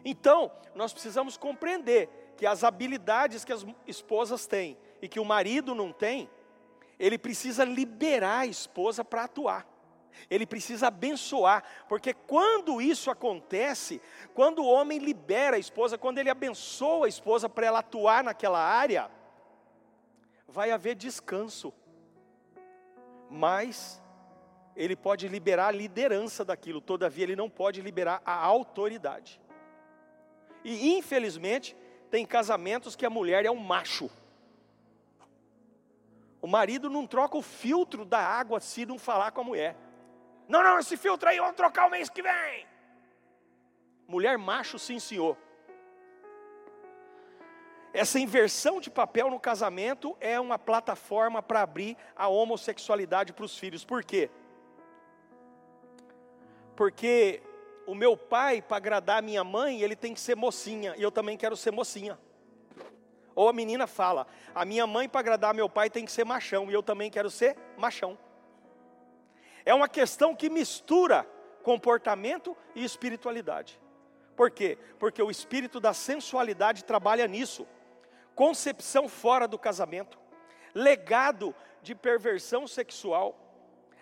Então, 0.05 0.51
nós 0.75 0.93
precisamos 0.93 1.35
compreender 1.35 2.09
que 2.37 2.45
as 2.45 2.63
habilidades 2.63 3.43
que 3.43 3.51
as 3.51 3.65
esposas 3.87 4.45
têm 4.45 4.77
e 5.01 5.07
que 5.07 5.19
o 5.19 5.25
marido 5.25 5.73
não 5.73 5.91
tem, 5.91 6.29
ele 7.01 7.17
precisa 7.17 7.65
liberar 7.65 8.39
a 8.39 8.45
esposa 8.45 9.03
para 9.03 9.25
atuar 9.25 9.67
ele 10.29 10.45
precisa 10.45 10.87
abençoar, 10.87 11.63
porque 11.87 12.13
quando 12.13 12.81
isso 12.81 13.09
acontece, 13.09 14.01
quando 14.33 14.59
o 14.59 14.67
homem 14.67 14.99
libera 14.99 15.55
a 15.55 15.59
esposa, 15.59 15.97
quando 15.97 16.17
ele 16.17 16.29
abençoa 16.29 17.05
a 17.05 17.09
esposa 17.09 17.49
para 17.49 17.67
ela 17.67 17.79
atuar 17.79 18.23
naquela 18.23 18.59
área, 18.59 19.09
vai 20.47 20.71
haver 20.71 20.95
descanso, 20.95 21.73
mas 23.29 24.01
ele 24.75 24.95
pode 24.95 25.27
liberar 25.27 25.67
a 25.67 25.71
liderança 25.71 26.43
daquilo, 26.43 26.81
todavia 26.81 27.23
ele 27.23 27.35
não 27.35 27.49
pode 27.49 27.81
liberar 27.81 28.21
a 28.25 28.33
autoridade. 28.33 29.41
E 30.63 30.97
infelizmente, 30.97 31.75
tem 32.09 32.25
casamentos 32.25 32.95
que 32.95 33.05
a 33.05 33.09
mulher 33.09 33.45
é 33.45 33.51
um 33.51 33.57
macho. 33.57 34.09
O 36.41 36.47
marido 36.47 36.89
não 36.89 37.05
troca 37.05 37.37
o 37.37 37.41
filtro 37.41 38.03
da 38.03 38.19
água 38.19 38.59
se 38.59 38.85
não 38.85 38.97
falar 38.97 39.31
com 39.31 39.41
a 39.41 39.43
mulher. 39.43 39.75
Não, 40.47 40.63
não, 40.63 40.79
esse 40.79 40.97
filtro 40.97 41.29
aí 41.29 41.39
vou 41.39 41.53
trocar 41.53 41.87
o 41.87 41.91
mês 41.91 42.09
que 42.09 42.21
vem. 42.21 42.67
Mulher 44.07 44.37
macho, 44.37 44.79
sim, 44.79 44.99
senhor. 44.99 45.37
Essa 47.93 48.19
inversão 48.19 48.79
de 48.79 48.89
papel 48.89 49.29
no 49.29 49.39
casamento 49.39 50.17
é 50.19 50.39
uma 50.39 50.57
plataforma 50.57 51.43
para 51.43 51.61
abrir 51.61 51.95
a 52.15 52.27
homossexualidade 52.27 53.33
para 53.33 53.45
os 53.45 53.57
filhos. 53.57 53.85
Por 53.85 54.03
quê? 54.03 54.29
Porque 56.75 57.43
o 57.85 57.93
meu 57.93 58.15
pai, 58.15 58.61
para 58.61 58.77
agradar 58.77 59.19
a 59.19 59.21
minha 59.21 59.43
mãe, 59.43 59.81
ele 59.81 59.95
tem 59.95 60.13
que 60.13 60.19
ser 60.19 60.35
mocinha, 60.35 60.95
e 60.97 61.01
eu 61.01 61.11
também 61.11 61.37
quero 61.37 61.55
ser 61.55 61.71
mocinha. 61.71 62.17
Ou 63.41 63.49
a 63.49 63.53
menina 63.53 63.87
fala: 63.87 64.27
a 64.53 64.63
minha 64.63 64.85
mãe, 64.85 65.09
para 65.09 65.21
agradar 65.21 65.51
meu 65.51 65.67
pai, 65.67 65.89
tem 65.89 66.05
que 66.05 66.11
ser 66.11 66.23
machão, 66.23 66.69
e 66.69 66.73
eu 66.75 66.83
também 66.83 67.09
quero 67.09 67.27
ser 67.27 67.57
machão. 67.75 68.15
É 69.65 69.73
uma 69.73 69.89
questão 69.89 70.35
que 70.35 70.47
mistura 70.47 71.27
comportamento 71.63 72.55
e 72.75 72.83
espiritualidade. 72.83 73.81
Por 74.35 74.51
quê? 74.51 74.77
Porque 74.99 75.23
o 75.23 75.31
espírito 75.31 75.79
da 75.79 75.91
sensualidade 75.91 76.83
trabalha 76.83 77.27
nisso. 77.27 77.67
Concepção 78.35 79.09
fora 79.09 79.47
do 79.47 79.57
casamento, 79.57 80.19
legado 80.71 81.55
de 81.81 81.95
perversão 81.95 82.67
sexual, 82.67 83.35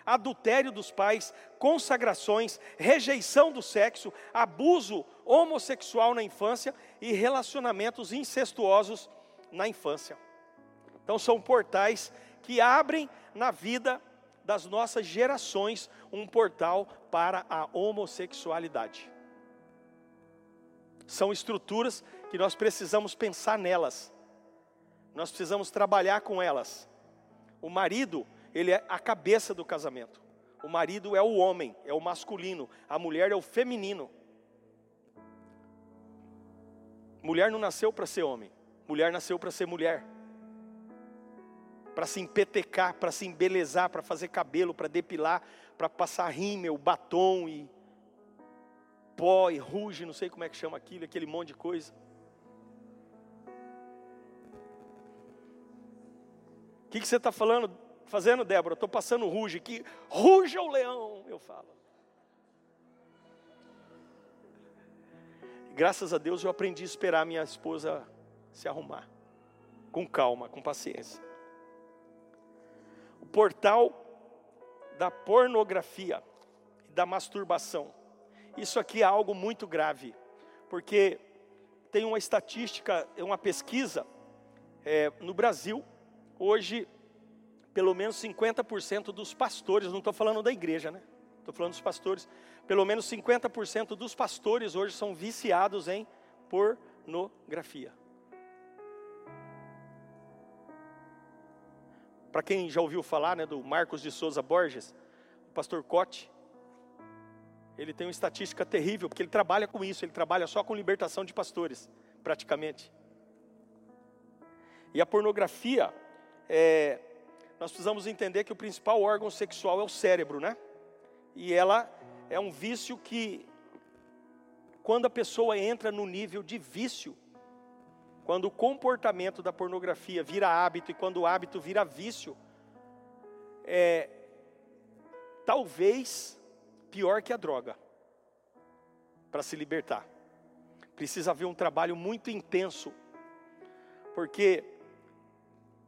adultério 0.04 0.70
dos 0.70 0.90
pais, 0.90 1.32
consagrações, 1.58 2.60
rejeição 2.76 3.50
do 3.50 3.62
sexo, 3.62 4.12
abuso 4.34 5.02
homossexual 5.24 6.14
na 6.14 6.22
infância 6.22 6.74
e 7.00 7.14
relacionamentos 7.14 8.12
incestuosos 8.12 9.08
na 9.52 9.68
infância. 9.68 10.16
Então 11.02 11.18
são 11.18 11.40
portais 11.40 12.12
que 12.42 12.60
abrem 12.60 13.08
na 13.34 13.50
vida 13.50 14.00
das 14.44 14.66
nossas 14.66 15.06
gerações 15.06 15.88
um 16.12 16.26
portal 16.26 16.86
para 17.10 17.44
a 17.48 17.68
homossexualidade. 17.72 19.10
São 21.06 21.32
estruturas 21.32 22.04
que 22.30 22.38
nós 22.38 22.54
precisamos 22.54 23.14
pensar 23.14 23.58
nelas. 23.58 24.12
Nós 25.14 25.30
precisamos 25.30 25.70
trabalhar 25.70 26.20
com 26.20 26.40
elas. 26.40 26.88
O 27.60 27.68
marido, 27.68 28.26
ele 28.54 28.70
é 28.70 28.84
a 28.88 28.98
cabeça 28.98 29.52
do 29.52 29.64
casamento. 29.64 30.20
O 30.62 30.68
marido 30.68 31.16
é 31.16 31.22
o 31.22 31.36
homem, 31.36 31.74
é 31.84 31.92
o 31.92 32.00
masculino, 32.00 32.68
a 32.88 32.98
mulher 32.98 33.32
é 33.32 33.34
o 33.34 33.42
feminino. 33.42 34.10
Mulher 37.22 37.50
não 37.50 37.58
nasceu 37.58 37.92
para 37.92 38.06
ser 38.06 38.22
homem, 38.22 38.50
mulher 38.90 39.12
nasceu 39.12 39.38
para 39.38 39.52
ser 39.52 39.66
mulher. 39.66 40.04
Para 41.94 42.06
se 42.06 42.20
empetecar, 42.20 42.94
para 42.94 43.12
se 43.12 43.24
embelezar, 43.24 43.88
para 43.88 44.02
fazer 44.02 44.28
cabelo, 44.28 44.74
para 44.74 44.88
depilar, 44.88 45.42
para 45.78 45.88
passar 45.88 46.28
rímel, 46.28 46.76
batom 46.76 47.48
e 47.48 47.70
pó 49.16 49.50
e 49.50 49.58
ruge, 49.58 50.04
não 50.04 50.12
sei 50.12 50.28
como 50.28 50.42
é 50.42 50.48
que 50.48 50.56
chama 50.56 50.76
aquilo, 50.76 51.04
aquele 51.04 51.26
monte 51.26 51.48
de 51.48 51.54
coisa. 51.54 51.92
O 56.86 56.90
que, 56.90 56.98
que 56.98 57.06
você 57.06 57.16
está 57.16 57.30
falando, 57.30 57.70
fazendo, 58.06 58.44
Débora? 58.44 58.72
Estou 58.72 58.88
passando 58.88 59.28
ruge 59.28 59.58
aqui. 59.58 59.84
Ruja 60.08 60.60
o 60.60 60.68
leão, 60.68 61.24
eu 61.28 61.38
falo. 61.38 61.68
Graças 65.76 66.12
a 66.12 66.18
Deus 66.18 66.42
eu 66.42 66.50
aprendi 66.50 66.82
a 66.82 66.86
esperar 66.86 67.24
minha 67.24 67.44
esposa 67.44 68.04
se 68.52 68.68
arrumar. 68.68 69.08
Com 69.92 70.06
calma, 70.06 70.48
com 70.48 70.62
paciência. 70.62 71.22
O 73.20 73.26
portal 73.26 73.92
da 74.98 75.10
pornografia 75.10 76.22
e 76.88 76.92
da 76.92 77.04
masturbação. 77.04 77.92
Isso 78.56 78.78
aqui 78.78 79.02
é 79.02 79.04
algo 79.04 79.34
muito 79.34 79.66
grave, 79.66 80.14
porque 80.68 81.18
tem 81.90 82.04
uma 82.04 82.18
estatística, 82.18 83.08
uma 83.18 83.38
pesquisa 83.38 84.06
é, 84.84 85.12
no 85.20 85.34
Brasil, 85.34 85.84
hoje, 86.38 86.86
pelo 87.74 87.94
menos 87.94 88.16
50% 88.16 89.06
dos 89.06 89.34
pastores, 89.34 89.90
não 89.90 89.98
estou 89.98 90.12
falando 90.12 90.42
da 90.42 90.52
igreja, 90.52 90.90
né? 90.90 91.02
Estou 91.38 91.54
falando 91.54 91.72
dos 91.72 91.80
pastores. 91.80 92.28
Pelo 92.66 92.84
menos 92.84 93.06
50% 93.10 93.96
dos 93.96 94.14
pastores 94.14 94.74
hoje 94.74 94.94
são 94.94 95.14
viciados 95.14 95.88
em 95.88 96.06
pornografia. 96.48 97.92
Para 102.30 102.42
quem 102.42 102.70
já 102.70 102.80
ouviu 102.80 103.02
falar 103.02 103.36
né, 103.36 103.44
do 103.44 103.62
Marcos 103.62 104.00
de 104.00 104.10
Souza 104.10 104.40
Borges, 104.40 104.94
o 105.48 105.52
pastor 105.52 105.82
Cote, 105.82 106.30
ele 107.76 107.92
tem 107.92 108.06
uma 108.06 108.10
estatística 108.10 108.64
terrível, 108.64 109.08
porque 109.08 109.22
ele 109.22 109.30
trabalha 109.30 109.66
com 109.66 109.82
isso, 109.82 110.04
ele 110.04 110.12
trabalha 110.12 110.46
só 110.46 110.62
com 110.62 110.74
libertação 110.74 111.24
de 111.24 111.34
pastores, 111.34 111.88
praticamente. 112.22 112.92
E 114.94 115.00
a 115.00 115.06
pornografia, 115.06 115.92
é, 116.48 117.00
nós 117.58 117.70
precisamos 117.70 118.06
entender 118.06 118.44
que 118.44 118.52
o 118.52 118.56
principal 118.56 119.00
órgão 119.00 119.30
sexual 119.30 119.80
é 119.80 119.84
o 119.84 119.88
cérebro, 119.88 120.38
né? 120.38 120.56
E 121.34 121.52
ela 121.52 121.90
é 122.28 122.38
um 122.38 122.50
vício 122.50 122.96
que, 122.96 123.46
quando 124.82 125.06
a 125.06 125.10
pessoa 125.10 125.58
entra 125.58 125.90
no 125.90 126.06
nível 126.06 126.42
de 126.42 126.58
vício, 126.58 127.16
quando 128.24 128.46
o 128.46 128.50
comportamento 128.50 129.42
da 129.42 129.52
pornografia 129.52 130.22
vira 130.22 130.48
hábito 130.48 130.90
e 130.90 130.94
quando 130.94 131.18
o 131.18 131.26
hábito 131.26 131.60
vira 131.60 131.84
vício, 131.84 132.36
é 133.64 134.08
talvez 135.44 136.38
pior 136.90 137.22
que 137.22 137.32
a 137.32 137.36
droga 137.36 137.76
para 139.30 139.42
se 139.42 139.56
libertar. 139.56 140.06
Precisa 140.94 141.30
haver 141.30 141.46
um 141.46 141.54
trabalho 141.54 141.96
muito 141.96 142.30
intenso, 142.30 142.92
porque 144.14 144.64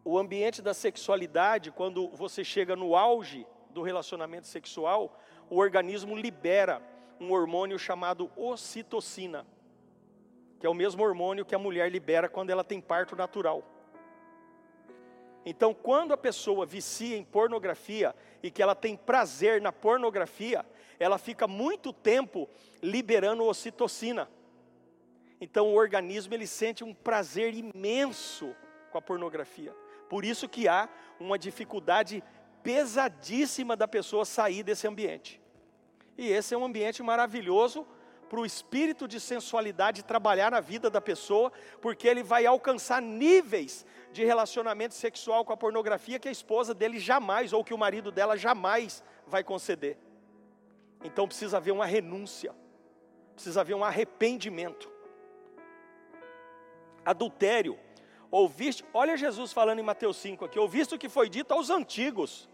o 0.05 0.18
ambiente 0.18 0.62
da 0.62 0.74
sexualidade, 0.74 1.70
quando 1.70 2.09
você 2.09 2.43
chega 2.43 2.74
no 2.74 2.97
auge 2.97 3.47
do 3.70 3.83
relacionamento 3.83 4.47
sexual, 4.47 5.18
o 5.49 5.59
organismo 5.59 6.16
libera 6.16 6.83
um 7.20 7.30
hormônio 7.30 7.78
chamado 7.78 8.30
ocitocina 8.37 9.47
que 10.62 10.66
é 10.66 10.70
o 10.70 10.74
mesmo 10.74 11.02
hormônio 11.02 11.44
que 11.44 11.56
a 11.56 11.58
mulher 11.58 11.90
libera 11.90 12.28
quando 12.28 12.50
ela 12.50 12.62
tem 12.62 12.80
parto 12.80 13.16
natural. 13.16 13.64
Então, 15.44 15.74
quando 15.74 16.14
a 16.14 16.16
pessoa 16.16 16.64
vicia 16.64 17.16
em 17.16 17.24
pornografia 17.24 18.14
e 18.40 18.48
que 18.48 18.62
ela 18.62 18.76
tem 18.76 18.96
prazer 18.96 19.60
na 19.60 19.72
pornografia, 19.72 20.64
ela 21.00 21.18
fica 21.18 21.48
muito 21.48 21.92
tempo 21.92 22.48
liberando 22.80 23.42
ocitocina. 23.42 24.30
Então, 25.40 25.66
o 25.66 25.74
organismo 25.74 26.32
ele 26.32 26.46
sente 26.46 26.84
um 26.84 26.94
prazer 26.94 27.52
imenso 27.54 28.54
com 28.92 28.98
a 28.98 29.02
pornografia. 29.02 29.74
Por 30.08 30.24
isso 30.24 30.48
que 30.48 30.68
há 30.68 30.88
uma 31.18 31.36
dificuldade 31.36 32.22
pesadíssima 32.62 33.74
da 33.74 33.88
pessoa 33.88 34.24
sair 34.24 34.62
desse 34.62 34.86
ambiente. 34.86 35.40
E 36.16 36.28
esse 36.28 36.54
é 36.54 36.56
um 36.56 36.64
ambiente 36.64 37.02
maravilhoso 37.02 37.84
para 38.33 38.41
o 38.41 38.47
espírito 38.47 39.07
de 39.07 39.20
sensualidade 39.20 40.03
trabalhar 40.03 40.51
na 40.51 40.59
vida 40.59 40.89
da 40.89 41.03
pessoa, 41.03 41.53
porque 41.83 42.09
ele 42.09 42.22
vai 42.22 42.47
alcançar 42.47 43.03
níveis 43.03 43.85
de 44.11 44.24
relacionamento 44.24 44.95
sexual 44.95 45.45
com 45.45 45.53
a 45.53 45.57
pornografia 45.57 46.18
que 46.18 46.28
a 46.28 46.33
esposa 46.33 46.72
dele 46.72 46.99
jamais, 46.99 47.53
ou 47.53 47.62
que 47.62 47.74
o 47.74 47.78
marido 47.78 48.11
dela 48.11 48.35
jamais 48.35 49.05
vai 49.26 49.45
conceder. 49.45 49.99
Então 51.05 51.28
precisa 51.28 51.59
haver 51.59 51.72
uma 51.72 51.85
renúncia, 51.85 52.55
precisa 53.35 53.61
haver 53.61 53.74
um 53.74 53.85
arrependimento. 53.85 54.91
Adultério, 57.05 57.78
ouviste, 58.30 58.83
olha 58.95 59.14
Jesus 59.14 59.53
falando 59.53 59.80
em 59.80 59.83
Mateus 59.83 60.16
5 60.16 60.47
aqui, 60.47 60.59
ouviste 60.59 60.95
o 60.95 60.99
que 60.99 61.11
foi 61.11 61.28
dito 61.28 61.53
aos 61.53 61.68
antigos, 61.68 62.49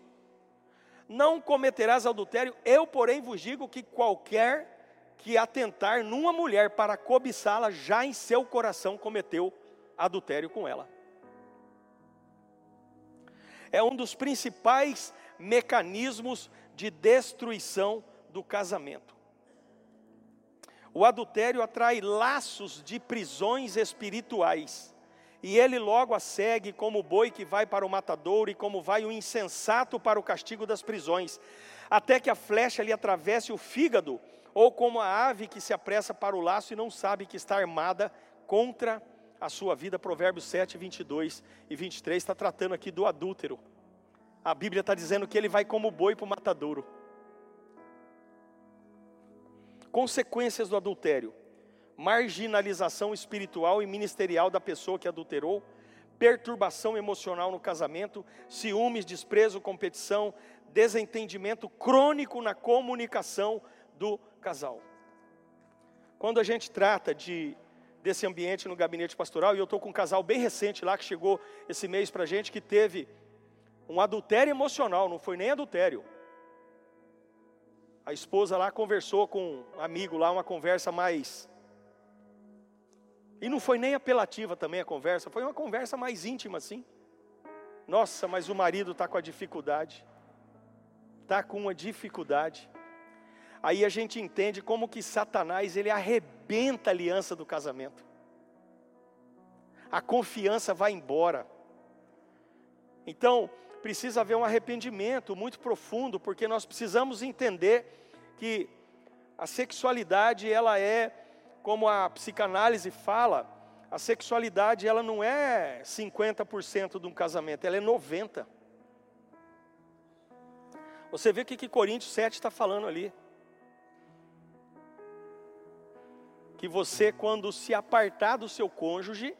não 1.08 1.40
cometerás 1.40 2.04
adultério, 2.04 2.52
eu 2.64 2.84
porém 2.84 3.20
vos 3.20 3.40
digo 3.40 3.68
que 3.68 3.84
qualquer 3.84 4.76
que 5.18 5.36
atentar 5.36 6.04
numa 6.04 6.32
mulher 6.32 6.70
para 6.70 6.96
cobiçá-la, 6.96 7.70
já 7.70 8.04
em 8.04 8.12
seu 8.12 8.44
coração 8.44 8.96
cometeu 8.96 9.52
adultério 9.96 10.48
com 10.48 10.66
ela. 10.66 10.88
É 13.70 13.82
um 13.82 13.94
dos 13.94 14.14
principais 14.14 15.12
mecanismos 15.38 16.50
de 16.74 16.90
destruição 16.90 18.02
do 18.30 18.42
casamento. 18.42 19.16
O 20.94 21.04
adultério 21.04 21.62
atrai 21.62 22.00
laços 22.00 22.82
de 22.82 22.98
prisões 22.98 23.76
espirituais, 23.76 24.94
e 25.42 25.58
ele 25.58 25.78
logo 25.78 26.14
a 26.14 26.20
segue 26.20 26.72
como 26.72 27.00
o 27.00 27.02
boi 27.02 27.30
que 27.30 27.44
vai 27.44 27.66
para 27.66 27.84
o 27.84 27.88
matadouro 27.88 28.50
e 28.50 28.54
como 28.54 28.82
vai 28.82 29.04
o 29.04 29.12
insensato 29.12 30.00
para 30.00 30.18
o 30.18 30.22
castigo 30.22 30.66
das 30.66 30.82
prisões, 30.82 31.38
até 31.90 32.18
que 32.18 32.30
a 32.30 32.34
flecha 32.34 32.82
lhe 32.82 32.92
atravesse 32.92 33.52
o 33.52 33.56
fígado 33.56 34.20
ou 34.54 34.72
como 34.72 35.00
a 35.00 35.28
ave 35.28 35.46
que 35.46 35.60
se 35.60 35.72
apressa 35.72 36.12
para 36.12 36.36
o 36.36 36.40
laço 36.40 36.72
e 36.72 36.76
não 36.76 36.90
sabe 36.90 37.26
que 37.26 37.36
está 37.36 37.56
armada 37.56 38.12
contra 38.46 39.02
a 39.40 39.48
sua 39.48 39.74
vida. 39.74 39.98
Provérbios 39.98 40.44
7, 40.44 40.76
22 40.76 41.42
e 41.68 41.76
23 41.76 42.16
está 42.16 42.34
tratando 42.34 42.74
aqui 42.74 42.90
do 42.90 43.06
adúltero. 43.06 43.58
A 44.44 44.54
Bíblia 44.54 44.80
está 44.80 44.94
dizendo 44.94 45.26
que 45.26 45.36
ele 45.36 45.48
vai 45.48 45.64
como 45.64 45.90
boi 45.90 46.16
para 46.16 46.24
o 46.24 46.28
matadouro. 46.28 46.86
Consequências 49.90 50.68
do 50.68 50.76
adultério: 50.76 51.34
marginalização 51.96 53.12
espiritual 53.12 53.82
e 53.82 53.86
ministerial 53.86 54.50
da 54.50 54.60
pessoa 54.60 54.98
que 54.98 55.08
adulterou, 55.08 55.62
perturbação 56.18 56.96
emocional 56.96 57.50
no 57.50 57.60
casamento, 57.60 58.24
ciúmes, 58.48 59.04
desprezo, 59.04 59.60
competição, 59.60 60.34
desentendimento 60.72 61.68
crônico 61.68 62.42
na 62.42 62.54
comunicação 62.54 63.62
do 63.98 64.18
casal. 64.40 64.80
Quando 66.18 66.40
a 66.40 66.42
gente 66.42 66.70
trata 66.70 67.14
de 67.14 67.56
desse 68.02 68.26
ambiente 68.26 68.68
no 68.68 68.76
gabinete 68.76 69.16
pastoral, 69.16 69.54
e 69.54 69.58
eu 69.58 69.64
estou 69.64 69.80
com 69.80 69.90
um 69.90 69.92
casal 69.92 70.22
bem 70.22 70.38
recente 70.38 70.84
lá 70.84 70.96
que 70.96 71.04
chegou 71.04 71.40
esse 71.68 71.86
mês 71.88 72.10
para 72.10 72.22
a 72.22 72.26
gente 72.26 72.50
que 72.50 72.60
teve 72.60 73.08
um 73.88 74.00
adultério 74.00 74.50
emocional, 74.50 75.08
não 75.08 75.18
foi 75.18 75.36
nem 75.36 75.50
adultério. 75.50 76.04
A 78.06 78.12
esposa 78.12 78.56
lá 78.56 78.70
conversou 78.70 79.26
com 79.26 79.64
um 79.76 79.80
amigo 79.80 80.16
lá, 80.16 80.30
uma 80.30 80.44
conversa 80.44 80.90
mais. 80.90 81.48
E 83.40 83.48
não 83.48 83.60
foi 83.60 83.78
nem 83.78 83.94
apelativa 83.94 84.56
também 84.56 84.80
a 84.80 84.84
conversa, 84.84 85.30
foi 85.30 85.42
uma 85.42 85.54
conversa 85.54 85.96
mais 85.96 86.24
íntima 86.24 86.58
assim. 86.58 86.84
Nossa, 87.86 88.28
mas 88.28 88.48
o 88.48 88.54
marido 88.54 88.92
está 88.92 89.08
com 89.08 89.16
a 89.16 89.20
dificuldade, 89.20 90.04
está 91.22 91.42
com 91.42 91.58
uma 91.58 91.74
dificuldade. 91.74 92.68
Aí 93.62 93.84
a 93.84 93.88
gente 93.88 94.20
entende 94.20 94.62
como 94.62 94.88
que 94.88 95.02
Satanás 95.02 95.76
ele 95.76 95.90
arrebenta 95.90 96.90
a 96.90 96.92
aliança 96.92 97.34
do 97.34 97.44
casamento. 97.44 98.04
A 99.90 100.00
confiança 100.00 100.72
vai 100.74 100.92
embora. 100.92 101.46
Então, 103.06 103.50
precisa 103.82 104.20
haver 104.20 104.36
um 104.36 104.44
arrependimento 104.44 105.34
muito 105.34 105.58
profundo, 105.58 106.20
porque 106.20 106.46
nós 106.46 106.66
precisamos 106.66 107.22
entender 107.22 107.86
que 108.36 108.68
a 109.36 109.46
sexualidade 109.46 110.50
ela 110.52 110.78
é, 110.78 111.12
como 111.62 111.88
a 111.88 112.10
psicanálise 112.10 112.90
fala, 112.90 113.48
a 113.90 113.98
sexualidade 113.98 114.86
ela 114.86 115.02
não 115.02 115.24
é 115.24 115.80
50% 115.82 117.00
de 117.00 117.06
um 117.06 117.12
casamento, 117.12 117.64
ela 117.64 117.76
é 117.76 117.80
90%. 117.80 118.46
Você 121.10 121.32
vê 121.32 121.40
o 121.40 121.44
que, 121.44 121.56
que 121.56 121.68
Coríntios 121.68 122.12
7 122.12 122.34
está 122.34 122.50
falando 122.50 122.86
ali. 122.86 123.10
Que 126.58 126.68
você, 126.68 127.10
quando 127.10 127.50
se 127.50 127.72
apartar 127.72 128.36
do 128.36 128.48
seu 128.48 128.68
cônjuge, 128.68 129.34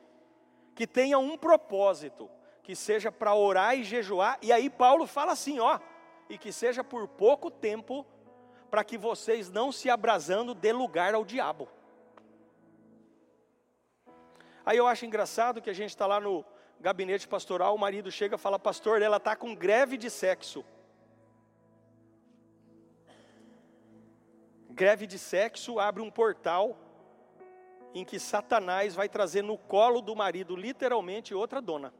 que 0.75 0.87
tenha 0.87 1.19
um 1.19 1.37
propósito, 1.37 2.31
que 2.63 2.75
seja 2.75 3.13
para 3.13 3.35
orar 3.35 3.77
e 3.77 3.85
jejuar, 3.85 4.39
e 4.41 4.53
aí 4.53 4.71
Paulo 4.71 5.07
fala 5.07 5.33
assim, 5.33 5.59
ó, 5.59 5.79
e 6.31 6.39
que 6.39 6.53
seja 6.53 6.83
por 6.83 7.09
pouco 7.09 7.51
tempo, 7.51 8.07
para 8.71 8.85
que 8.85 8.97
vocês 8.97 9.51
não 9.51 9.73
se 9.73 9.91
abrasando 9.91 10.55
dê 10.55 10.73
lugar 10.73 11.15
ao 11.15 11.25
diabo. 11.25 11.69
Aí 14.65 14.77
eu 14.77 14.87
acho 14.87 15.07
engraçado 15.07 15.61
que 15.61 15.71
a 15.71 15.75
gente 15.75 15.91
está 15.91 16.07
lá 16.07 16.21
no 16.21 16.45
gabinete 16.79 17.27
pastoral, 17.27 17.75
o 17.75 17.79
marido 17.79 18.13
chega 18.13 18.37
e 18.37 18.39
fala, 18.39 18.59
pastor, 18.59 19.03
ela 19.03 19.17
está 19.17 19.35
com 19.35 19.55
greve 19.55 19.97
de 19.97 20.09
sexo. 20.09 20.65
Greve 24.71 25.07
de 25.07 25.19
sexo 25.19 25.81
abre 25.81 26.03
um 26.03 26.11
portal 26.11 26.77
em 27.99 28.05
que 28.05 28.19
Satanás 28.19 28.95
vai 28.95 29.09
trazer 29.09 29.43
no 29.43 29.57
colo 29.57 30.01
do 30.01 30.15
marido, 30.15 30.57
literalmente, 30.57 31.35
outra 31.35 31.61
dona. 31.61 31.93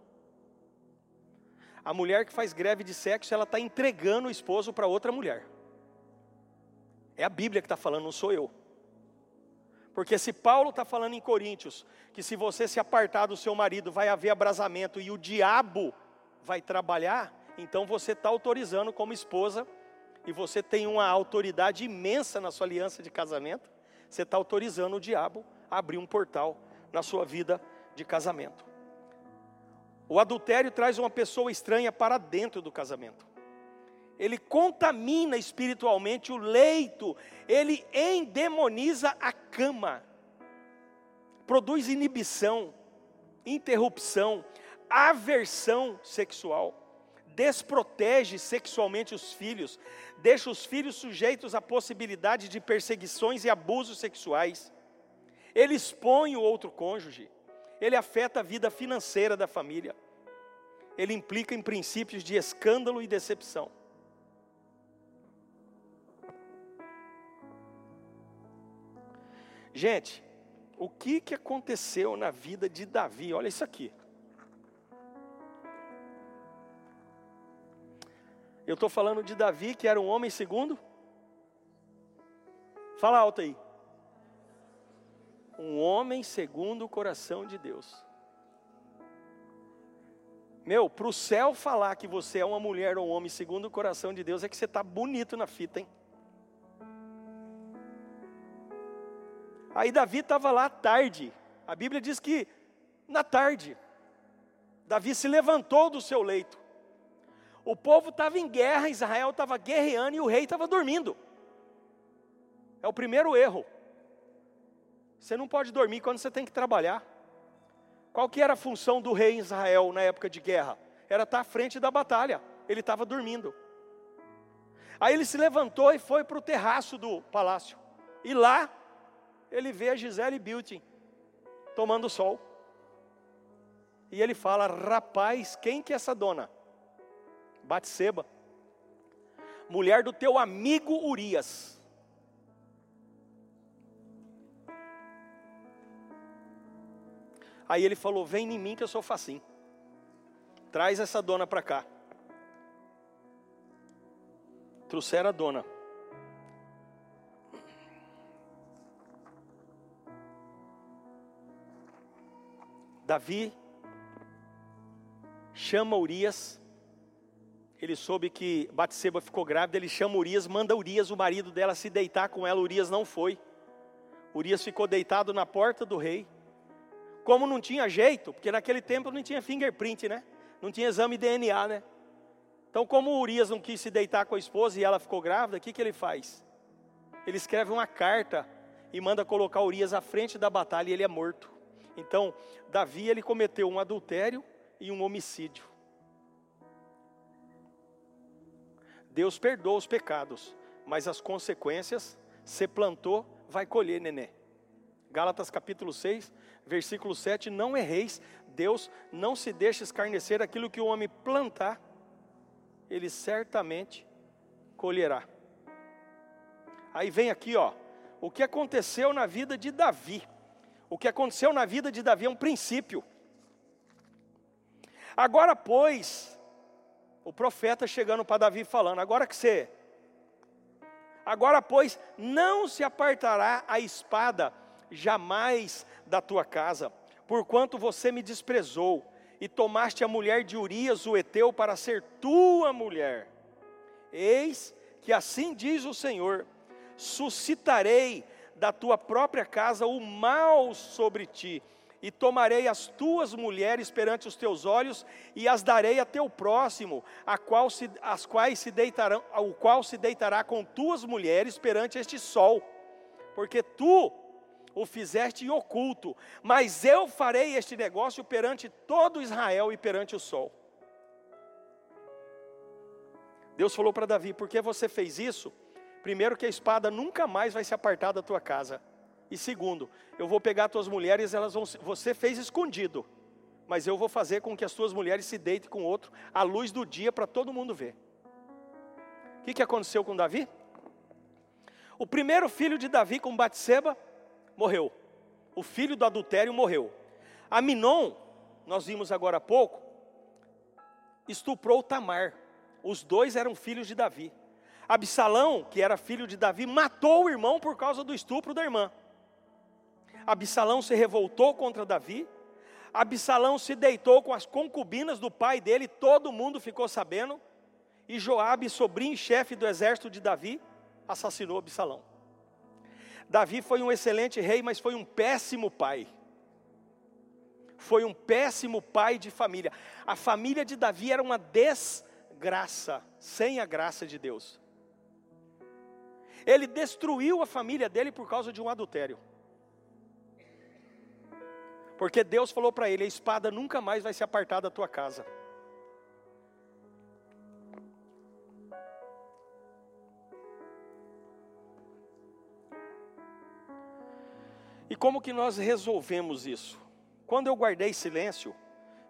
A 1.85 1.95
mulher 1.95 2.25
que 2.25 2.33
faz 2.33 2.53
greve 2.53 2.85
de 2.85 2.93
sexo, 2.93 3.33
ela 3.33 3.45
está 3.45 3.59
entregando 3.59 4.29
o 4.29 4.31
esposo 4.31 4.73
para 4.73 4.87
outra 4.87 5.11
mulher. 5.11 5.47
É 7.17 7.25
a 7.25 7.29
Bíblia 7.29 7.63
que 7.63 7.67
está 7.67 7.77
falando, 7.77 8.05
não 8.05 8.13
sou 8.13 8.33
eu. 8.33 8.51
Porque 9.95 10.17
se 10.17 10.33
Paulo 10.33 10.71
está 10.71 10.85
falando 10.85 11.15
em 11.15 11.21
Coríntios, 11.21 11.85
que 12.13 12.23
se 12.23 12.37
você 12.37 12.69
se 12.69 12.79
apartar 12.79 13.27
do 13.27 13.37
seu 13.37 13.55
marido, 13.55 13.91
vai 13.91 14.09
haver 14.09 14.31
abrasamento 14.31 15.01
e 15.01 15.11
o 15.11 15.19
diabo 15.19 15.93
vai 16.45 16.63
trabalhar, 16.63 17.35
então 17.57 17.85
você 17.85 18.13
está 18.13 18.29
autorizando 18.29 18.93
como 18.93 19.13
esposa, 19.13 19.67
e 20.27 20.33
você 20.33 20.63
tem 20.63 20.87
uma 20.87 21.07
autoridade 21.07 21.85
imensa 21.85 22.41
na 22.41 22.51
sua 22.51 22.67
aliança 22.67 23.03
de 23.03 23.11
casamento, 23.11 23.71
você 24.09 24.23
está 24.23 24.37
autorizando 24.37 24.97
o 24.97 25.01
diabo 25.01 25.45
abrir 25.71 25.99
um 25.99 26.07
portal 26.07 26.57
na 26.93 27.03
sua 27.03 27.25
vida 27.25 27.61
de 27.95 28.05
casamento. 28.05 28.65
O 30.09 30.19
adultério 30.19 30.71
traz 30.71 30.99
uma 30.99 31.11
pessoa 31.11 31.51
estranha 31.51 31.93
para 31.93 32.17
dentro 32.17 32.63
do 32.63 32.73
casamento. 32.73 33.27
Ele 34.19 34.39
contamina 34.39 35.37
espiritualmente 35.37 36.33
o 36.33 36.37
leito, 36.37 37.17
ele 37.47 37.87
endemoniza 37.93 39.17
a 39.21 39.33
cama, 39.33 40.03
produz 41.47 41.89
inibição, 41.89 42.75
interrupção, 43.47 44.45
aversão 44.91 46.01
sexual, 46.03 46.75
desprotege 47.29 48.39
sexualmente 48.39 49.15
os 49.15 49.33
filhos, 49.33 49.79
deixa 50.19 50.51
os 50.51 50.65
filhos 50.65 50.97
sujeitos 50.97 51.55
à 51.55 51.61
possibilidade 51.61 52.49
de 52.49 52.61
perseguições 52.61 53.45
e 53.45 53.51
abusos 53.51 53.99
sexuais. 53.99 54.73
Ele 55.59 55.75
expõe 55.75 56.37
o 56.37 56.41
outro 56.41 56.71
cônjuge, 56.71 57.29
ele 57.81 57.97
afeta 57.97 58.39
a 58.39 58.45
vida 58.45 58.71
financeira 58.71 59.37
da 59.37 59.49
família, 59.49 59.93
ele 60.97 61.13
implica 61.13 61.53
em 61.53 61.61
princípios 61.61 62.23
de 62.23 62.37
escândalo 62.37 63.03
e 63.03 63.09
decepção. 63.09 63.69
Gente, 69.75 70.23
o 70.77 70.89
que, 70.89 71.21
que 71.21 71.35
aconteceu 71.35 72.17
na 72.17 72.31
vida 72.31 72.69
de 72.69 72.87
Davi? 72.87 73.35
Olha 73.35 73.49
isso 73.49 73.65
aqui. 73.65 73.93
Eu 78.65 78.75
estou 78.75 78.89
falando 78.89 79.25
de 79.25 79.35
Davi, 79.35 79.75
que 79.75 79.89
era 79.89 80.01
um 80.01 80.07
homem 80.07 80.31
segundo. 80.31 80.79
Fala 82.97 83.19
alto 83.19 83.41
aí 83.41 83.57
um 85.59 85.81
homem 85.81 86.23
segundo 86.23 86.85
o 86.85 86.89
coração 86.89 87.45
de 87.45 87.59
Deus. 87.59 88.07
Meu, 90.65 90.89
para 90.89 91.09
o 91.09 91.13
céu 91.13 91.55
falar 91.55 91.97
que 91.97 92.07
você 92.07 92.39
é 92.39 92.45
uma 92.45 92.61
mulher 92.61 92.97
ou 92.97 93.09
um 93.09 93.11
homem 93.11 93.29
segundo 93.29 93.65
o 93.65 93.71
coração 93.71 94.13
de 94.15 94.23
Deus, 94.23 94.45
é 94.45 94.49
que 94.49 94.57
você 94.57 94.67
está 94.67 94.83
bonito 94.83 95.37
na 95.37 95.47
fita, 95.47 95.81
hein? 95.81 95.89
Aí 99.75 99.91
Davi 99.91 100.19
estava 100.19 100.51
lá 100.51 100.69
tarde. 100.69 101.33
A 101.67 101.75
Bíblia 101.75 102.01
diz 102.01 102.21
que 102.21 102.47
na 103.07 103.25
tarde, 103.25 103.77
Davi 104.87 105.15
se 105.15 105.27
levantou 105.27 105.89
do 105.89 106.01
seu 106.01 106.23
leito. 106.23 106.59
O 107.65 107.75
povo 107.75 108.11
estava 108.11 108.39
em 108.39 108.49
guerra, 108.49 108.89
Israel 108.89 109.31
estava 109.31 109.57
guerreando 109.57 110.17
e 110.17 110.21
o 110.21 110.27
rei 110.27 110.45
estava 110.45 110.67
dormindo. 110.67 111.17
É 112.83 112.89
o 112.89 112.93
primeiro 112.93 113.37
erro. 113.37 113.65
Você 115.19 115.37
não 115.37 115.49
pode 115.49 115.73
dormir 115.73 116.01
quando 116.01 116.19
você 116.19 116.31
tem 116.31 116.45
que 116.45 116.53
trabalhar. 116.53 117.05
Qual 118.13 118.29
que 118.29 118.41
era 118.41 118.55
a 118.55 118.57
função 118.57 119.01
do 119.01 119.13
rei 119.13 119.35
em 119.35 119.39
Israel 119.39 119.93
na 119.93 120.03
época 120.03 120.29
de 120.29 120.41
guerra? 120.41 120.79
Era 121.09 121.25
estar 121.25 121.41
à 121.41 121.45
frente 121.45 121.79
da 121.79 121.91
batalha. 121.91 122.41
Ele 122.69 122.81
estava 122.81 123.05
dormindo. 123.05 123.55
Aí 125.01 125.15
ele 125.15 125.25
se 125.25 125.37
levantou 125.37 125.93
e 125.93 125.99
foi 125.99 126.25
para 126.25 126.39
o 126.39 126.43
terraço 126.43 126.99
do 126.99 127.23
palácio. 127.23 127.79
E 128.25 128.35
lá 128.35 128.71
ele 129.51 129.73
vê 129.73 129.91
a 129.91 129.97
Gisele 129.97 130.39
Bündchen 130.39 130.83
tomando 131.75 132.11
sol. 132.11 132.41
E 134.11 134.21
ele 134.21 134.35
fala: 134.35 134.67
Rapaz, 134.67 135.57
quem 135.57 135.83
que 135.83 135.93
é 135.93 135.97
essa 135.97 136.15
dona? 136.15 136.51
Batseba, 137.63 138.27
mulher 139.69 140.03
do 140.03 140.13
teu 140.13 140.39
amigo 140.39 141.07
Urias. 141.07 141.78
Aí 147.69 147.85
ele 147.85 147.95
falou: 147.95 148.25
Vem 148.25 148.53
em 148.53 148.59
mim 148.59 148.75
que 148.75 148.83
eu 148.83 148.89
sou 148.89 149.03
facinho. 149.03 149.43
Traz 150.73 150.99
essa 150.99 151.21
dona 151.21 151.47
para 151.47 151.63
cá. 151.63 151.85
Trouxeram 154.89 155.29
a 155.29 155.33
dona. 155.33 155.65
Davi 163.05 163.53
chama 165.55 165.97
Urias. 165.97 166.61
Ele 167.81 167.95
soube 167.95 168.29
que 168.29 168.69
Batseba 168.73 169.21
ficou 169.21 169.45
grávida, 169.45 169.77
ele 169.77 169.89
chama 169.89 170.17
Urias, 170.17 170.47
manda 170.47 170.77
Urias, 170.77 171.11
o 171.11 171.17
marido 171.17 171.51
dela, 171.51 171.75
se 171.75 171.89
deitar 171.89 172.29
com 172.29 172.47
ela. 172.47 172.61
Urias 172.61 172.91
não 172.91 173.05
foi. 173.05 173.39
Urias 174.35 174.63
ficou 174.63 174.87
deitado 174.87 175.33
na 175.33 175.47
porta 175.47 175.87
do 175.87 175.97
rei. 175.97 176.27
Como 177.29 177.47
não 177.47 177.61
tinha 177.61 177.87
jeito, 177.91 178.33
porque 178.33 178.51
naquele 178.51 178.81
tempo 178.81 179.11
não 179.11 179.23
tinha 179.23 179.43
fingerprint, 179.43 180.09
né? 180.09 180.25
Não 180.63 180.73
tinha 180.73 180.89
exame 180.89 181.19
DNA, 181.19 181.69
né? 181.69 181.83
Então, 182.71 182.87
como 182.87 183.21
Urias 183.21 183.51
não 183.51 183.61
quis 183.61 183.83
se 183.83 183.91
deitar 183.91 184.25
com 184.25 184.35
a 184.35 184.39
esposa 184.39 184.81
e 184.81 184.83
ela 184.83 184.99
ficou 184.99 185.21
grávida, 185.21 185.59
o 185.59 185.61
que, 185.61 185.71
que 185.71 185.83
ele 185.83 185.93
faz? 185.93 186.43
Ele 187.27 187.37
escreve 187.37 187.71
uma 187.71 187.87
carta 187.87 188.49
e 188.95 188.99
manda 188.99 189.27
colocar 189.27 189.61
Urias 189.61 189.93
à 189.93 190.01
frente 190.01 190.39
da 190.39 190.49
batalha 190.49 190.89
e 190.89 190.95
ele 190.95 191.03
é 191.03 191.07
morto. 191.07 191.53
Então, 191.99 192.33
Davi 192.71 193.11
ele 193.11 193.21
cometeu 193.21 193.69
um 193.69 193.79
adultério 193.79 194.43
e 194.81 194.91
um 194.91 195.03
homicídio. 195.03 195.67
Deus 199.11 199.39
perdoa 199.39 199.77
os 199.77 199.87
pecados, 199.87 200.57
mas 200.87 201.07
as 201.07 201.21
consequências, 201.21 202.17
se 202.43 202.67
plantou, 202.67 203.27
vai 203.51 203.67
colher, 203.67 204.01
nenê. 204.01 204.38
Gálatas 205.11 205.51
capítulo 205.51 205.93
6, 205.93 206.33
versículo 206.67 207.15
7, 207.15 207.49
não 207.49 207.77
erreis, 207.77 208.21
Deus 208.49 208.91
não 209.11 209.35
se 209.35 209.53
deixa 209.53 209.83
escarnecer 209.83 210.43
aquilo 210.43 210.69
que 210.69 210.81
o 210.81 210.87
homem 210.87 211.09
plantar, 211.09 211.81
ele 212.91 213.09
certamente 213.09 214.07
colherá. 214.77 215.27
Aí 216.93 217.11
vem 217.11 217.31
aqui, 217.31 217.57
ó, 217.57 217.73
o 218.21 218.31
que 218.31 218.43
aconteceu 218.43 219.13
na 219.13 219.27
vida 219.27 219.57
de 219.57 219.71
Davi. 219.71 220.27
O 220.91 220.99
que 220.99 221.09
aconteceu 221.09 221.53
na 221.53 221.65
vida 221.65 221.93
de 221.93 222.03
Davi 222.03 222.27
é 222.27 222.31
um 222.31 222.37
princípio. 222.37 223.05
Agora, 225.17 225.55
pois, 225.55 226.39
o 227.25 227.33
profeta 227.33 227.87
chegando 227.87 228.25
para 228.25 228.39
Davi 228.39 228.65
falando: 228.65 229.01
agora 229.01 229.27
que 229.27 229.37
você. 229.37 229.71
Agora, 231.25 231.61
pois, 231.61 232.01
não 232.17 232.67
se 232.67 232.83
apartará 232.83 233.63
a 233.69 233.79
espada 233.79 234.53
jamais 234.91 235.87
da 236.07 236.21
tua 236.21 236.45
casa, 236.45 236.93
porquanto 237.27 237.79
você 237.79 238.11
me 238.11 238.23
desprezou 238.23 239.05
e 239.41 239.49
tomaste 239.49 240.03
a 240.03 240.09
mulher 240.09 240.43
de 240.43 240.57
Urias, 240.57 241.07
o 241.07 241.17
Eteu, 241.17 241.53
para 241.53 241.77
ser 241.77 242.03
tua 242.21 242.73
mulher. 242.73 243.29
Eis 244.13 244.75
que 245.03 245.13
assim 245.13 245.55
diz 245.55 245.85
o 245.85 245.95
Senhor: 245.95 246.47
suscitarei 246.97 248.25
da 248.57 248.73
tua 248.73 248.99
própria 248.99 249.45
casa 249.45 249.87
o 249.87 250.01
mal 250.01 250.75
sobre 250.75 251.27
ti, 251.27 251.63
e 252.03 252.11
tomarei 252.11 252.69
as 252.69 252.87
tuas 252.87 253.35
mulheres 253.35 253.91
perante 253.91 254.29
os 254.29 254.37
teus 254.37 254.65
olhos 254.65 255.05
e 255.35 255.49
as 255.49 255.63
darei 255.63 255.99
a 255.99 256.05
teu 256.05 256.31
próximo, 256.31 257.05
a 257.27 257.37
qual 257.37 257.69
se, 257.71 257.91
as 258.01 258.25
quais 258.25 258.59
se 258.59 258.71
deitarão, 258.71 259.23
o 259.37 259.53
qual 259.53 259.83
se 259.83 259.97
deitará 259.97 260.45
com 260.45 260.65
tuas 260.65 261.05
mulheres 261.05 261.59
perante 261.59 261.99
este 261.99 262.19
sol, 262.19 262.63
porque 263.35 263.63
tu 263.63 264.13
o 264.81 264.87
fizeste 264.87 265.49
oculto, 265.51 266.17
mas 266.43 266.85
eu 266.85 267.09
farei 267.09 267.57
este 267.57 267.77
negócio 267.77 268.23
perante 268.23 268.69
todo 268.69 269.21
Israel 269.21 269.73
e 269.73 269.77
perante 269.77 270.15
o 270.15 270.21
sol. 270.21 270.53
Deus 273.57 273.75
falou 273.75 273.93
para 273.93 274.07
Davi: 274.07 274.33
por 274.33 274.49
que 274.49 274.61
você 274.61 274.89
fez 274.89 275.19
isso? 275.19 275.53
Primeiro, 276.03 276.37
que 276.37 276.47
a 276.47 276.49
espada 276.49 276.91
nunca 276.91 277.27
mais 277.27 277.53
vai 277.53 277.65
se 277.65 277.75
apartar 277.75 278.13
da 278.13 278.23
tua 278.23 278.41
casa. 278.41 278.81
E 279.31 279.37
segundo, 279.37 279.91
eu 280.19 280.27
vou 280.27 280.41
pegar 280.41 280.69
tuas 280.69 280.89
mulheres, 280.89 281.35
elas 281.35 281.55
vão, 281.55 281.65
você 281.83 282.15
fez 282.15 282.39
escondido, 282.39 283.05
mas 283.67 283.87
eu 283.87 283.97
vou 283.99 284.09
fazer 284.09 284.41
com 284.41 284.57
que 284.57 284.65
as 284.65 284.73
tuas 284.73 284.93
mulheres 284.93 285.27
se 285.27 285.37
deitem 285.37 285.69
com 285.69 285.83
outro 285.83 286.11
à 286.33 286.43
luz 286.43 286.73
do 286.73 286.87
dia 286.87 287.13
para 287.13 287.27
todo 287.27 287.53
mundo 287.53 287.75
ver. 287.75 287.95
O 289.41 289.45
que, 289.45 289.55
que 289.55 289.63
aconteceu 289.63 290.03
com 290.05 290.17
Davi? 290.17 290.49
O 291.99 292.07
primeiro 292.07 292.49
filho 292.49 292.79
de 292.79 292.89
Davi 292.89 293.19
com 293.19 293.37
Batseba 293.37 293.97
morreu. 294.59 294.93
O 295.55 295.63
filho 295.63 295.95
do 295.95 296.05
adultério 296.05 296.53
morreu. 296.53 296.93
Aminon, 297.49 298.13
nós 298.67 298.87
vimos 298.87 299.13
agora 299.13 299.37
há 299.37 299.41
pouco, 299.41 299.81
estuprou 301.29 301.83
Tamar. 301.83 302.35
Os 302.83 303.05
dois 303.05 303.37
eram 303.37 303.55
filhos 303.55 303.87
de 303.87 303.95
Davi. 303.95 304.33
Absalão, 304.89 305.65
que 305.71 305.81
era 305.81 305.97
filho 305.97 306.27
de 306.27 306.37
Davi, 306.37 306.67
matou 306.67 307.25
o 307.25 307.31
irmão 307.31 307.61
por 307.61 307.77
causa 307.77 308.03
do 308.03 308.13
estupro 308.13 308.53
da 308.53 308.65
irmã. 308.65 308.91
Absalão 310.27 310.83
se 310.83 310.95
revoltou 310.95 311.55
contra 311.55 311.87
Davi. 311.87 312.27
Absalão 312.93 313.59
se 313.59 313.75
deitou 313.75 314.23
com 314.23 314.33
as 314.33 314.45
concubinas 314.45 315.19
do 315.21 315.31
pai 315.31 315.61
dele, 315.61 315.87
todo 315.87 316.33
mundo 316.33 316.61
ficou 316.61 316.89
sabendo. 316.89 317.41
E 318.09 318.19
Joabe, 318.19 318.69
sobrinho 318.69 319.13
e 319.13 319.17
chefe 319.17 319.55
do 319.55 319.67
exército 319.67 320.11
de 320.11 320.21
Davi, 320.21 320.61
assassinou 321.07 321.59
Absalão. 321.59 322.03
Davi 323.29 323.61
foi 323.61 323.83
um 323.83 323.93
excelente 323.93 324.41
rei, 324.41 324.63
mas 324.63 324.79
foi 324.79 324.95
um 324.95 325.05
péssimo 325.05 325.71
pai. 325.71 326.09
Foi 327.77 328.05
um 328.05 328.15
péssimo 328.15 328.81
pai 328.81 329.19
de 329.19 329.31
família. 329.31 329.71
A 330.07 330.17
família 330.17 330.65
de 330.65 330.75
Davi 330.75 331.13
era 331.13 331.23
uma 331.23 331.39
desgraça, 331.39 333.05
sem 333.19 333.61
a 333.61 333.67
graça 333.67 334.07
de 334.07 334.19
Deus. 334.19 334.61
Ele 336.47 336.67
destruiu 336.67 337.43
a 337.43 337.47
família 337.47 337.89
dele 337.89 338.11
por 338.11 338.29
causa 338.29 338.53
de 338.53 338.61
um 338.61 338.69
adultério. 338.69 339.19
Porque 341.99 342.25
Deus 342.25 342.51
falou 342.51 342.73
para 342.73 342.89
ele: 342.89 343.05
a 343.05 343.07
espada 343.07 343.51
nunca 343.51 343.81
mais 343.81 344.03
vai 344.03 344.15
se 344.15 344.25
apartar 344.25 344.61
da 344.61 344.71
tua 344.71 344.89
casa. 344.89 345.27
Como 354.99 355.21
que 355.21 355.33
nós 355.33 355.57
resolvemos 355.57 356.47
isso? 356.47 356.81
Quando 357.27 357.47
eu 357.47 357.55
guardei 357.55 357.93
silêncio, 357.93 358.55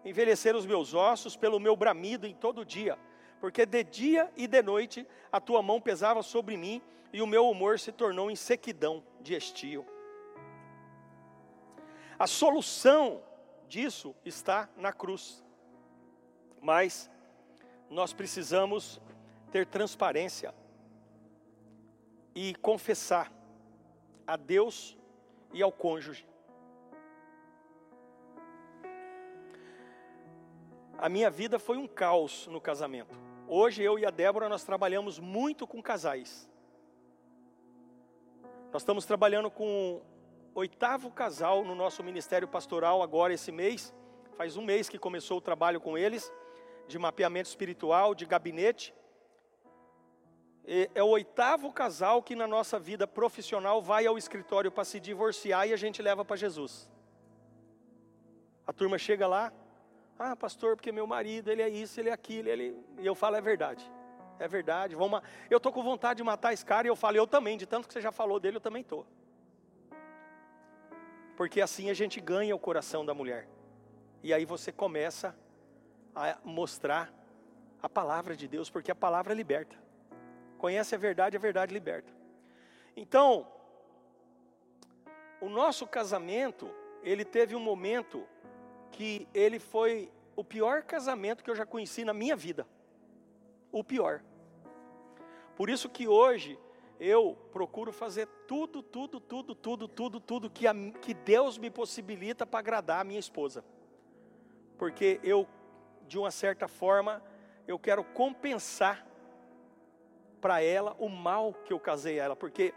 envelheceram 0.05 0.59
os 0.59 0.65
meus 0.65 0.93
ossos 0.93 1.35
pelo 1.35 1.59
meu 1.59 1.75
bramido 1.75 2.27
em 2.27 2.33
todo 2.33 2.65
dia, 2.65 2.97
porque 3.39 3.65
de 3.65 3.83
dia 3.83 4.31
e 4.35 4.47
de 4.47 4.61
noite 4.61 5.07
a 5.31 5.39
tua 5.39 5.61
mão 5.61 5.81
pesava 5.81 6.21
sobre 6.21 6.55
mim 6.57 6.81
e 7.11 7.21
o 7.21 7.27
meu 7.27 7.49
humor 7.49 7.79
se 7.79 7.91
tornou 7.91 8.29
em 8.29 8.35
sequidão 8.35 9.03
de 9.21 9.35
estio. 9.35 9.85
A 12.17 12.27
solução 12.27 13.23
disso 13.67 14.13
está 14.25 14.67
na 14.75 14.91
cruz. 14.91 15.41
Mas 16.61 17.09
nós 17.89 18.11
precisamos 18.11 18.99
ter 19.51 19.65
transparência 19.65 20.53
e 22.35 22.53
confessar 22.55 23.31
a 24.27 24.35
Deus 24.35 24.98
e 25.53 25.61
ao 25.61 25.71
cônjuge. 25.71 26.27
A 30.97 31.07
minha 31.07 31.29
vida 31.29 31.57
foi 31.57 31.77
um 31.77 31.87
caos 31.87 32.47
no 32.47 32.59
casamento. 32.59 33.17
Hoje 33.47 33.81
eu 33.81 33.97
e 33.97 34.05
a 34.05 34.09
Débora 34.09 34.49
nós 34.49 34.63
trabalhamos 34.63 35.17
muito 35.17 35.65
com 35.65 35.81
casais. 35.81 36.49
Nós 38.71 38.81
estamos 38.81 39.05
trabalhando 39.05 39.49
com 39.49 40.01
o 40.53 40.59
oitavo 40.59 41.09
casal 41.09 41.63
no 41.63 41.73
nosso 41.73 42.03
ministério 42.03 42.47
pastoral 42.47 43.01
agora 43.01 43.33
esse 43.33 43.51
mês. 43.51 43.93
Faz 44.37 44.57
um 44.57 44.61
mês 44.61 44.89
que 44.89 44.99
começou 44.99 45.37
o 45.37 45.41
trabalho 45.41 45.81
com 45.81 45.97
eles, 45.97 46.31
de 46.87 46.99
mapeamento 46.99 47.49
espiritual, 47.49 48.13
de 48.13 48.25
gabinete. 48.25 48.93
É 50.93 51.01
o 51.01 51.07
oitavo 51.07 51.71
casal 51.73 52.21
que 52.21 52.35
na 52.35 52.45
nossa 52.47 52.77
vida 52.77 53.07
profissional 53.07 53.81
vai 53.81 54.05
ao 54.05 54.17
escritório 54.17 54.71
para 54.71 54.83
se 54.83 54.99
divorciar 54.99 55.67
e 55.67 55.73
a 55.73 55.77
gente 55.77 56.01
leva 56.01 56.23
para 56.23 56.35
Jesus. 56.35 56.87
A 58.67 58.71
turma 58.71 58.97
chega 58.97 59.25
lá, 59.25 59.51
ah, 60.19 60.35
pastor, 60.35 60.75
porque 60.75 60.91
meu 60.91 61.07
marido, 61.07 61.49
ele 61.49 61.61
é 61.61 61.69
isso, 61.69 61.99
ele 61.99 62.09
é 62.09 62.13
aquilo, 62.13 62.49
ele... 62.49 62.77
e 62.99 63.05
eu 63.05 63.15
falo, 63.15 63.35
é 63.35 63.41
verdade 63.41 63.89
é 64.39 64.47
verdade. 64.47 64.95
Vamos, 64.95 65.21
eu 65.49 65.57
estou 65.57 65.71
com 65.71 65.83
vontade 65.83 66.17
de 66.17 66.23
matar 66.23 66.53
esse 66.53 66.65
cara 66.65 66.87
e 66.87 66.89
eu 66.89 66.95
falo, 66.95 67.17
eu 67.17 67.27
também, 67.27 67.57
de 67.57 67.65
tanto 67.65 67.87
que 67.87 67.93
você 67.93 68.01
já 68.01 68.11
falou 68.11 68.39
dele, 68.39 68.57
eu 68.57 68.61
também 68.61 68.81
estou. 68.81 69.05
Porque 71.35 71.61
assim 71.61 71.89
a 71.89 71.93
gente 71.93 72.19
ganha 72.19 72.55
o 72.55 72.59
coração 72.59 73.05
da 73.05 73.13
mulher. 73.13 73.47
E 74.23 74.33
aí 74.33 74.45
você 74.45 74.71
começa 74.71 75.35
a 76.15 76.37
mostrar 76.43 77.13
a 77.81 77.87
palavra 77.87 78.35
de 78.35 78.47
Deus, 78.47 78.69
porque 78.69 78.91
a 78.91 78.95
palavra 78.95 79.33
liberta. 79.33 79.77
Conhece 80.59 80.93
a 80.93 80.97
verdade, 80.97 81.37
a 81.37 81.39
verdade 81.39 81.73
liberta. 81.73 82.13
Então, 82.95 83.47
o 85.41 85.47
nosso 85.47 85.87
casamento, 85.87 86.69
ele 87.01 87.23
teve 87.23 87.55
um 87.55 87.59
momento 87.61 88.27
que 88.91 89.25
ele 89.33 89.57
foi 89.57 90.11
o 90.35 90.43
pior 90.43 90.83
casamento 90.83 91.43
que 91.43 91.49
eu 91.49 91.55
já 91.55 91.65
conheci 91.65 92.03
na 92.03 92.13
minha 92.13 92.35
vida. 92.35 92.67
O 93.71 93.83
pior. 93.83 94.21
Por 95.55 95.69
isso 95.69 95.87
que 95.87 96.07
hoje 96.07 96.59
eu 96.99 97.37
procuro 97.53 97.93
fazer 97.93 98.27
tudo, 98.45 98.83
tudo, 98.83 99.19
tudo, 99.21 99.55
tudo, 99.55 99.87
tudo, 99.87 100.19
tudo 100.19 100.49
que, 100.49 100.67
a, 100.67 100.73
que 101.01 101.13
Deus 101.13 101.57
me 101.57 101.69
possibilita 101.69 102.45
para 102.45 102.59
agradar 102.59 102.99
a 102.99 103.03
minha 103.05 103.19
esposa. 103.19 103.63
Porque 104.77 105.21
eu, 105.23 105.47
de 106.05 106.17
uma 106.17 106.31
certa 106.31 106.67
forma, 106.67 107.23
eu 107.65 107.79
quero 107.79 108.03
compensar 108.03 109.08
para 110.39 110.61
ela 110.61 110.95
o 110.99 111.09
mal 111.09 111.53
que 111.65 111.73
eu 111.73 111.79
casei 111.79 112.19
a 112.19 112.25
ela, 112.25 112.35
porque 112.35 112.73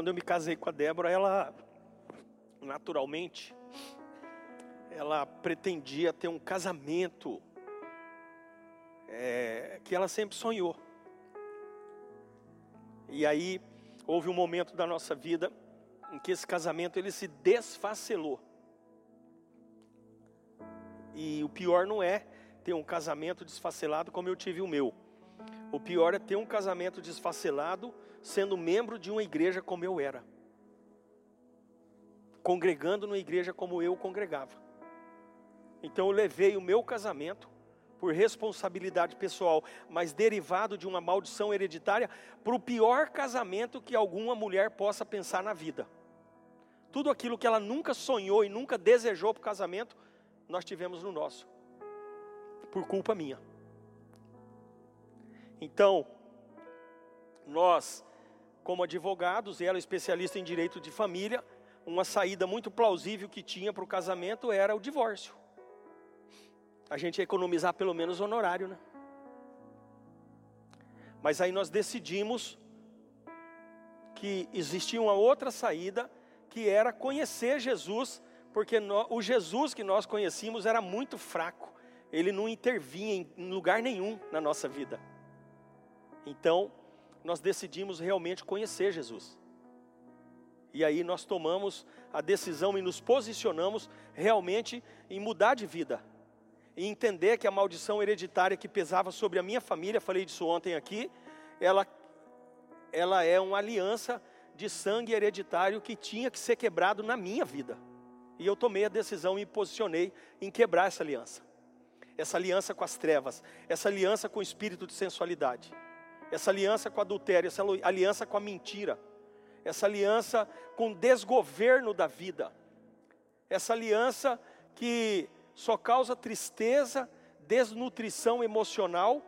Quando 0.00 0.08
eu 0.08 0.14
me 0.14 0.22
casei 0.22 0.56
com 0.56 0.66
a 0.66 0.72
Débora, 0.72 1.10
ela 1.10 1.54
naturalmente 2.58 3.54
ela 4.90 5.26
pretendia 5.26 6.10
ter 6.10 6.26
um 6.26 6.38
casamento 6.38 7.38
é, 9.06 9.78
que 9.84 9.94
ela 9.94 10.08
sempre 10.08 10.34
sonhou. 10.34 10.74
E 13.10 13.26
aí 13.26 13.60
houve 14.06 14.30
um 14.30 14.32
momento 14.32 14.74
da 14.74 14.86
nossa 14.86 15.14
vida 15.14 15.52
em 16.10 16.18
que 16.18 16.32
esse 16.32 16.46
casamento 16.46 16.98
ele 16.98 17.12
se 17.12 17.28
desfacelou. 17.28 18.40
E 21.14 21.44
o 21.44 21.48
pior 21.50 21.86
não 21.86 22.02
é 22.02 22.24
ter 22.64 22.72
um 22.72 22.82
casamento 22.82 23.44
desfacelado 23.44 24.10
como 24.10 24.30
eu 24.30 24.34
tive 24.34 24.62
o 24.62 24.66
meu. 24.66 24.94
O 25.70 25.78
pior 25.78 26.14
é 26.14 26.18
ter 26.18 26.36
um 26.36 26.46
casamento 26.46 27.02
desfacelado 27.02 27.94
sendo 28.22 28.56
membro 28.56 28.98
de 28.98 29.10
uma 29.10 29.22
igreja 29.22 29.62
como 29.62 29.84
eu 29.84 30.00
era. 30.00 30.24
Congregando 32.42 33.06
numa 33.06 33.18
igreja 33.18 33.52
como 33.52 33.82
eu 33.82 33.96
congregava. 33.96 34.52
Então 35.82 36.06
eu 36.06 36.12
levei 36.12 36.56
o 36.56 36.60
meu 36.60 36.82
casamento 36.82 37.48
por 38.00 38.14
responsabilidade 38.14 39.14
pessoal, 39.14 39.62
mas 39.88 40.14
derivado 40.14 40.78
de 40.78 40.88
uma 40.88 41.02
maldição 41.02 41.52
hereditária, 41.52 42.08
para 42.42 42.54
o 42.54 42.58
pior 42.58 43.10
casamento 43.10 43.80
que 43.80 43.94
alguma 43.94 44.34
mulher 44.34 44.70
possa 44.70 45.04
pensar 45.04 45.42
na 45.42 45.52
vida. 45.52 45.86
Tudo 46.90 47.10
aquilo 47.10 47.36
que 47.36 47.46
ela 47.46 47.60
nunca 47.60 47.92
sonhou 47.92 48.42
e 48.42 48.48
nunca 48.48 48.78
desejou 48.78 49.34
para 49.34 49.40
o 49.40 49.44
casamento, 49.44 49.96
nós 50.48 50.64
tivemos 50.64 51.02
no 51.02 51.12
nosso, 51.12 51.46
por 52.72 52.86
culpa 52.86 53.14
minha. 53.14 53.38
Então, 55.60 56.06
nós, 57.46 58.02
como 58.70 58.84
advogados, 58.84 59.60
e 59.60 59.64
ela 59.64 59.78
especialista 59.78 60.38
em 60.38 60.44
direito 60.44 60.80
de 60.80 60.92
família, 60.92 61.42
uma 61.84 62.04
saída 62.04 62.46
muito 62.46 62.70
plausível 62.70 63.28
que 63.28 63.42
tinha 63.42 63.72
para 63.72 63.82
o 63.82 63.86
casamento 63.86 64.52
era 64.52 64.76
o 64.76 64.78
divórcio. 64.78 65.34
A 66.88 66.96
gente 66.96 67.18
ia 67.18 67.24
economizar 67.24 67.74
pelo 67.74 67.92
menos 67.92 68.20
honorário, 68.20 68.68
né? 68.68 68.78
Mas 71.20 71.40
aí 71.40 71.50
nós 71.50 71.68
decidimos 71.68 72.56
que 74.14 74.48
existia 74.52 75.02
uma 75.02 75.14
outra 75.14 75.50
saída, 75.50 76.08
que 76.48 76.68
era 76.68 76.92
conhecer 76.92 77.58
Jesus, 77.58 78.22
porque 78.52 78.76
o 79.08 79.20
Jesus 79.20 79.74
que 79.74 79.82
nós 79.82 80.06
conhecíamos 80.06 80.64
era 80.64 80.80
muito 80.80 81.18
fraco, 81.18 81.74
ele 82.12 82.30
não 82.30 82.48
intervinha 82.48 83.14
em, 83.14 83.32
em 83.36 83.50
lugar 83.50 83.82
nenhum 83.82 84.16
na 84.30 84.40
nossa 84.40 84.68
vida. 84.68 85.00
Então, 86.24 86.70
nós 87.24 87.40
decidimos 87.40 88.00
realmente 88.00 88.44
conhecer 88.44 88.92
Jesus. 88.92 89.38
E 90.72 90.84
aí 90.84 91.02
nós 91.02 91.24
tomamos 91.24 91.86
a 92.12 92.20
decisão 92.20 92.78
e 92.78 92.82
nos 92.82 93.00
posicionamos 93.00 93.90
realmente 94.12 94.82
em 95.08 95.20
mudar 95.20 95.54
de 95.54 95.66
vida. 95.66 96.02
E 96.76 96.86
entender 96.86 97.36
que 97.38 97.46
a 97.46 97.50
maldição 97.50 98.02
hereditária 98.02 98.56
que 98.56 98.68
pesava 98.68 99.10
sobre 99.10 99.38
a 99.38 99.42
minha 99.42 99.60
família, 99.60 100.00
falei 100.00 100.24
disso 100.24 100.46
ontem 100.46 100.74
aqui, 100.74 101.10
ela, 101.60 101.86
ela 102.92 103.24
é 103.24 103.40
uma 103.40 103.58
aliança 103.58 104.22
de 104.54 104.70
sangue 104.70 105.12
hereditário 105.12 105.80
que 105.80 105.96
tinha 105.96 106.30
que 106.30 106.38
ser 106.38 106.56
quebrado 106.56 107.02
na 107.02 107.16
minha 107.16 107.44
vida. 107.44 107.76
E 108.38 108.46
eu 108.46 108.56
tomei 108.56 108.84
a 108.84 108.88
decisão 108.88 109.34
e 109.34 109.40
me 109.40 109.46
posicionei 109.46 110.12
em 110.40 110.50
quebrar 110.50 110.86
essa 110.86 111.02
aliança. 111.02 111.42
Essa 112.16 112.36
aliança 112.36 112.74
com 112.74 112.84
as 112.84 112.96
trevas, 112.96 113.42
essa 113.68 113.88
aliança 113.88 114.28
com 114.28 114.38
o 114.38 114.42
espírito 114.42 114.86
de 114.86 114.92
sensualidade 114.92 115.72
essa 116.30 116.50
aliança 116.50 116.90
com 116.90 117.00
adultério, 117.00 117.48
essa 117.48 117.62
aliança 117.82 118.26
com 118.26 118.36
a 118.36 118.40
mentira, 118.40 118.98
essa 119.64 119.86
aliança 119.86 120.48
com 120.76 120.92
o 120.92 120.94
desgoverno 120.94 121.92
da 121.92 122.06
vida, 122.06 122.52
essa 123.48 123.72
aliança 123.72 124.40
que 124.74 125.28
só 125.54 125.76
causa 125.76 126.16
tristeza, 126.16 127.10
desnutrição 127.40 128.42
emocional, 128.42 129.22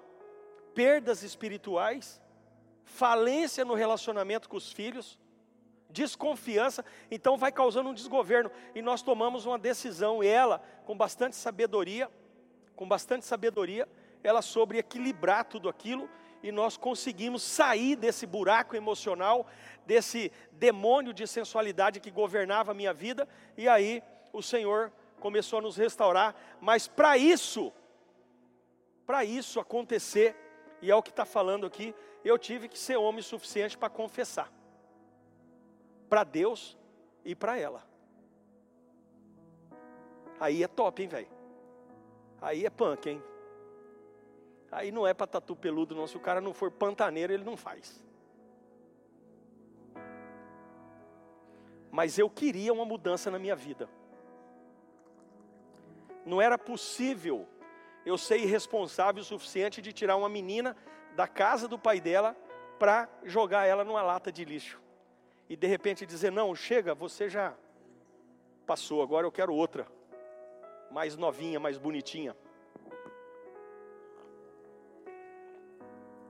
perdas 0.75 1.23
espirituais, 1.23 2.23
falência 2.85 3.65
no 3.65 3.75
relacionamento 3.75 4.49
com 4.49 4.57
os 4.57 4.73
filhos, 4.73 5.19
desconfiança, 5.91 6.85
então 7.11 7.37
vai 7.37 7.53
causando 7.53 7.91
um 7.91 7.95
desgoverno. 7.95 8.51
E 8.75 8.81
nós 8.81 9.03
tomamos 9.03 9.45
uma 9.45 9.59
decisão, 9.59 10.23
ela, 10.23 10.63
com 10.87 10.97
bastante 10.97 11.37
sabedoria, 11.37 12.11
com 12.75 12.89
bastante 12.89 13.27
sabedoria, 13.27 13.87
ela 14.23 14.41
sobre 14.41 14.79
equilibrar 14.79 15.45
tudo 15.45 15.69
aquilo 15.69 16.09
e 16.43 16.51
nós 16.51 16.77
conseguimos 16.77 17.43
sair 17.43 17.97
desse 17.97 18.27
buraco 18.27 18.75
emocional, 18.75 19.47
desse 19.87 20.33
demônio 20.53 21.13
de 21.13 21.27
sensualidade 21.27 22.01
que 22.01 22.11
governava 22.11 22.73
a 22.73 22.75
minha 22.75 22.93
vida, 22.93 23.29
e 23.57 23.69
aí 23.69 24.03
o 24.33 24.43
Senhor 24.43 24.93
começou 25.21 25.61
a 25.61 25.63
nos 25.63 25.77
restaurar, 25.77 26.35
mas 26.61 26.89
para 26.89 27.17
isso, 27.17 27.73
para 29.07 29.25
isso 29.25 29.61
acontecer, 29.61 30.37
e 30.81 30.91
é 30.91 30.97
o 30.97 31.03
que 31.03 31.11
está 31.11 31.25
falando 31.25 31.67
aqui, 31.67 31.95
eu 32.25 32.39
tive 32.39 32.69
que 32.69 32.79
ser 32.79 32.97
homem 32.97 33.23
suficiente 33.23 33.79
para 33.79 33.89
confessar, 33.89 34.53
para 36.09 36.25
Deus 36.25 36.77
e 37.25 37.35
para 37.35 37.59
ela. 37.59 37.85
Aí 40.41 40.63
é 40.63 40.69
top, 40.69 41.03
hein, 41.03 41.09
velho? 41.09 41.29
Aí 42.41 42.67
é 42.67 42.71
punk, 42.71 43.09
hein? 43.09 43.23
Aí 44.73 44.91
não 44.91 45.07
é 45.07 45.13
para 45.13 45.27
tatu 45.27 45.55
peludo, 45.55 45.95
não. 45.95 46.07
Se 46.07 46.17
o 46.17 46.21
cara 46.21 46.41
não 46.41 46.55
for 46.55 46.71
pantaneiro, 46.71 47.31
ele 47.31 47.45
não 47.45 47.59
faz. 47.59 48.03
Mas 51.91 52.19
eu 52.19 52.31
queria 52.31 52.73
uma 52.73 52.87
mudança 52.87 53.31
na 53.31 53.39
minha 53.39 53.55
vida. 53.55 53.87
Não 56.25 56.41
era 56.41 56.57
possível 56.57 57.47
eu 58.07 58.17
ser 58.17 58.39
irresponsável 58.39 59.21
o 59.21 59.25
suficiente 59.25 59.83
de 59.83 59.93
tirar 59.93 60.17
uma 60.17 60.29
menina 60.29 60.75
da 61.15 61.29
casa 61.29 61.69
do 61.69 61.79
pai 61.79 62.01
dela 62.01 62.35
para 62.79 63.11
jogar 63.25 63.67
ela 63.67 63.85
numa 63.85 64.03
lata 64.03 64.33
de 64.33 64.43
lixo. 64.43 64.81
E 65.51 65.57
de 65.57 65.67
repente 65.67 66.07
dizer: 66.07 66.33
Não, 66.33 66.55
chega, 66.55 66.95
você 66.95 67.29
já 67.29 67.55
passou, 68.67 69.03
agora 69.03 69.27
eu 69.27 69.33
quero 69.33 69.55
outra, 69.55 69.87
mais 70.91 71.15
novinha, 71.15 71.61
mais 71.61 71.77
bonitinha. 71.77 72.35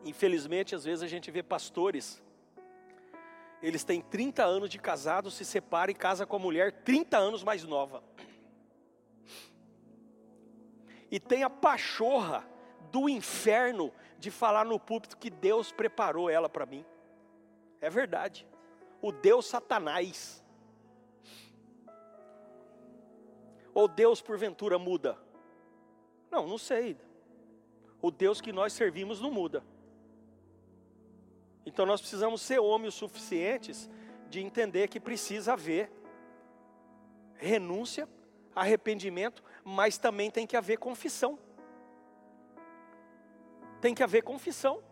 Infelizmente, 0.04 0.74
às 0.74 0.84
vezes 0.84 1.02
a 1.02 1.06
gente 1.06 1.30
vê 1.30 1.42
pastores, 1.42 2.22
eles 3.62 3.84
têm 3.84 4.00
30 4.00 4.42
anos 4.44 4.68
de 4.68 4.78
casado, 4.78 5.30
se 5.30 5.44
separam 5.44 5.92
e 5.92 5.94
casa 5.94 6.26
com 6.26 6.36
a 6.36 6.40
mulher 6.40 6.82
30 6.82 7.16
anos 7.16 7.44
mais 7.44 7.64
nova. 7.64 8.02
E 11.10 11.20
tem 11.20 11.44
a 11.44 11.50
pachorra 11.50 12.44
do 12.90 13.08
inferno 13.08 13.92
de 14.18 14.30
falar 14.30 14.64
no 14.64 14.80
púlpito 14.80 15.16
que 15.16 15.30
Deus 15.30 15.70
preparou 15.70 16.28
ela 16.28 16.48
para 16.48 16.66
mim. 16.66 16.84
É 17.80 17.88
verdade. 17.88 18.46
O 19.00 19.12
Deus 19.12 19.46
Satanás. 19.46 20.42
Ou 23.74 23.86
Deus 23.86 24.20
porventura 24.20 24.78
muda? 24.78 25.18
Não, 26.30 26.46
não 26.46 26.58
sei. 26.58 26.96
O 28.00 28.10
Deus 28.10 28.40
que 28.40 28.52
nós 28.52 28.72
servimos 28.72 29.20
não 29.20 29.30
muda. 29.30 29.62
Então 31.64 31.86
nós 31.86 32.00
precisamos 32.00 32.42
ser 32.42 32.58
homens 32.58 32.94
suficientes 32.94 33.88
de 34.28 34.40
entender 34.40 34.88
que 34.88 34.98
precisa 34.98 35.52
haver 35.52 35.92
renúncia, 37.36 38.08
arrependimento, 38.54 39.42
mas 39.64 39.98
também 39.98 40.30
tem 40.30 40.46
que 40.46 40.56
haver 40.56 40.78
confissão. 40.78 41.38
Tem 43.80 43.94
que 43.94 44.02
haver 44.02 44.22
confissão, 44.22 44.82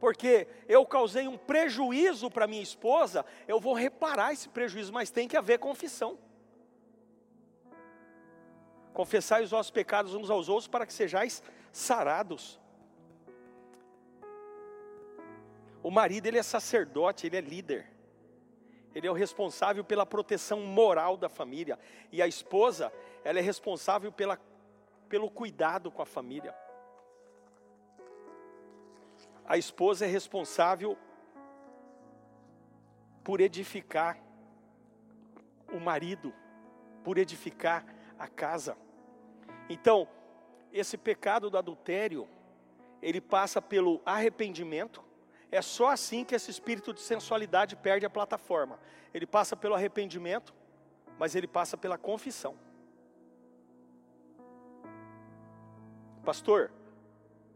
porque 0.00 0.48
eu 0.66 0.84
causei 0.86 1.28
um 1.28 1.36
prejuízo 1.36 2.30
para 2.30 2.46
minha 2.46 2.62
esposa, 2.62 3.24
eu 3.46 3.60
vou 3.60 3.74
reparar 3.74 4.32
esse 4.32 4.48
prejuízo, 4.48 4.92
mas 4.92 5.10
tem 5.10 5.28
que 5.28 5.36
haver 5.36 5.58
confissão. 5.58 6.18
Confessai 8.92 9.44
os 9.44 9.50
vossos 9.50 9.70
pecados 9.70 10.14
uns 10.14 10.30
aos 10.30 10.48
outros 10.48 10.66
para 10.66 10.86
que 10.86 10.92
sejais 10.92 11.42
sarados. 11.72 12.58
O 15.82 15.90
marido, 15.90 16.26
ele 16.26 16.38
é 16.38 16.42
sacerdote, 16.42 17.26
ele 17.26 17.36
é 17.36 17.40
líder. 17.40 17.86
Ele 18.94 19.06
é 19.06 19.10
o 19.10 19.14
responsável 19.14 19.84
pela 19.84 20.04
proteção 20.04 20.60
moral 20.62 21.16
da 21.16 21.28
família. 21.28 21.78
E 22.10 22.20
a 22.20 22.26
esposa, 22.26 22.92
ela 23.24 23.38
é 23.38 23.42
responsável 23.42 24.10
pela, 24.10 24.38
pelo 25.08 25.30
cuidado 25.30 25.90
com 25.90 26.02
a 26.02 26.06
família. 26.06 26.54
A 29.46 29.56
esposa 29.56 30.04
é 30.04 30.08
responsável 30.08 30.98
por 33.22 33.40
edificar 33.40 34.18
o 35.72 35.78
marido, 35.78 36.34
por 37.04 37.18
edificar 37.18 37.84
a 38.18 38.26
casa. 38.26 38.76
Então, 39.68 40.08
esse 40.72 40.98
pecado 40.98 41.48
do 41.50 41.58
adultério, 41.58 42.28
ele 43.00 43.20
passa 43.20 43.60
pelo 43.62 44.00
arrependimento, 44.04 45.04
É 45.50 45.62
só 45.62 45.88
assim 45.88 46.24
que 46.24 46.34
esse 46.34 46.50
espírito 46.50 46.92
de 46.92 47.00
sensualidade 47.00 47.74
perde 47.76 48.04
a 48.04 48.10
plataforma. 48.10 48.78
Ele 49.14 49.26
passa 49.26 49.56
pelo 49.56 49.74
arrependimento, 49.74 50.54
mas 51.18 51.34
ele 51.34 51.46
passa 51.46 51.76
pela 51.76 51.96
confissão. 51.96 52.56
Pastor, 56.24 56.70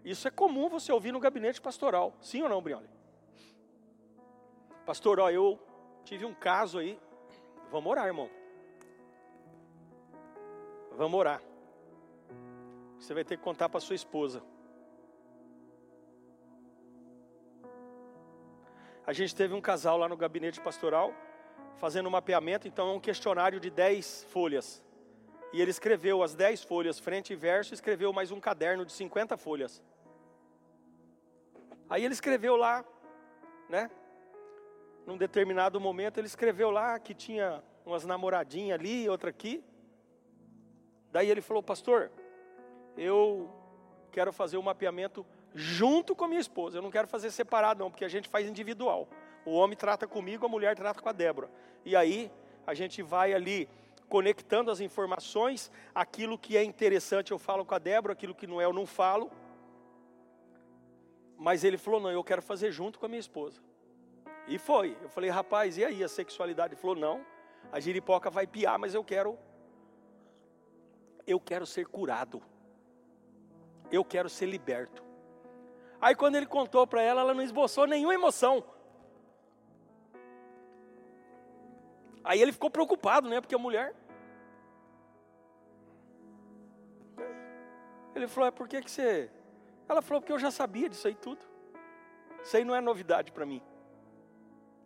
isso 0.04 0.26
é 0.26 0.30
comum 0.30 0.68
você 0.68 0.90
ouvir 0.90 1.12
no 1.12 1.20
gabinete 1.20 1.60
pastoral. 1.60 2.14
Sim 2.20 2.42
ou 2.42 2.48
não, 2.48 2.62
Briole? 2.62 2.88
Pastor, 4.86 5.20
ó, 5.20 5.30
eu 5.30 5.60
tive 6.04 6.24
um 6.24 6.34
caso 6.34 6.78
aí. 6.78 6.98
Vamos 7.70 7.90
orar, 7.90 8.06
irmão. 8.06 8.30
Vamos 10.96 11.18
orar. 11.18 11.42
Você 12.98 13.14
vai 13.14 13.24
ter 13.24 13.36
que 13.36 13.42
contar 13.42 13.68
para 13.68 13.80
sua 13.80 13.94
esposa. 13.94 14.42
A 19.12 19.14
gente 19.14 19.36
teve 19.36 19.52
um 19.52 19.60
casal 19.60 19.98
lá 19.98 20.08
no 20.08 20.16
gabinete 20.16 20.58
pastoral, 20.58 21.12
fazendo 21.76 22.06
um 22.06 22.10
mapeamento, 22.10 22.66
então 22.66 22.88
é 22.88 22.92
um 22.94 22.98
questionário 22.98 23.60
de 23.60 23.68
10 23.68 24.24
folhas. 24.30 24.82
E 25.52 25.60
ele 25.60 25.70
escreveu 25.70 26.22
as 26.22 26.34
10 26.34 26.64
folhas, 26.64 26.98
frente 26.98 27.34
e 27.34 27.36
verso, 27.36 27.74
e 27.74 27.76
escreveu 27.76 28.10
mais 28.10 28.30
um 28.30 28.40
caderno 28.40 28.86
de 28.86 28.92
50 28.92 29.36
folhas. 29.36 29.82
Aí 31.90 32.02
ele 32.02 32.14
escreveu 32.14 32.56
lá, 32.56 32.82
né? 33.68 33.90
Num 35.06 35.18
determinado 35.18 35.78
momento, 35.78 36.16
ele 36.16 36.26
escreveu 36.26 36.70
lá 36.70 36.98
que 36.98 37.12
tinha 37.12 37.62
umas 37.84 38.06
namoradinhas 38.06 38.80
ali, 38.80 39.06
outra 39.10 39.28
aqui. 39.28 39.62
Daí 41.10 41.30
ele 41.30 41.42
falou, 41.42 41.62
pastor, 41.62 42.10
eu 42.96 43.54
quero 44.10 44.32
fazer 44.32 44.56
o 44.56 44.60
um 44.60 44.62
mapeamento 44.62 45.26
junto 45.54 46.14
com 46.14 46.24
a 46.24 46.28
minha 46.28 46.40
esposa. 46.40 46.78
Eu 46.78 46.82
não 46.82 46.90
quero 46.90 47.08
fazer 47.08 47.30
separado, 47.30 47.80
não, 47.80 47.90
porque 47.90 48.04
a 48.04 48.08
gente 48.08 48.28
faz 48.28 48.48
individual. 48.48 49.08
O 49.44 49.52
homem 49.52 49.76
trata 49.76 50.06
comigo, 50.06 50.46
a 50.46 50.48
mulher 50.48 50.76
trata 50.76 51.00
com 51.00 51.08
a 51.08 51.12
Débora. 51.12 51.50
E 51.84 51.96
aí 51.96 52.30
a 52.66 52.74
gente 52.74 53.02
vai 53.02 53.32
ali 53.32 53.68
conectando 54.08 54.70
as 54.70 54.80
informações, 54.80 55.70
aquilo 55.94 56.38
que 56.38 56.56
é 56.56 56.62
interessante 56.62 57.32
eu 57.32 57.38
falo 57.38 57.64
com 57.64 57.74
a 57.74 57.78
Débora, 57.78 58.12
aquilo 58.12 58.34
que 58.34 58.46
não 58.46 58.60
é 58.60 58.64
eu 58.64 58.72
não 58.72 58.86
falo. 58.86 59.30
Mas 61.36 61.64
ele 61.64 61.78
falou: 61.78 62.00
não, 62.00 62.10
eu 62.10 62.22
quero 62.22 62.42
fazer 62.42 62.70
junto 62.70 62.98
com 62.98 63.06
a 63.06 63.08
minha 63.08 63.20
esposa. 63.20 63.60
E 64.46 64.58
foi. 64.58 64.96
Eu 65.02 65.08
falei: 65.08 65.30
rapaz, 65.30 65.76
e 65.76 65.84
aí 65.84 66.04
a 66.04 66.08
sexualidade? 66.08 66.74
Ele 66.74 66.80
falou: 66.80 66.96
não, 66.96 67.24
a 67.72 67.80
giripoca 67.80 68.30
vai 68.30 68.46
piar, 68.46 68.78
mas 68.78 68.94
eu 68.94 69.02
quero. 69.02 69.38
Eu 71.26 71.40
quero 71.40 71.66
ser 71.66 71.86
curado. 71.86 72.42
Eu 73.90 74.04
quero 74.04 74.28
ser 74.28 74.46
liberto. 74.46 75.11
Aí 76.02 76.16
quando 76.16 76.34
ele 76.34 76.46
contou 76.46 76.84
para 76.84 77.00
ela, 77.00 77.20
ela 77.20 77.32
não 77.32 77.44
esboçou 77.44 77.86
nenhuma 77.86 78.12
emoção. 78.12 78.64
Aí 82.24 82.42
ele 82.42 82.50
ficou 82.50 82.68
preocupado, 82.68 83.28
né? 83.28 83.40
Porque 83.40 83.54
a 83.54 83.58
mulher. 83.58 83.94
Ele 88.16 88.26
falou: 88.26 88.48
é 88.48 88.50
por 88.50 88.66
que, 88.66 88.82
que 88.82 88.90
você. 88.90 89.30
Ela 89.88 90.02
falou: 90.02 90.20
porque 90.20 90.32
eu 90.32 90.40
já 90.40 90.50
sabia 90.50 90.88
disso 90.88 91.06
aí 91.06 91.14
tudo. 91.14 91.40
Isso 92.42 92.56
aí 92.56 92.64
não 92.64 92.74
é 92.74 92.80
novidade 92.80 93.30
para 93.30 93.46
mim. 93.46 93.62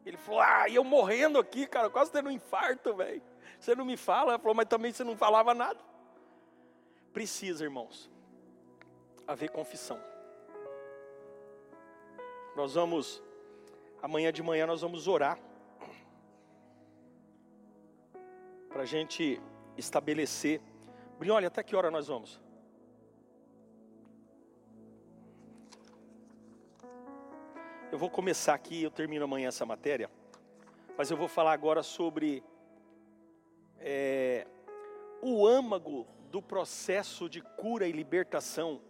Ele 0.04 0.18
falou: 0.18 0.42
ah, 0.42 0.68
e 0.68 0.74
eu 0.74 0.84
morrendo 0.84 1.38
aqui, 1.38 1.66
cara, 1.66 1.88
quase 1.88 2.12
tendo 2.12 2.28
um 2.28 2.32
infarto, 2.32 2.94
velho. 2.94 3.22
Você 3.58 3.74
não 3.74 3.86
me 3.86 3.96
fala? 3.96 4.32
Ela 4.32 4.38
falou: 4.38 4.54
mas 4.54 4.66
também 4.66 4.92
você 4.92 5.02
não 5.02 5.16
falava 5.16 5.54
nada. 5.54 5.80
Precisa, 7.14 7.64
irmãos, 7.64 8.10
haver 9.26 9.50
confissão. 9.50 9.98
Nós 12.56 12.72
vamos, 12.72 13.22
amanhã 14.00 14.32
de 14.32 14.42
manhã, 14.42 14.66
nós 14.66 14.80
vamos 14.80 15.06
orar. 15.06 15.38
Para 18.70 18.80
a 18.80 18.86
gente 18.86 19.38
estabelecer. 19.76 20.62
Briolha, 21.18 21.48
até 21.48 21.62
que 21.62 21.76
hora 21.76 21.90
nós 21.90 22.08
vamos? 22.08 22.40
Eu 27.92 27.98
vou 27.98 28.08
começar 28.08 28.54
aqui, 28.54 28.82
eu 28.82 28.90
termino 28.90 29.26
amanhã 29.26 29.48
essa 29.48 29.66
matéria, 29.66 30.10
mas 30.96 31.10
eu 31.10 31.16
vou 31.16 31.28
falar 31.28 31.52
agora 31.52 31.82
sobre 31.82 32.42
é, 33.78 34.46
o 35.20 35.46
âmago 35.46 36.06
do 36.30 36.40
processo 36.40 37.28
de 37.28 37.42
cura 37.42 37.86
e 37.86 37.92
libertação 37.92 38.80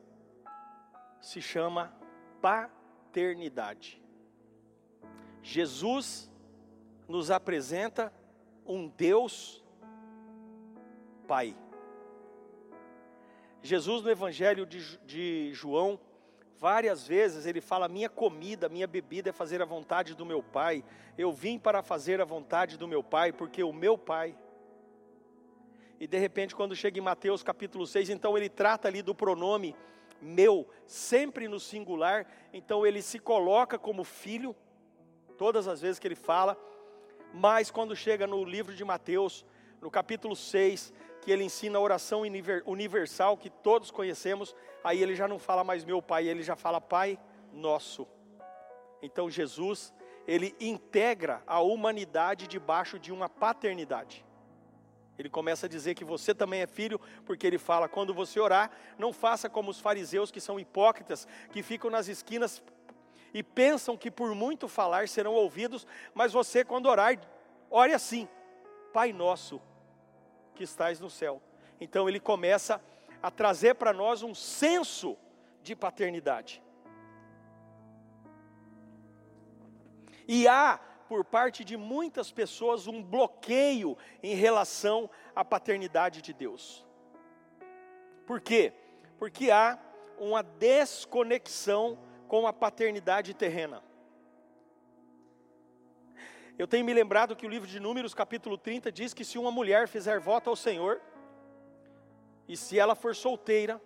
se 1.20 1.42
chama 1.42 1.92
pa 2.40 2.70
eternidade. 3.16 4.02
Jesus 5.42 6.30
nos 7.08 7.30
apresenta 7.30 8.12
um 8.66 8.88
Deus 8.88 9.64
Pai. 11.26 11.56
Jesus, 13.62 14.02
no 14.02 14.10
Evangelho 14.10 14.64
de, 14.64 14.96
de 14.98 15.50
João, 15.52 15.98
várias 16.58 17.06
vezes 17.06 17.46
ele 17.46 17.60
fala: 17.60 17.88
Minha 17.88 18.08
comida, 18.08 18.68
minha 18.68 18.86
bebida 18.86 19.30
é 19.30 19.32
fazer 19.32 19.60
a 19.62 19.64
vontade 19.64 20.14
do 20.14 20.26
meu 20.26 20.42
Pai. 20.42 20.84
Eu 21.16 21.32
vim 21.32 21.58
para 21.58 21.82
fazer 21.82 22.20
a 22.20 22.24
vontade 22.24 22.76
do 22.76 22.86
meu 22.86 23.02
Pai, 23.02 23.32
porque 23.32 23.64
o 23.64 23.72
meu 23.72 23.96
Pai. 23.96 24.36
E 25.98 26.06
de 26.06 26.18
repente, 26.18 26.54
quando 26.54 26.76
chega 26.76 26.98
em 26.98 27.02
Mateus 27.02 27.42
capítulo 27.42 27.86
6, 27.86 28.10
então 28.10 28.36
ele 28.36 28.50
trata 28.50 28.86
ali 28.86 29.00
do 29.00 29.14
pronome 29.14 29.74
meu, 30.20 30.68
sempre 30.86 31.48
no 31.48 31.60
singular, 31.60 32.26
então 32.52 32.86
ele 32.86 33.02
se 33.02 33.18
coloca 33.18 33.78
como 33.78 34.04
filho, 34.04 34.54
todas 35.38 35.68
as 35.68 35.80
vezes 35.80 35.98
que 35.98 36.08
ele 36.08 36.14
fala, 36.14 36.56
mas 37.32 37.70
quando 37.70 37.94
chega 37.94 38.26
no 38.26 38.44
livro 38.44 38.74
de 38.74 38.84
Mateus, 38.84 39.44
no 39.80 39.90
capítulo 39.90 40.34
6, 40.34 40.92
que 41.20 41.30
ele 41.30 41.44
ensina 41.44 41.78
a 41.78 41.80
oração 41.80 42.22
universal 42.64 43.36
que 43.36 43.50
todos 43.50 43.90
conhecemos, 43.90 44.54
aí 44.82 45.02
ele 45.02 45.14
já 45.14 45.28
não 45.28 45.38
fala 45.38 45.62
mais 45.62 45.84
meu 45.84 46.00
pai, 46.00 46.28
ele 46.28 46.42
já 46.42 46.56
fala 46.56 46.80
pai 46.80 47.18
nosso. 47.52 48.06
Então 49.02 49.30
Jesus, 49.30 49.92
ele 50.26 50.56
integra 50.58 51.42
a 51.46 51.60
humanidade 51.60 52.48
debaixo 52.48 52.98
de 52.98 53.12
uma 53.12 53.28
paternidade. 53.28 54.25
Ele 55.18 55.30
começa 55.30 55.66
a 55.66 55.68
dizer 55.68 55.94
que 55.94 56.04
você 56.04 56.34
também 56.34 56.60
é 56.60 56.66
filho, 56.66 57.00
porque 57.24 57.46
ele 57.46 57.58
fala: 57.58 57.88
quando 57.88 58.12
você 58.12 58.38
orar, 58.38 58.70
não 58.98 59.12
faça 59.12 59.48
como 59.48 59.70
os 59.70 59.80
fariseus 59.80 60.30
que 60.30 60.40
são 60.40 60.60
hipócritas, 60.60 61.26
que 61.52 61.62
ficam 61.62 61.90
nas 61.90 62.08
esquinas 62.08 62.62
e 63.32 63.42
pensam 63.42 63.96
que 63.96 64.10
por 64.10 64.34
muito 64.34 64.68
falar 64.68 65.08
serão 65.08 65.34
ouvidos, 65.34 65.86
mas 66.14 66.32
você, 66.32 66.64
quando 66.64 66.86
orar, 66.86 67.18
ore 67.70 67.92
assim: 67.92 68.28
Pai 68.92 69.12
nosso 69.12 69.60
que 70.54 70.64
estás 70.64 71.00
no 71.00 71.10
céu. 71.10 71.42
Então 71.80 72.08
ele 72.08 72.20
começa 72.20 72.80
a 73.22 73.30
trazer 73.30 73.74
para 73.74 73.92
nós 73.92 74.22
um 74.22 74.34
senso 74.34 75.16
de 75.62 75.74
paternidade. 75.76 76.62
E 80.28 80.48
há 80.48 80.80
por 81.08 81.24
parte 81.24 81.64
de 81.64 81.76
muitas 81.76 82.30
pessoas 82.32 82.86
um 82.86 83.02
bloqueio 83.02 83.96
em 84.22 84.34
relação 84.34 85.08
à 85.34 85.44
paternidade 85.44 86.22
de 86.22 86.32
Deus. 86.32 86.84
Por 88.26 88.40
quê? 88.40 88.72
Porque 89.18 89.50
há 89.50 89.78
uma 90.18 90.42
desconexão 90.42 91.98
com 92.28 92.46
a 92.46 92.52
paternidade 92.52 93.34
terrena. 93.34 93.82
Eu 96.58 96.66
tenho 96.66 96.84
me 96.84 96.94
lembrado 96.94 97.36
que 97.36 97.46
o 97.46 97.50
livro 97.50 97.68
de 97.68 97.78
Números, 97.78 98.14
capítulo 98.14 98.56
30, 98.56 98.90
diz 98.90 99.12
que 99.12 99.24
se 99.24 99.36
uma 99.38 99.50
mulher 99.50 99.86
fizer 99.86 100.18
voto 100.18 100.48
ao 100.48 100.56
Senhor, 100.56 101.00
e 102.48 102.56
se 102.56 102.78
ela 102.78 102.94
for 102.94 103.14
solteira, 103.14 103.80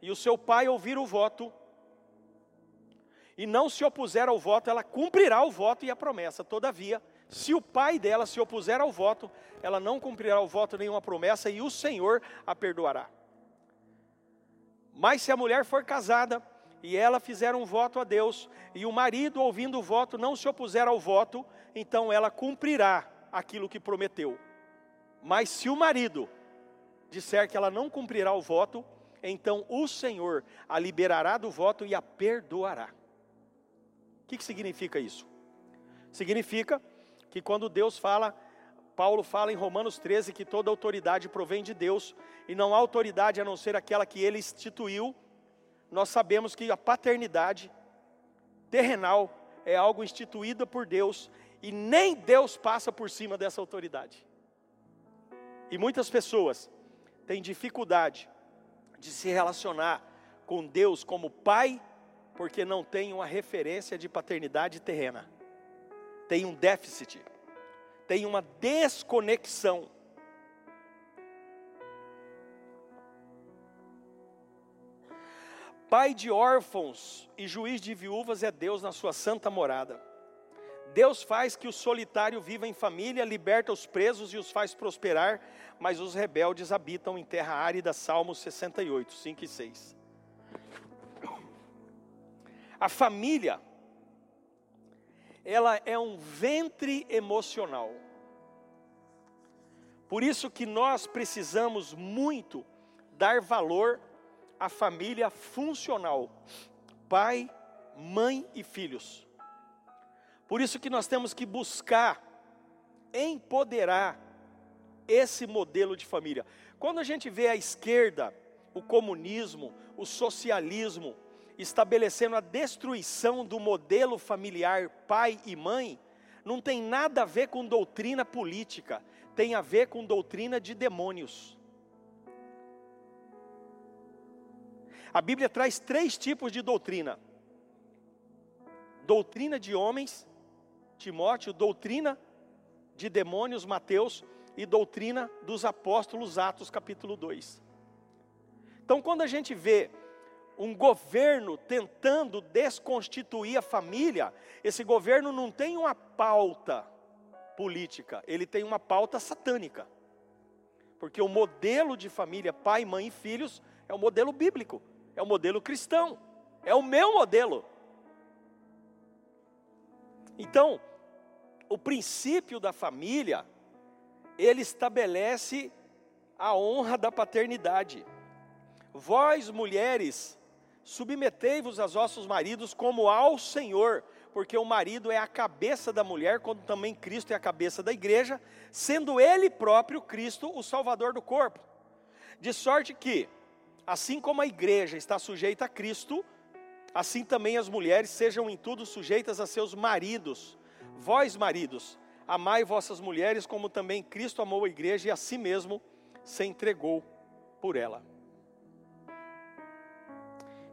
e 0.00 0.10
o 0.10 0.16
seu 0.16 0.38
pai 0.38 0.66
ouvir 0.66 0.96
o 0.96 1.04
voto, 1.04 1.52
e 3.36 3.46
não 3.46 3.68
se 3.68 3.84
opuser 3.84 4.28
ao 4.28 4.38
voto, 4.38 4.70
ela 4.70 4.82
cumprirá 4.82 5.44
o 5.44 5.50
voto 5.50 5.84
e 5.84 5.90
a 5.90 5.96
promessa. 5.96 6.42
Todavia, 6.42 7.02
se 7.28 7.52
o 7.52 7.60
pai 7.60 7.98
dela 7.98 8.24
se 8.24 8.40
opuser 8.40 8.80
ao 8.80 8.90
voto, 8.90 9.30
ela 9.62 9.78
não 9.78 10.00
cumprirá 10.00 10.40
o 10.40 10.46
voto 10.46 10.78
nem 10.78 10.88
uma 10.88 11.02
promessa 11.02 11.50
e 11.50 11.60
o 11.60 11.70
Senhor 11.70 12.22
a 12.46 12.54
perdoará. 12.54 13.08
Mas 14.94 15.20
se 15.20 15.30
a 15.30 15.36
mulher 15.36 15.64
for 15.64 15.84
casada 15.84 16.42
e 16.82 16.96
ela 16.96 17.20
fizer 17.20 17.54
um 17.54 17.66
voto 17.66 18.00
a 18.00 18.04
Deus 18.04 18.48
e 18.74 18.86
o 18.86 18.92
marido, 18.92 19.42
ouvindo 19.42 19.78
o 19.78 19.82
voto, 19.82 20.16
não 20.16 20.34
se 20.34 20.48
opuser 20.48 20.88
ao 20.88 20.98
voto, 20.98 21.44
então 21.74 22.10
ela 22.10 22.30
cumprirá 22.30 23.06
aquilo 23.30 23.68
que 23.68 23.78
prometeu. 23.78 24.38
Mas 25.22 25.50
se 25.50 25.68
o 25.68 25.76
marido 25.76 26.28
disser 27.10 27.48
que 27.48 27.56
ela 27.56 27.70
não 27.70 27.90
cumprirá 27.90 28.32
o 28.32 28.40
voto, 28.40 28.84
então 29.22 29.66
o 29.68 29.86
Senhor 29.86 30.44
a 30.66 30.78
liberará 30.78 31.36
do 31.36 31.50
voto 31.50 31.84
e 31.84 31.94
a 31.94 32.00
perdoará. 32.00 32.88
O 34.26 34.28
que, 34.28 34.36
que 34.36 34.44
significa 34.44 34.98
isso? 34.98 35.24
Significa 36.10 36.82
que 37.30 37.40
quando 37.40 37.68
Deus 37.68 37.96
fala, 37.96 38.36
Paulo 38.96 39.22
fala 39.22 39.52
em 39.52 39.54
Romanos 39.54 40.00
13 40.00 40.32
que 40.32 40.44
toda 40.44 40.68
autoridade 40.68 41.28
provém 41.28 41.62
de 41.62 41.72
Deus 41.72 42.12
e 42.48 42.54
não 42.54 42.74
há 42.74 42.76
autoridade 42.76 43.40
a 43.40 43.44
não 43.44 43.56
ser 43.56 43.76
aquela 43.76 44.04
que 44.04 44.20
ele 44.20 44.36
instituiu. 44.36 45.14
Nós 45.92 46.08
sabemos 46.08 46.56
que 46.56 46.68
a 46.72 46.76
paternidade 46.76 47.70
terrenal 48.68 49.30
é 49.64 49.76
algo 49.76 50.02
instituído 50.02 50.66
por 50.66 50.86
Deus 50.86 51.30
e 51.62 51.70
nem 51.70 52.16
Deus 52.16 52.56
passa 52.56 52.90
por 52.90 53.08
cima 53.08 53.38
dessa 53.38 53.60
autoridade. 53.60 54.26
E 55.70 55.78
muitas 55.78 56.10
pessoas 56.10 56.68
têm 57.28 57.40
dificuldade 57.40 58.28
de 58.98 59.10
se 59.10 59.28
relacionar 59.28 60.02
com 60.46 60.66
Deus 60.66 61.04
como 61.04 61.30
pai, 61.30 61.80
porque 62.36 62.64
não 62.64 62.84
tem 62.84 63.12
uma 63.12 63.26
referência 63.26 63.96
de 63.96 64.08
paternidade 64.08 64.80
terrena. 64.80 65.28
Tem 66.28 66.44
um 66.44 66.54
déficit, 66.54 67.20
tem 68.06 68.26
uma 68.26 68.42
desconexão. 68.60 69.88
Pai 75.88 76.12
de 76.12 76.30
órfãos 76.30 77.30
e 77.38 77.46
juiz 77.46 77.80
de 77.80 77.94
viúvas 77.94 78.42
é 78.42 78.50
Deus 78.50 78.82
na 78.82 78.92
sua 78.92 79.12
santa 79.12 79.48
morada. 79.48 80.00
Deus 80.92 81.22
faz 81.22 81.54
que 81.56 81.68
o 81.68 81.72
solitário 81.72 82.40
viva 82.40 82.66
em 82.66 82.72
família, 82.72 83.24
liberta 83.24 83.72
os 83.72 83.86
presos 83.86 84.32
e 84.32 84.36
os 84.36 84.50
faz 84.50 84.74
prosperar, 84.74 85.40
mas 85.78 86.00
os 86.00 86.14
rebeldes 86.14 86.72
habitam 86.72 87.16
em 87.18 87.24
terra 87.24 87.54
árida. 87.54 87.92
Salmos 87.92 88.38
68, 88.38 89.12
5 89.12 89.44
e 89.44 89.48
6. 89.48 89.95
A 92.78 92.88
família, 92.88 93.60
ela 95.44 95.80
é 95.84 95.98
um 95.98 96.16
ventre 96.16 97.06
emocional. 97.08 97.92
Por 100.08 100.22
isso 100.22 100.50
que 100.50 100.66
nós 100.66 101.06
precisamos 101.06 101.94
muito 101.94 102.64
dar 103.12 103.40
valor 103.40 104.00
à 104.58 104.68
família 104.68 105.30
funcional, 105.30 106.30
pai, 107.08 107.50
mãe 107.96 108.46
e 108.54 108.62
filhos. 108.62 109.26
Por 110.46 110.60
isso 110.60 110.78
que 110.78 110.90
nós 110.90 111.06
temos 111.06 111.34
que 111.34 111.44
buscar 111.44 112.22
empoderar 113.12 114.20
esse 115.08 115.46
modelo 115.46 115.96
de 115.96 116.04
família. 116.04 116.44
Quando 116.78 116.98
a 116.98 117.04
gente 117.04 117.30
vê 117.30 117.48
a 117.48 117.56
esquerda, 117.56 118.34
o 118.74 118.82
comunismo, 118.82 119.72
o 119.96 120.04
socialismo 120.04 121.16
estabelecendo 121.58 122.36
a 122.36 122.40
destruição 122.40 123.44
do 123.44 123.58
modelo 123.58 124.18
familiar 124.18 124.88
pai 125.06 125.40
e 125.46 125.56
mãe, 125.56 125.98
não 126.44 126.60
tem 126.60 126.82
nada 126.82 127.22
a 127.22 127.24
ver 127.24 127.48
com 127.48 127.66
doutrina 127.66 128.24
política, 128.24 129.02
tem 129.34 129.54
a 129.54 129.60
ver 129.60 129.88
com 129.88 130.04
doutrina 130.04 130.60
de 130.60 130.74
demônios. 130.74 131.56
A 135.12 135.20
Bíblia 135.20 135.48
traz 135.48 135.78
três 135.78 136.16
tipos 136.18 136.52
de 136.52 136.62
doutrina: 136.62 137.18
doutrina 139.06 139.58
de 139.58 139.74
homens, 139.74 140.26
Timóteo, 140.98 141.52
doutrina 141.52 142.18
de 142.94 143.08
demônios, 143.08 143.64
Mateus, 143.64 144.24
e 144.56 144.64
doutrina 144.64 145.30
dos 145.42 145.64
apóstolos, 145.64 146.38
Atos 146.38 146.70
capítulo 146.70 147.16
2. 147.16 147.62
Então, 148.84 149.02
quando 149.02 149.22
a 149.22 149.26
gente 149.26 149.54
vê 149.54 149.90
um 150.58 150.74
governo 150.74 151.56
tentando 151.56 152.40
desconstituir 152.40 153.58
a 153.58 153.62
família, 153.62 154.32
esse 154.64 154.82
governo 154.82 155.32
não 155.32 155.50
tem 155.50 155.76
uma 155.76 155.94
pauta 155.94 156.86
política, 157.56 158.22
ele 158.26 158.46
tem 158.46 158.62
uma 158.62 158.78
pauta 158.78 159.18
satânica. 159.20 159.86
Porque 160.98 161.20
o 161.20 161.28
modelo 161.28 161.96
de 161.96 162.08
família, 162.08 162.52
pai, 162.52 162.84
mãe 162.84 163.08
e 163.08 163.10
filhos, 163.10 163.62
é 163.88 163.94
o 163.94 163.98
modelo 163.98 164.32
bíblico, 164.32 164.82
é 165.14 165.22
o 165.22 165.26
modelo 165.26 165.60
cristão, 165.60 166.18
é 166.64 166.74
o 166.74 166.82
meu 166.82 167.14
modelo. 167.14 167.64
Então, 170.38 170.80
o 171.68 171.76
princípio 171.76 172.60
da 172.60 172.72
família, 172.72 173.44
ele 174.38 174.62
estabelece 174.62 175.72
a 176.38 176.54
honra 176.54 176.98
da 176.98 177.10
paternidade. 177.10 178.04
Vós, 178.92 179.50
mulheres, 179.50 180.38
submetei-vos 180.86 181.80
aos 181.80 181.94
vossos 181.94 182.28
maridos 182.28 182.72
como 182.72 183.08
ao 183.08 183.36
Senhor, 183.36 184.04
porque 184.32 184.56
o 184.56 184.64
marido 184.64 185.10
é 185.10 185.18
a 185.18 185.26
cabeça 185.26 185.92
da 185.92 186.04
mulher, 186.04 186.38
quando 186.38 186.62
também 186.62 186.94
Cristo 186.94 187.32
é 187.32 187.34
a 187.34 187.40
cabeça 187.40 187.82
da 187.82 187.92
igreja, 187.92 188.40
sendo 188.70 189.20
ele 189.20 189.50
próprio 189.50 190.00
Cristo 190.00 190.48
o 190.56 190.62
salvador 190.62 191.12
do 191.12 191.20
corpo. 191.20 191.58
De 192.40 192.52
sorte 192.52 192.94
que, 192.94 193.28
assim 193.84 194.20
como 194.20 194.40
a 194.40 194.46
igreja 194.46 194.96
está 194.96 195.18
sujeita 195.18 195.64
a 195.64 195.68
Cristo, 195.68 196.24
assim 196.94 197.24
também 197.24 197.58
as 197.58 197.68
mulheres 197.68 198.08
sejam 198.08 198.48
em 198.48 198.56
tudo 198.56 198.86
sujeitas 198.86 199.40
a 199.40 199.46
seus 199.46 199.74
maridos. 199.74 200.56
Vós, 200.98 201.36
maridos, 201.36 201.98
amai 202.28 202.62
vossas 202.62 203.00
mulheres 203.00 203.44
como 203.44 203.68
também 203.68 204.04
Cristo 204.04 204.40
amou 204.40 204.64
a 204.64 204.68
igreja 204.68 205.08
e 205.08 205.10
a 205.10 205.16
si 205.16 205.36
mesmo 205.36 205.82
se 206.22 206.44
entregou 206.44 207.02
por 207.60 207.74
ela. 207.74 208.04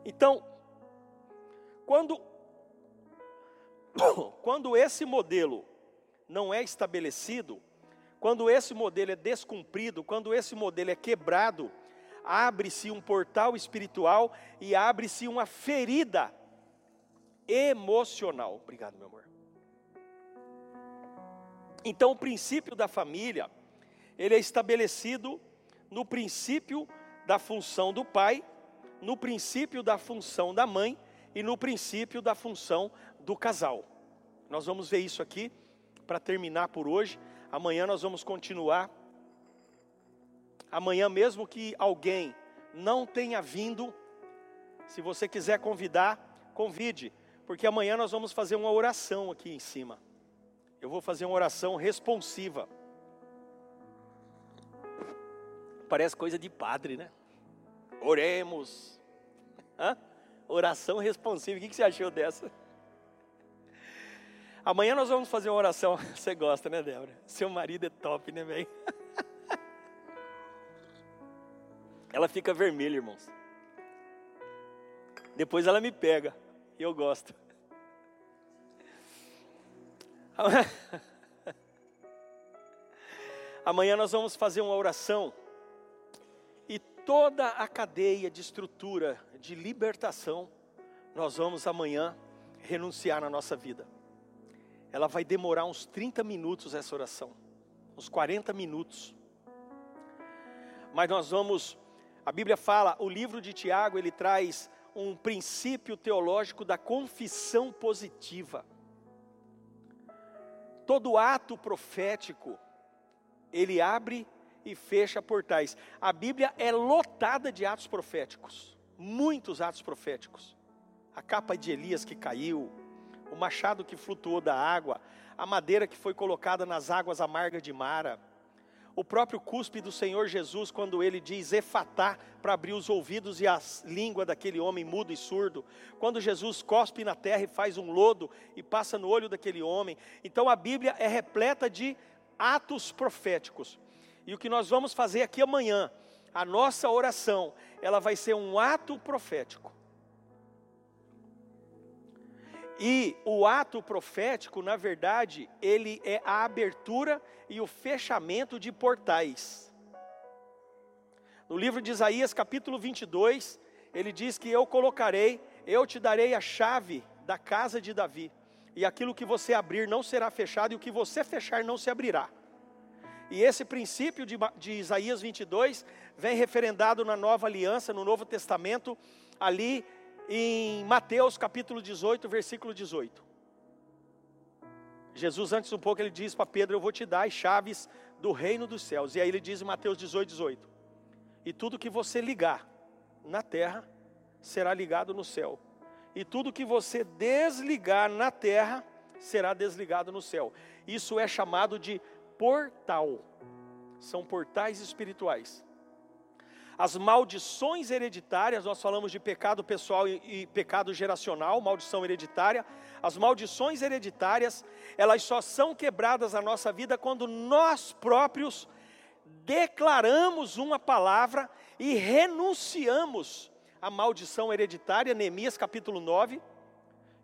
Então, 0.05 0.43
quando 1.85 2.19
quando 4.41 4.75
esse 4.75 5.05
modelo 5.05 5.65
não 6.27 6.53
é 6.53 6.61
estabelecido, 6.63 7.61
quando 8.19 8.49
esse 8.49 8.73
modelo 8.73 9.11
é 9.11 9.15
descumprido, 9.15 10.03
quando 10.03 10.33
esse 10.33 10.55
modelo 10.55 10.91
é 10.91 10.95
quebrado, 10.95 11.71
abre-se 12.23 12.89
um 12.89 13.01
portal 13.01 13.55
espiritual 13.55 14.31
e 14.59 14.73
abre-se 14.73 15.27
uma 15.27 15.45
ferida 15.45 16.33
emocional. 17.47 18.55
Obrigado, 18.55 18.97
meu 18.97 19.07
amor. 19.07 19.27
Então, 21.83 22.11
o 22.11 22.15
princípio 22.15 22.75
da 22.75 22.87
família, 22.87 23.51
ele 24.17 24.35
é 24.35 24.39
estabelecido 24.39 25.39
no 25.91 26.05
princípio 26.05 26.87
da 27.25 27.37
função 27.37 27.91
do 27.91 28.05
pai, 28.05 28.43
no 29.03 29.17
princípio 29.17 29.83
da 29.83 29.97
função 29.97 30.53
da 30.53 30.65
mãe 30.65 30.97
e 31.35 31.43
no 31.43 31.57
princípio 31.57 32.21
da 32.21 32.33
função 32.33 32.89
do 33.19 33.35
casal. 33.35 33.83
Nós 34.49 34.65
vamos 34.65 34.89
ver 34.89 34.99
isso 34.99 35.21
aqui 35.21 35.51
para 36.07 36.19
terminar 36.19 36.69
por 36.69 36.87
hoje. 36.87 37.19
Amanhã 37.51 37.85
nós 37.85 38.01
vamos 38.01 38.23
continuar. 38.23 38.89
Amanhã, 40.71 41.09
mesmo 41.09 41.45
que 41.45 41.75
alguém 41.77 42.33
não 42.73 43.05
tenha 43.05 43.41
vindo, 43.41 43.93
se 44.87 45.01
você 45.01 45.27
quiser 45.27 45.59
convidar, 45.59 46.51
convide, 46.53 47.11
porque 47.45 47.67
amanhã 47.67 47.97
nós 47.97 48.11
vamos 48.11 48.31
fazer 48.31 48.55
uma 48.55 48.71
oração 48.71 49.31
aqui 49.31 49.51
em 49.51 49.59
cima. 49.59 49.99
Eu 50.81 50.89
vou 50.89 51.01
fazer 51.01 51.25
uma 51.25 51.35
oração 51.35 51.75
responsiva. 51.75 52.67
Parece 55.89 56.15
coisa 56.15 56.39
de 56.39 56.49
padre, 56.49 56.97
né? 56.97 57.11
Oremos. 58.03 58.99
Hã? 59.79 59.97
Oração 60.47 60.97
responsiva. 60.97 61.57
O 61.57 61.61
que 61.61 61.73
você 61.73 61.83
achou 61.83 62.11
dessa? 62.11 62.51
Amanhã 64.65 64.95
nós 64.95 65.09
vamos 65.09 65.29
fazer 65.29 65.49
uma 65.49 65.57
oração. 65.57 65.97
Você 66.15 66.33
gosta, 66.35 66.69
né, 66.69 66.81
Débora? 66.81 67.11
Seu 67.25 67.49
marido 67.49 67.85
é 67.85 67.89
top, 67.89 68.31
né, 68.31 68.45
velho? 68.45 68.65
Ela 72.13 72.29
fica 72.29 72.53
vermelha, 72.53 72.95
irmãos. 72.95 73.29
Depois 75.35 75.65
ela 75.65 75.81
me 75.81 75.91
pega. 75.91 76.35
E 76.77 76.83
eu 76.83 76.93
gosto. 76.93 77.33
Amanhã 83.65 83.95
nós 83.95 84.11
vamos 84.11 84.35
fazer 84.35 84.61
uma 84.61 84.75
oração. 84.75 85.33
Toda 87.05 87.49
a 87.49 87.67
cadeia 87.67 88.29
de 88.31 88.41
estrutura 88.41 89.19
de 89.39 89.55
libertação, 89.55 90.49
nós 91.13 91.37
vamos 91.37 91.67
amanhã 91.67 92.15
renunciar 92.61 93.21
na 93.21 93.29
nossa 93.29 93.55
vida 93.55 93.85
ela 94.93 95.07
vai 95.07 95.25
demorar 95.25 95.65
uns 95.65 95.87
30 95.87 96.23
minutos 96.23 96.75
essa 96.75 96.93
oração, 96.93 97.31
uns 97.97 98.07
40 98.07 98.53
minutos. 98.53 99.15
Mas 100.93 101.09
nós 101.09 101.31
vamos, 101.31 101.75
a 102.23 102.31
Bíblia 102.31 102.55
fala, 102.55 102.95
o 102.99 103.09
livro 103.09 103.41
de 103.41 103.53
Tiago, 103.53 103.97
ele 103.97 104.11
traz 104.11 104.69
um 104.95 105.15
princípio 105.15 105.97
teológico 105.97 106.63
da 106.63 106.77
confissão 106.77 107.71
positiva. 107.71 108.63
Todo 110.85 111.17
ato 111.17 111.57
profético, 111.57 112.59
ele 113.51 113.81
abre 113.81 114.27
e 114.65 114.75
fecha 114.75 115.21
portais. 115.21 115.75
A 116.01 116.11
Bíblia 116.13 116.53
é 116.57 116.71
lotada 116.71 117.51
de 117.51 117.65
atos 117.65 117.87
proféticos, 117.87 118.77
muitos 118.97 119.61
atos 119.61 119.81
proféticos. 119.81 120.55
A 121.15 121.21
capa 121.21 121.55
de 121.55 121.71
Elias 121.71 122.03
que 122.03 122.15
caiu, 122.15 122.71
o 123.31 123.35
machado 123.35 123.85
que 123.85 123.95
flutuou 123.95 124.41
da 124.41 124.55
água, 124.55 124.99
a 125.37 125.45
madeira 125.45 125.87
que 125.87 125.97
foi 125.97 126.13
colocada 126.13 126.65
nas 126.65 126.89
águas 126.89 127.21
amargas 127.21 127.61
de 127.61 127.73
Mara, 127.73 128.19
O 128.95 129.03
próprio 129.03 129.39
cuspe 129.39 129.81
do 129.81 129.91
Senhor 129.91 130.27
Jesus, 130.27 130.69
quando 130.69 131.01
ele 131.01 131.19
diz 131.19 131.51
efatá, 131.51 132.17
para 132.43 132.53
abrir 132.53 132.73
os 132.73 132.89
ouvidos 132.89 133.41
e 133.41 133.47
a 133.47 133.59
língua 133.85 134.23
daquele 134.23 134.59
homem 134.59 134.85
mudo 134.85 135.11
e 135.11 135.17
surdo. 135.17 135.65
Quando 135.97 136.21
Jesus 136.21 136.61
cospe 136.61 137.03
na 137.03 137.15
terra 137.15 137.41
e 137.41 137.47
faz 137.47 137.77
um 137.77 137.91
lodo 137.91 138.29
e 138.55 138.61
passa 138.61 138.99
no 138.99 139.07
olho 139.07 139.27
daquele 139.27 139.63
homem. 139.63 139.97
Então 140.23 140.47
a 140.47 140.55
Bíblia 140.55 140.95
é 140.99 141.07
repleta 141.07 141.67
de 141.67 141.97
atos 142.37 142.91
proféticos. 142.91 143.79
E 144.25 144.33
o 144.33 144.37
que 144.37 144.49
nós 144.49 144.69
vamos 144.69 144.93
fazer 144.93 145.21
aqui 145.21 145.41
amanhã, 145.41 145.91
a 146.33 146.45
nossa 146.45 146.89
oração, 146.89 147.53
ela 147.81 147.99
vai 147.99 148.15
ser 148.15 148.33
um 148.33 148.57
ato 148.57 148.97
profético. 148.97 149.71
E 152.79 153.15
o 153.23 153.45
ato 153.45 153.81
profético, 153.83 154.61
na 154.61 154.75
verdade, 154.75 155.49
ele 155.61 156.01
é 156.03 156.21
a 156.25 156.43
abertura 156.43 157.21
e 157.49 157.61
o 157.61 157.67
fechamento 157.67 158.59
de 158.59 158.71
portais. 158.71 159.71
No 161.47 161.57
livro 161.57 161.81
de 161.81 161.91
Isaías, 161.91 162.33
capítulo 162.33 162.79
22, 162.79 163.59
ele 163.93 164.11
diz 164.11 164.37
que 164.37 164.49
eu 164.49 164.65
colocarei, 164.65 165.39
eu 165.67 165.85
te 165.85 165.99
darei 165.99 166.33
a 166.33 166.41
chave 166.41 167.03
da 167.25 167.37
casa 167.37 167.79
de 167.79 167.93
Davi, 167.93 168.31
e 168.75 168.83
aquilo 168.83 169.13
que 169.13 169.23
você 169.23 169.53
abrir 169.53 169.87
não 169.87 170.01
será 170.01 170.31
fechado, 170.31 170.71
e 170.71 170.75
o 170.75 170.79
que 170.79 170.89
você 170.89 171.23
fechar 171.23 171.63
não 171.63 171.77
se 171.77 171.89
abrirá. 171.89 172.29
E 173.33 173.41
esse 173.41 173.65
princípio 173.65 174.27
de, 174.27 174.37
de 174.55 174.73
Isaías 174.73 175.19
22 175.19 175.83
vem 176.15 176.37
referendado 176.37 177.03
na 177.03 177.17
nova 177.17 177.47
aliança, 177.47 177.91
no 177.91 178.05
Novo 178.05 178.25
Testamento, 178.25 178.95
ali 179.39 179.83
em 180.29 180.85
Mateus 180.85 181.35
capítulo 181.35 181.81
18, 181.81 182.29
versículo 182.29 182.75
18. 182.75 183.23
Jesus, 185.15 185.51
antes 185.51 185.73
um 185.73 185.79
pouco, 185.79 185.99
ele 185.99 186.11
diz 186.11 186.35
para 186.35 186.45
Pedro: 186.45 186.75
Eu 186.75 186.79
vou 186.79 186.91
te 186.91 187.07
dar 187.07 187.25
as 187.25 187.33
chaves 187.33 187.89
do 188.21 188.31
reino 188.31 188.67
dos 188.67 188.83
céus. 188.83 189.15
E 189.15 189.19
aí 189.19 189.29
ele 189.29 189.41
diz 189.41 189.63
em 189.63 189.65
Mateus 189.65 189.97
18, 189.97 190.29
18: 190.29 190.69
E 191.43 191.51
tudo 191.51 191.79
que 191.79 191.89
você 191.89 192.21
ligar 192.21 192.69
na 193.25 193.41
terra 193.41 193.83
será 194.41 194.75
ligado 194.75 195.11
no 195.11 195.23
céu, 195.23 195.59
e 196.13 196.23
tudo 196.23 196.53
que 196.53 196.63
você 196.63 197.03
desligar 197.03 198.11
na 198.11 198.29
terra 198.29 198.85
será 199.19 199.55
desligado 199.55 200.11
no 200.11 200.21
céu. 200.21 200.53
Isso 200.85 201.19
é 201.19 201.27
chamado 201.27 201.79
de 201.79 201.99
portal, 202.37 203.19
são 203.99 204.25
portais 204.25 204.79
espirituais. 204.79 205.63
As 206.77 206.97
maldições 206.97 207.91
hereditárias, 207.91 208.65
nós 208.65 208.81
falamos 208.81 209.11
de 209.11 209.19
pecado 209.19 209.63
pessoal 209.63 210.07
e, 210.07 210.21
e, 210.23 210.47
pecado 210.47 210.93
geracional, 210.93 211.61
maldição 211.61 212.03
hereditária. 212.03 212.65
As 213.01 213.15
maldições 213.15 213.81
hereditárias, 213.81 214.65
elas 214.97 215.21
só 215.21 215.39
são 215.39 215.75
quebradas 215.75 216.33
na 216.33 216.41
nossa 216.41 216.71
vida 216.71 216.97
quando 216.97 217.27
nós 217.27 217.93
próprios 217.93 218.67
declaramos 219.45 220.57
uma 220.57 220.79
palavra 220.79 221.49
e 221.77 221.93
renunciamos 221.93 223.51
à 223.81 223.91
maldição 223.91 224.51
hereditária. 224.51 225.13
Neemias 225.13 225.57
capítulo 225.57 225.99
9. 225.99 226.41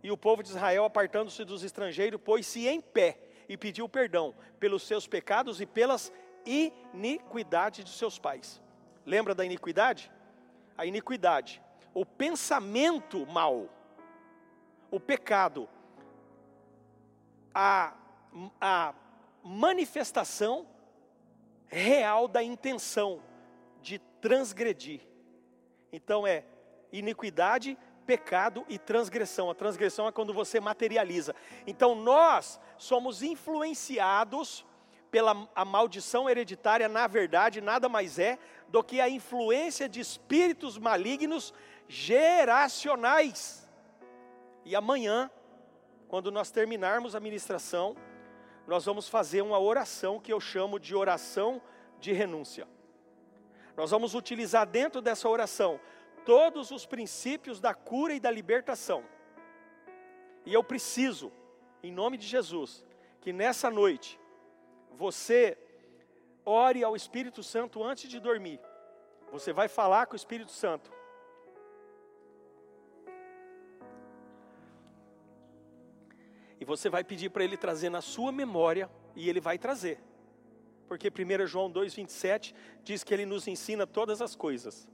E 0.03 0.11
o 0.11 0.17
povo 0.17 0.43
de 0.43 0.49
Israel, 0.49 0.85
apartando-se 0.85 1.43
dos 1.43 1.63
estrangeiros, 1.63 2.21
pôs-se 2.23 2.67
em 2.67 2.79
pé 2.79 3.28
e 3.49 3.57
pediu 3.57 3.89
perdão 3.89 4.35
pelos 4.59 4.83
seus 4.83 5.07
pecados 5.07 5.59
e 5.59 5.65
pelas 5.65 6.13
iniquidades 6.45 7.83
de 7.83 7.91
seus 7.91 8.19
pais. 8.19 8.61
Lembra 9.05 9.33
da 9.33 9.43
iniquidade? 9.43 10.11
A 10.77 10.85
iniquidade, 10.85 11.61
o 11.93 12.05
pensamento 12.05 13.25
mal, 13.25 13.67
o 14.91 14.99
pecado, 14.99 15.67
a, 17.53 17.93
a 18.61 18.93
manifestação 19.43 20.67
real 21.67 22.27
da 22.27 22.43
intenção 22.43 23.21
de 23.81 23.99
transgredir. 24.21 25.01
Então 25.91 26.25
é 26.25 26.45
iniquidade, 26.91 27.77
pecado 28.09 28.65
e 28.67 28.79
transgressão. 28.79 29.51
A 29.51 29.53
transgressão 29.53 30.07
é 30.07 30.11
quando 30.11 30.33
você 30.33 30.59
materializa. 30.59 31.35
Então 31.67 31.93
nós 31.93 32.59
somos 32.75 33.21
influenciados 33.21 34.65
pela 35.11 35.47
a 35.53 35.63
maldição 35.63 36.27
hereditária, 36.27 36.89
na 36.89 37.05
verdade, 37.05 37.61
nada 37.61 37.87
mais 37.87 38.17
é 38.17 38.39
do 38.67 38.83
que 38.83 38.99
a 38.99 39.07
influência 39.07 39.87
de 39.87 39.99
espíritos 39.99 40.75
malignos 40.75 41.53
geracionais. 41.87 43.69
E 44.65 44.75
amanhã, 44.75 45.29
quando 46.07 46.31
nós 46.31 46.49
terminarmos 46.49 47.13
a 47.13 47.19
ministração, 47.19 47.95
nós 48.65 48.85
vamos 48.85 49.07
fazer 49.07 49.43
uma 49.43 49.59
oração 49.59 50.19
que 50.19 50.33
eu 50.33 50.39
chamo 50.39 50.79
de 50.79 50.95
oração 50.95 51.61
de 51.99 52.11
renúncia. 52.11 52.67
Nós 53.77 53.91
vamos 53.91 54.15
utilizar 54.15 54.65
dentro 54.65 54.99
dessa 54.99 55.29
oração 55.29 55.79
todos 56.29 56.69
os 56.69 56.85
princípios 56.85 57.59
da 57.59 57.73
cura 57.73 58.13
e 58.13 58.19
da 58.19 58.29
libertação. 58.29 59.03
E 60.45 60.53
eu 60.53 60.63
preciso, 60.63 61.31
em 61.81 61.91
nome 61.91 62.17
de 62.17 62.27
Jesus, 62.27 62.85
que 63.19 63.33
nessa 63.33 63.71
noite 63.71 64.19
você 64.91 65.57
ore 66.45 66.83
ao 66.83 66.95
Espírito 66.95 67.41
Santo 67.41 67.83
antes 67.83 68.07
de 68.07 68.19
dormir. 68.19 68.59
Você 69.31 69.51
vai 69.51 69.67
falar 69.67 70.05
com 70.05 70.13
o 70.13 70.15
Espírito 70.15 70.51
Santo. 70.51 70.91
E 76.59 76.63
você 76.63 76.91
vai 76.91 77.03
pedir 77.03 77.31
para 77.31 77.43
ele 77.43 77.57
trazer 77.57 77.89
na 77.89 78.01
sua 78.01 78.31
memória, 78.31 78.87
e 79.15 79.27
ele 79.27 79.41
vai 79.41 79.57
trazer. 79.57 79.99
Porque 80.87 81.07
1 81.07 81.47
João 81.47 81.71
2,27 81.71 82.53
diz 82.83 83.03
que 83.03 83.15
ele 83.15 83.25
nos 83.25 83.47
ensina 83.47 83.87
todas 83.87 84.21
as 84.21 84.35
coisas. 84.35 84.87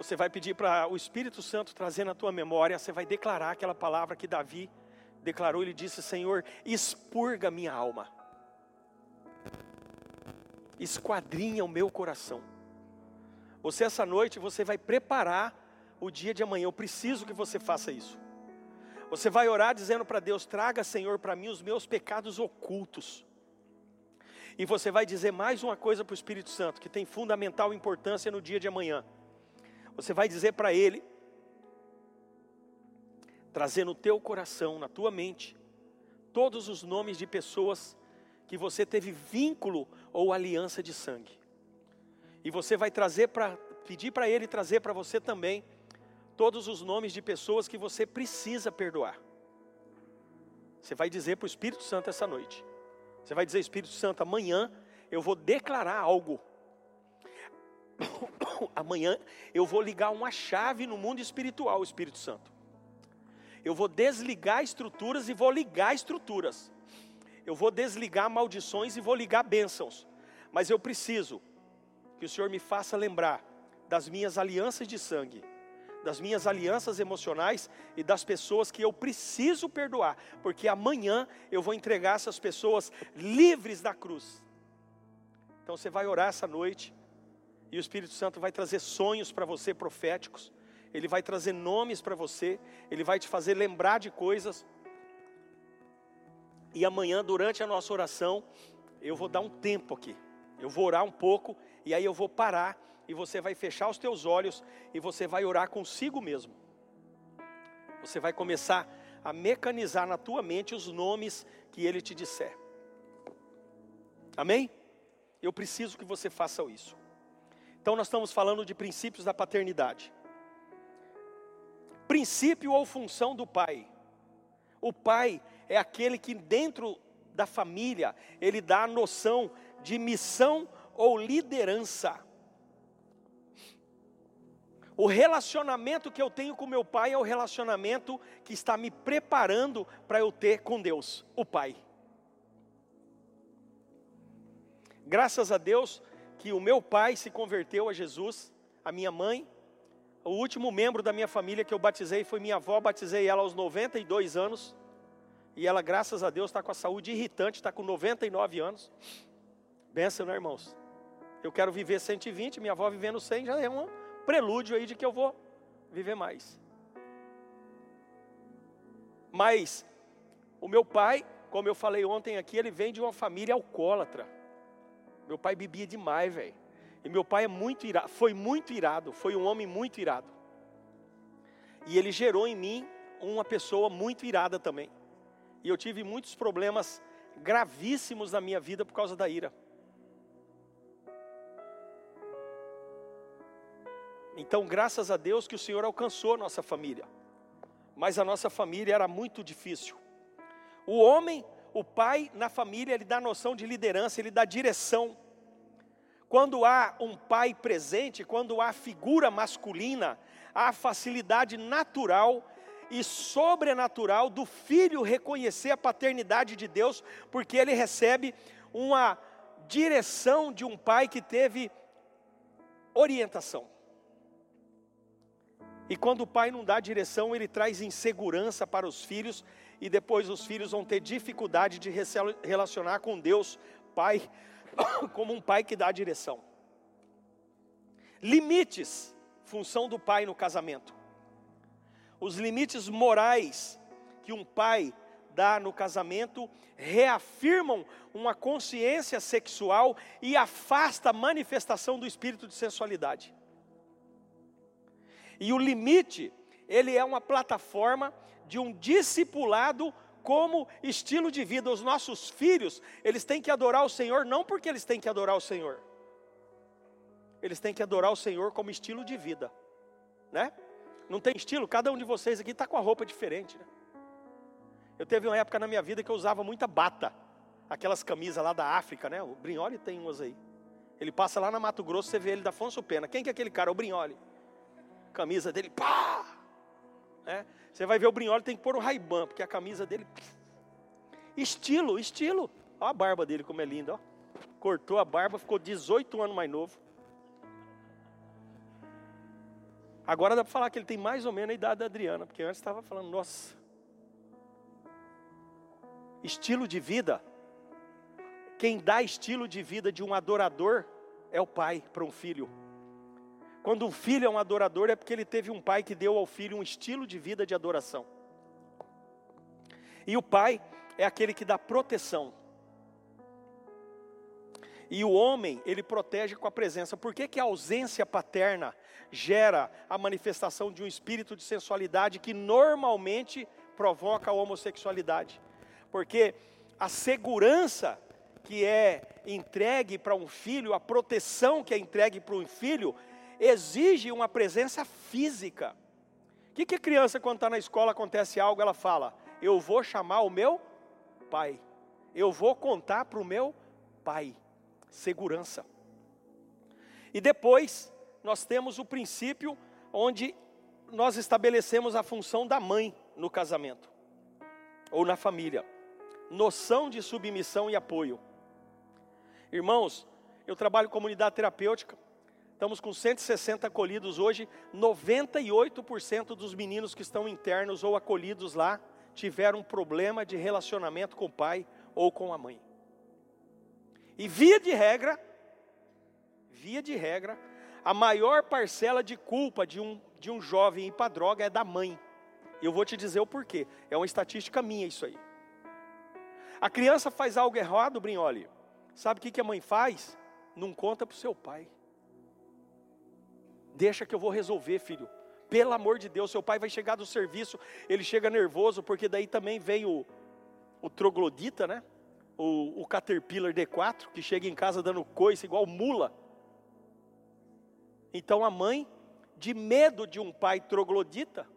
Você 0.00 0.16
vai 0.16 0.30
pedir 0.30 0.54
para 0.54 0.88
o 0.88 0.96
Espírito 0.96 1.42
Santo 1.42 1.74
trazer 1.74 2.04
na 2.04 2.14
tua 2.14 2.32
memória, 2.32 2.78
você 2.78 2.90
vai 2.90 3.04
declarar 3.04 3.50
aquela 3.50 3.74
palavra 3.74 4.16
que 4.16 4.26
Davi 4.26 4.70
declarou, 5.22 5.62
ele 5.62 5.74
disse: 5.74 6.02
Senhor, 6.02 6.42
expurga 6.64 7.50
minha 7.50 7.70
alma, 7.70 8.08
esquadrinha 10.78 11.62
o 11.62 11.68
meu 11.68 11.90
coração. 11.90 12.40
Você, 13.62 13.84
essa 13.84 14.06
noite, 14.06 14.38
você 14.38 14.64
vai 14.64 14.78
preparar 14.78 15.54
o 16.00 16.10
dia 16.10 16.32
de 16.32 16.42
amanhã, 16.42 16.64
eu 16.64 16.72
preciso 16.72 17.26
que 17.26 17.34
você 17.34 17.60
faça 17.60 17.92
isso. 17.92 18.18
Você 19.10 19.28
vai 19.28 19.48
orar 19.48 19.74
dizendo 19.74 20.02
para 20.02 20.18
Deus: 20.18 20.46
traga, 20.46 20.82
Senhor, 20.82 21.18
para 21.18 21.36
mim 21.36 21.48
os 21.48 21.60
meus 21.60 21.84
pecados 21.84 22.38
ocultos. 22.38 23.22
E 24.56 24.64
você 24.64 24.90
vai 24.90 25.04
dizer 25.04 25.30
mais 25.30 25.62
uma 25.62 25.76
coisa 25.76 26.02
para 26.02 26.14
o 26.14 26.14
Espírito 26.14 26.48
Santo, 26.48 26.80
que 26.80 26.88
tem 26.88 27.04
fundamental 27.04 27.74
importância 27.74 28.32
no 28.32 28.40
dia 28.40 28.58
de 28.58 28.66
amanhã. 28.66 29.04
Você 30.00 30.14
vai 30.14 30.28
dizer 30.28 30.52
para 30.52 30.72
Ele 30.72 31.02
trazer 33.52 33.84
no 33.84 33.94
teu 33.94 34.20
coração, 34.20 34.78
na 34.78 34.88
tua 34.88 35.10
mente, 35.10 35.56
todos 36.32 36.68
os 36.68 36.82
nomes 36.82 37.18
de 37.18 37.26
pessoas 37.26 37.96
que 38.46 38.56
você 38.56 38.86
teve 38.86 39.12
vínculo 39.12 39.86
ou 40.12 40.32
aliança 40.32 40.82
de 40.82 40.94
sangue. 40.94 41.38
E 42.42 42.50
você 42.50 42.76
vai 42.76 42.90
trazer 42.90 43.28
para 43.28 43.56
pedir 43.86 44.10
para 44.10 44.28
ele 44.28 44.46
trazer 44.46 44.80
para 44.80 44.92
você 44.92 45.20
também 45.20 45.64
todos 46.36 46.68
os 46.68 46.80
nomes 46.80 47.12
de 47.12 47.20
pessoas 47.20 47.68
que 47.68 47.76
você 47.76 48.06
precisa 48.06 48.72
perdoar. 48.72 49.20
Você 50.80 50.94
vai 50.94 51.10
dizer 51.10 51.36
para 51.36 51.44
o 51.44 51.46
Espírito 51.46 51.82
Santo 51.82 52.08
essa 52.08 52.26
noite. 52.26 52.64
Você 53.22 53.34
vai 53.34 53.44
dizer, 53.44 53.58
Espírito 53.58 53.92
Santo, 53.92 54.22
amanhã 54.22 54.72
eu 55.10 55.20
vou 55.20 55.34
declarar 55.34 55.98
algo. 55.98 56.40
amanhã 58.74 59.18
eu 59.52 59.66
vou 59.66 59.80
ligar 59.80 60.10
uma 60.10 60.30
chave 60.30 60.86
no 60.86 60.96
mundo 60.96 61.20
espiritual, 61.20 61.82
Espírito 61.82 62.18
Santo. 62.18 62.50
Eu 63.64 63.74
vou 63.74 63.88
desligar 63.88 64.62
estruturas 64.62 65.28
e 65.28 65.34
vou 65.34 65.50
ligar 65.50 65.94
estruturas. 65.94 66.70
Eu 67.44 67.54
vou 67.54 67.70
desligar 67.70 68.30
maldições 68.30 68.96
e 68.96 69.00
vou 69.00 69.14
ligar 69.14 69.42
bênçãos. 69.42 70.06
Mas 70.52 70.70
eu 70.70 70.78
preciso 70.78 71.40
que 72.18 72.26
o 72.26 72.28
Senhor 72.28 72.50
me 72.50 72.58
faça 72.58 72.96
lembrar 72.96 73.44
das 73.88 74.08
minhas 74.08 74.38
alianças 74.38 74.86
de 74.86 74.98
sangue, 74.98 75.42
das 76.04 76.20
minhas 76.20 76.46
alianças 76.46 77.00
emocionais 77.00 77.68
e 77.96 78.02
das 78.02 78.24
pessoas 78.24 78.70
que 78.70 78.82
eu 78.82 78.92
preciso 78.92 79.68
perdoar, 79.68 80.16
porque 80.42 80.68
amanhã 80.68 81.26
eu 81.50 81.60
vou 81.60 81.74
entregar 81.74 82.16
essas 82.16 82.38
pessoas 82.38 82.90
livres 83.14 83.80
da 83.80 83.92
cruz. 83.92 84.42
Então 85.62 85.76
você 85.76 85.90
vai 85.90 86.06
orar 86.06 86.28
essa 86.28 86.46
noite 86.46 86.94
e 87.70 87.76
o 87.76 87.80
Espírito 87.80 88.12
Santo 88.12 88.40
vai 88.40 88.50
trazer 88.50 88.80
sonhos 88.80 89.30
para 89.32 89.44
você 89.44 89.72
proféticos 89.72 90.52
ele 90.92 91.06
vai 91.06 91.22
trazer 91.22 91.52
nomes 91.52 92.00
para 92.00 92.14
você, 92.14 92.58
ele 92.90 93.04
vai 93.04 93.18
te 93.18 93.28
fazer 93.28 93.54
lembrar 93.54 93.98
de 93.98 94.10
coisas. 94.10 94.66
E 96.74 96.84
amanhã, 96.84 97.24
durante 97.24 97.62
a 97.62 97.66
nossa 97.66 97.92
oração, 97.92 98.44
eu 99.00 99.14
vou 99.14 99.28
dar 99.28 99.40
um 99.40 99.48
tempo 99.48 99.94
aqui. 99.94 100.16
Eu 100.58 100.68
vou 100.68 100.84
orar 100.84 101.04
um 101.04 101.10
pouco 101.10 101.56
e 101.84 101.94
aí 101.94 102.04
eu 102.04 102.12
vou 102.12 102.28
parar 102.28 102.78
e 103.08 103.14
você 103.14 103.40
vai 103.40 103.54
fechar 103.54 103.88
os 103.88 103.98
teus 103.98 104.24
olhos 104.24 104.62
e 104.92 105.00
você 105.00 105.26
vai 105.26 105.44
orar 105.44 105.70
consigo 105.70 106.20
mesmo. 106.20 106.52
Você 108.02 108.18
vai 108.18 108.32
começar 108.32 108.88
a 109.24 109.32
mecanizar 109.32 110.06
na 110.06 110.18
tua 110.18 110.42
mente 110.42 110.74
os 110.74 110.88
nomes 110.88 111.46
que 111.70 111.86
ele 111.86 112.00
te 112.00 112.14
disser. 112.14 112.56
Amém? 114.36 114.70
Eu 115.42 115.52
preciso 115.52 115.96
que 115.96 116.04
você 116.04 116.28
faça 116.28 116.62
isso. 116.64 116.99
Então, 117.80 117.96
nós 117.96 118.06
estamos 118.06 118.32
falando 118.32 118.64
de 118.64 118.74
princípios 118.74 119.24
da 119.24 119.32
paternidade. 119.32 120.12
Princípio 122.06 122.72
ou 122.72 122.84
função 122.84 123.34
do 123.34 123.46
pai. 123.46 123.86
O 124.80 124.92
pai 124.92 125.40
é 125.68 125.76
aquele 125.76 126.18
que, 126.18 126.34
dentro 126.34 126.98
da 127.34 127.46
família, 127.46 128.14
ele 128.40 128.60
dá 128.60 128.84
a 128.84 128.86
noção 128.86 129.50
de 129.82 129.98
missão 129.98 130.68
ou 130.94 131.16
liderança. 131.16 132.20
O 134.96 135.06
relacionamento 135.06 136.12
que 136.12 136.20
eu 136.20 136.28
tenho 136.28 136.54
com 136.54 136.66
meu 136.66 136.84
pai 136.84 137.12
é 137.12 137.16
o 137.16 137.22
relacionamento 137.22 138.20
que 138.44 138.52
está 138.52 138.76
me 138.76 138.90
preparando 138.90 139.86
para 140.06 140.18
eu 140.18 140.30
ter 140.30 140.58
com 140.58 140.82
Deus, 140.82 141.24
o 141.34 141.42
Pai. 141.42 141.74
Graças 145.06 145.50
a 145.50 145.56
Deus 145.56 146.02
que 146.40 146.54
o 146.54 146.58
meu 146.58 146.80
pai 146.80 147.16
se 147.16 147.30
converteu 147.30 147.86
a 147.86 147.92
Jesus, 147.92 148.50
a 148.82 148.90
minha 148.90 149.12
mãe, 149.12 149.46
o 150.24 150.30
último 150.30 150.72
membro 150.72 151.02
da 151.02 151.12
minha 151.12 151.28
família 151.28 151.62
que 151.62 151.74
eu 151.74 151.78
batizei 151.78 152.24
foi 152.24 152.40
minha 152.40 152.56
avó, 152.56 152.80
batizei 152.80 153.26
ela 153.28 153.42
aos 153.42 153.54
92 153.54 154.38
anos. 154.38 154.74
E 155.54 155.66
ela, 155.66 155.82
graças 155.82 156.22
a 156.22 156.30
Deus, 156.30 156.50
está 156.50 156.62
com 156.62 156.70
a 156.70 156.74
saúde 156.74 157.12
irritante, 157.12 157.58
está 157.58 157.70
com 157.70 157.82
99 157.82 158.58
anos. 158.58 158.90
Benção, 159.92 160.24
né, 160.24 160.32
irmãos? 160.32 160.74
Eu 161.42 161.52
quero 161.52 161.70
viver 161.70 162.00
120, 162.00 162.58
minha 162.58 162.72
avó 162.72 162.88
vivendo 162.88 163.20
100 163.20 163.44
já 163.44 163.60
é 163.60 163.68
um 163.68 163.86
prelúdio 164.24 164.76
aí 164.76 164.86
de 164.86 164.94
que 164.94 165.04
eu 165.04 165.12
vou 165.12 165.36
viver 165.92 166.14
mais. 166.14 166.58
Mas 169.30 169.84
o 170.58 170.68
meu 170.68 170.86
pai, 170.86 171.22
como 171.50 171.68
eu 171.68 171.74
falei 171.74 172.02
ontem 172.02 172.38
aqui, 172.38 172.56
ele 172.56 172.70
vem 172.70 172.94
de 172.94 173.00
uma 173.00 173.12
família 173.12 173.54
alcoólatra. 173.54 174.39
Meu 175.30 175.38
pai 175.38 175.54
bebia 175.54 175.86
demais, 175.86 176.34
velho. 176.34 176.52
E 177.04 177.08
meu 177.08 177.24
pai 177.24 177.44
é 177.44 177.48
muito 177.48 177.86
irado, 177.86 178.08
foi 178.08 178.34
muito 178.34 178.72
irado, 178.72 179.12
foi 179.12 179.36
um 179.36 179.44
homem 179.44 179.64
muito 179.64 180.00
irado. 180.00 180.26
E 181.86 181.96
ele 181.96 182.10
gerou 182.10 182.48
em 182.48 182.56
mim 182.56 182.84
uma 183.20 183.44
pessoa 183.44 183.88
muito 183.88 184.26
irada 184.26 184.58
também. 184.58 184.90
E 185.62 185.68
eu 185.68 185.76
tive 185.76 186.02
muitos 186.02 186.34
problemas 186.34 187.00
gravíssimos 187.36 188.32
na 188.32 188.40
minha 188.40 188.58
vida 188.58 188.84
por 188.84 188.92
causa 188.92 189.14
da 189.14 189.28
ira. 189.28 189.52
Então, 194.36 194.66
graças 194.66 195.12
a 195.12 195.16
Deus 195.16 195.46
que 195.46 195.54
o 195.54 195.58
Senhor 195.60 195.84
alcançou 195.84 196.34
a 196.34 196.38
nossa 196.38 196.60
família. 196.60 197.04
Mas 197.94 198.18
a 198.18 198.24
nossa 198.24 198.50
família 198.50 198.96
era 198.96 199.06
muito 199.06 199.44
difícil. 199.44 199.96
O 200.84 200.98
homem, 200.98 201.44
o 201.72 201.84
pai 201.84 202.30
na 202.34 202.48
família, 202.48 202.94
ele 202.94 203.04
dá 203.04 203.20
noção 203.20 203.54
de 203.54 203.66
liderança, 203.66 204.20
ele 204.20 204.30
dá 204.30 204.44
direção. 204.44 205.16
Quando 206.28 206.64
há 206.64 206.94
um 207.00 207.16
pai 207.16 207.54
presente, 207.54 208.24
quando 208.24 208.60
há 208.60 208.72
figura 208.72 209.30
masculina, 209.30 210.18
há 210.54 210.72
facilidade 210.72 211.56
natural 211.56 212.44
e 212.90 213.04
sobrenatural 213.04 214.28
do 214.28 214.44
filho 214.44 215.02
reconhecer 215.02 215.70
a 215.70 215.76
paternidade 215.76 216.56
de 216.56 216.66
Deus, 216.66 217.02
porque 217.30 217.56
ele 217.56 217.72
recebe 217.72 218.34
uma 218.72 219.18
direção 219.68 220.52
de 220.52 220.64
um 220.64 220.76
pai 220.76 221.06
que 221.06 221.22
teve 221.22 221.70
orientação. 222.92 223.66
E 225.88 225.96
quando 225.96 226.20
o 226.20 226.26
pai 226.26 226.52
não 226.52 226.64
dá 226.64 226.78
direção, 226.78 227.34
ele 227.34 227.48
traz 227.48 227.80
insegurança 227.80 228.64
para 228.66 228.86
os 228.86 229.04
filhos, 229.04 229.44
e 229.80 229.88
depois 229.88 230.28
os 230.28 230.44
filhos 230.44 230.72
vão 230.72 230.84
ter 230.84 231.00
dificuldade 231.00 231.78
de 231.78 231.90
relacionar 232.42 233.00
com 233.00 233.18
Deus, 233.18 233.58
Pai, 233.94 234.30
como 235.14 235.32
um 235.32 235.40
pai 235.40 235.64
que 235.64 235.74
dá 235.74 235.90
direção. 235.90 236.40
Limites, 238.22 239.14
função 239.44 239.88
do 239.88 239.98
pai 239.98 240.26
no 240.26 240.34
casamento. 240.34 240.94
Os 242.20 242.36
limites 242.36 242.88
morais 242.88 243.80
que 244.22 244.32
um 244.32 244.44
pai 244.44 244.92
dá 245.34 245.58
no 245.58 245.72
casamento 245.72 246.48
reafirmam 246.76 247.84
uma 248.12 248.34
consciência 248.34 249.20
sexual 249.20 249.96
e 250.20 250.36
afasta 250.36 251.10
a 251.10 251.12
manifestação 251.12 251.98
do 251.98 252.06
espírito 252.06 252.46
de 252.46 252.54
sensualidade. 252.54 253.34
E 255.38 255.52
o 255.52 255.58
limite, 255.58 256.32
ele 256.68 256.96
é 256.96 257.02
uma 257.02 257.20
plataforma 257.20 258.12
de 258.50 258.58
um 258.58 258.72
discipulado 258.72 259.94
como 260.22 260.68
estilo 260.82 261.30
de 261.30 261.44
vida. 261.44 261.70
Os 261.70 261.82
nossos 261.82 262.28
filhos, 262.28 262.82
eles 263.04 263.24
têm 263.24 263.40
que 263.40 263.50
adorar 263.50 263.84
o 263.84 263.88
Senhor 263.88 264.26
não 264.26 264.44
porque 264.44 264.68
eles 264.68 264.84
têm 264.84 265.00
que 265.00 265.08
adorar 265.08 265.36
o 265.36 265.40
Senhor. 265.40 265.80
Eles 267.40 267.60
têm 267.60 267.72
que 267.72 267.82
adorar 267.82 268.10
o 268.12 268.16
Senhor 268.16 268.52
como 268.52 268.70
estilo 268.70 269.04
de 269.04 269.16
vida, 269.16 269.50
né? 270.30 270.52
Não 271.08 271.20
tem 271.20 271.34
estilo? 271.34 271.66
Cada 271.66 271.90
um 271.90 271.96
de 271.96 272.04
vocês 272.04 272.38
aqui 272.40 272.50
está 272.50 272.66
com 272.66 272.76
a 272.76 272.80
roupa 272.80 273.06
diferente, 273.06 273.56
né? 273.56 273.64
Eu 274.98 275.06
teve 275.06 275.26
uma 275.26 275.36
época 275.36 275.58
na 275.58 275.66
minha 275.66 275.80
vida 275.80 276.02
que 276.02 276.10
eu 276.10 276.14
usava 276.14 276.44
muita 276.44 276.66
bata, 276.66 277.14
aquelas 277.70 278.02
camisas 278.02 278.44
lá 278.44 278.52
da 278.52 278.66
África, 278.76 279.08
né? 279.08 279.22
O 279.22 279.34
Brinholi 279.36 279.78
tem 279.78 279.98
umas 279.98 280.20
aí. 280.20 280.36
Ele 281.00 281.10
passa 281.10 281.40
lá 281.40 281.50
na 281.50 281.58
Mato 281.58 281.82
Grosso, 281.82 282.10
você 282.10 282.18
vê 282.18 282.32
ele 282.32 282.42
da 282.42 282.50
Afonso 282.50 282.82
Pena. 282.82 283.08
Quem 283.08 283.22
que 283.22 283.30
é 283.30 283.32
aquele 283.32 283.50
cara? 283.50 283.70
O 283.70 283.74
Brinholi 283.74 284.16
camisa 285.12 285.52
dele, 285.52 285.70
pá! 285.70 286.39
É, 287.26 287.44
você 287.72 287.86
vai 287.86 287.98
ver 287.98 288.06
o 288.06 288.12
Brinholi, 288.12 288.42
tem 288.42 288.56
que 288.56 288.62
pôr 288.62 288.76
o 288.76 288.80
Raiban, 288.80 289.26
porque 289.26 289.42
a 289.42 289.46
camisa 289.46 289.86
dele. 289.86 290.06
Estilo, 291.36 291.98
estilo. 291.98 292.50
Olha 292.80 292.90
a 292.90 292.94
barba 292.94 293.24
dele 293.26 293.44
como 293.44 293.60
é 293.60 293.64
linda, 293.64 293.94
ó. 293.94 293.98
Cortou 294.58 294.98
a 294.98 295.04
barba, 295.04 295.38
ficou 295.38 295.58
18 295.58 296.22
anos 296.22 296.34
mais 296.34 296.50
novo. 296.50 296.78
Agora 300.06 300.34
dá 300.34 300.42
para 300.42 300.50
falar 300.50 300.70
que 300.70 300.78
ele 300.78 300.86
tem 300.86 300.98
mais 300.98 301.24
ou 301.24 301.32
menos 301.32 301.50
a 301.50 301.54
idade 301.54 301.78
da 301.78 301.84
Adriana, 301.84 302.26
porque 302.26 302.42
antes 302.42 302.58
estava 302.58 302.82
falando, 302.82 303.08
nossa. 303.08 303.54
Estilo 306.22 306.66
de 306.66 306.80
vida. 306.80 307.22
Quem 308.58 308.78
dá 308.78 309.02
estilo 309.02 309.46
de 309.46 309.62
vida 309.62 309.92
de 309.92 310.02
um 310.02 310.12
adorador 310.12 310.84
é 311.30 311.40
o 311.40 311.46
pai 311.46 311.82
para 311.92 312.04
um 312.04 312.10
filho. 312.10 312.48
Quando 313.62 313.86
um 313.86 313.90
filho 313.90 314.26
é 314.26 314.30
um 314.30 314.38
adorador, 314.38 314.88
é 314.90 314.96
porque 314.96 315.12
ele 315.12 315.24
teve 315.24 315.50
um 315.50 315.60
pai 315.60 315.82
que 315.82 315.94
deu 315.94 316.16
ao 316.16 316.26
filho 316.26 316.56
um 316.56 316.62
estilo 316.62 317.06
de 317.06 317.18
vida 317.18 317.44
de 317.44 317.54
adoração. 317.54 318.06
E 320.06 320.16
o 320.16 320.22
pai 320.22 320.60
é 320.96 321.04
aquele 321.04 321.34
que 321.34 321.44
dá 321.44 321.58
proteção. 321.58 322.32
E 324.90 325.04
o 325.04 325.12
homem, 325.12 325.62
ele 325.64 325.82
protege 325.82 326.34
com 326.34 326.48
a 326.48 326.50
presença. 326.50 326.96
Por 326.96 327.14
que, 327.14 327.28
que 327.28 327.38
a 327.38 327.44
ausência 327.44 328.04
paterna 328.04 328.74
gera 329.12 329.70
a 329.88 329.96
manifestação 329.96 330.72
de 330.72 330.82
um 330.82 330.86
espírito 330.86 331.36
de 331.36 331.44
sensualidade 331.44 332.18
que 332.18 332.34
normalmente 332.34 333.46
provoca 333.76 334.30
a 334.30 334.34
homossexualidade? 334.34 335.40
Porque 335.92 336.34
a 336.78 336.88
segurança 336.88 338.00
que 338.42 338.64
é 338.64 339.02
entregue 339.26 339.96
para 339.96 340.14
um 340.14 340.26
filho, 340.26 340.74
a 340.74 340.80
proteção 340.80 341.62
que 341.62 341.72
é 341.72 341.78
entregue 341.78 342.18
para 342.18 342.34
um 342.34 342.46
filho, 342.46 342.94
exige 343.40 344.12
uma 344.12 344.28
presença 344.28 344.84
física. 344.84 345.74
O 346.50 346.54
que, 346.54 346.66
que 346.66 346.74
a 346.74 346.78
criança, 346.78 347.18
quando 347.18 347.36
está 347.38 347.48
na 347.48 347.58
escola, 347.58 347.92
acontece 347.92 348.38
algo, 348.38 348.60
ela 348.60 348.74
fala: 348.74 349.14
Eu 349.40 349.58
vou 349.58 349.82
chamar 349.82 350.20
o 350.20 350.30
meu 350.30 350.60
pai, 351.30 351.58
eu 352.14 352.30
vou 352.30 352.54
contar 352.54 353.06
para 353.06 353.18
o 353.18 353.24
meu 353.24 353.54
pai. 354.04 354.36
Segurança. 354.90 355.64
E 357.14 357.20
depois, 357.20 357.92
nós 358.22 358.44
temos 358.44 358.78
o 358.78 358.84
princípio 358.84 359.56
onde 359.92 360.34
nós 360.92 361.16
estabelecemos 361.16 361.94
a 361.94 362.02
função 362.02 362.46
da 362.46 362.60
mãe 362.60 362.94
no 363.16 363.30
casamento 363.30 363.88
ou 364.90 365.04
na 365.04 365.16
família. 365.16 365.64
Noção 366.28 366.90
de 366.90 367.00
submissão 367.00 367.70
e 367.70 367.76
apoio. 367.76 368.20
Irmãos, 369.52 370.06
eu 370.46 370.54
trabalho 370.54 370.88
comunidade 370.88 371.36
terapêutica 371.36 371.96
Estamos 372.60 372.78
com 372.78 372.92
160 372.92 373.68
acolhidos 373.68 374.18
hoje. 374.18 374.46
98% 374.74 376.36
dos 376.36 376.52
meninos 376.52 376.94
que 376.94 377.00
estão 377.00 377.26
internos 377.26 377.82
ou 377.82 377.96
acolhidos 377.96 378.52
lá 378.52 378.78
tiveram 379.14 379.60
um 379.60 379.62
problema 379.62 380.26
de 380.26 380.36
relacionamento 380.36 381.16
com 381.16 381.24
o 381.24 381.32
pai 381.32 381.66
ou 381.94 382.12
com 382.12 382.34
a 382.34 382.36
mãe. 382.36 382.60
E 384.18 384.28
via 384.28 384.60
de 384.60 384.72
regra, 384.74 385.18
via 386.50 386.82
de 386.82 386.94
regra, 386.94 387.38
a 387.82 387.94
maior 387.94 388.42
parcela 388.42 389.02
de 389.02 389.16
culpa 389.16 389.66
de 389.66 389.80
um, 389.80 389.98
de 390.18 390.30
um 390.30 390.38
jovem 390.38 390.88
ir 390.88 390.92
para 390.92 391.08
droga 391.08 391.46
é 391.46 391.48
da 391.48 391.64
mãe. 391.64 391.98
E 392.60 392.66
eu 392.66 392.72
vou 392.72 392.84
te 392.84 392.94
dizer 392.94 393.20
o 393.20 393.26
porquê. 393.26 393.66
É 393.90 393.96
uma 393.96 394.04
estatística 394.04 394.60
minha 394.60 394.86
isso 394.86 395.06
aí. 395.06 395.16
A 396.60 396.68
criança 396.68 397.10
faz 397.10 397.38
algo 397.38 397.56
errado, 397.56 398.02
Brinholi. 398.02 398.46
Sabe 398.94 399.16
o 399.16 399.22
que, 399.22 399.30
que 399.30 399.40
a 399.40 399.44
mãe 399.44 399.62
faz? 399.62 400.14
Não 400.54 400.74
conta 400.74 401.06
para 401.06 401.14
o 401.14 401.16
seu 401.16 401.34
pai. 401.34 401.66
Deixa 403.80 404.04
que 404.04 404.14
eu 404.14 404.18
vou 404.18 404.28
resolver, 404.28 404.78
filho. 404.78 405.08
Pelo 405.48 405.72
amor 405.72 405.98
de 405.98 406.06
Deus, 406.06 406.30
seu 406.30 406.42
pai 406.42 406.58
vai 406.58 406.68
chegar 406.68 406.96
do 406.96 407.06
serviço, 407.06 407.58
ele 407.88 408.04
chega 408.04 408.28
nervoso, 408.28 408.82
porque 408.82 409.08
daí 409.08 409.26
também 409.26 409.58
vem 409.58 409.86
o, 409.86 410.04
o 410.82 410.90
troglodita, 410.90 411.66
né? 411.66 411.82
O, 412.36 412.82
o 412.82 412.86
Caterpillar 412.86 413.54
D4, 413.54 414.08
que 414.12 414.20
chega 414.20 414.46
em 414.46 414.54
casa 414.54 414.82
dando 414.82 415.02
coice 415.02 415.46
igual 415.46 415.64
mula. 415.64 416.12
Então 418.12 418.44
a 418.44 418.50
mãe, 418.50 418.86
de 419.38 419.54
medo 419.54 420.06
de 420.06 420.20
um 420.20 420.30
pai 420.30 420.60
troglodita, 420.60 421.48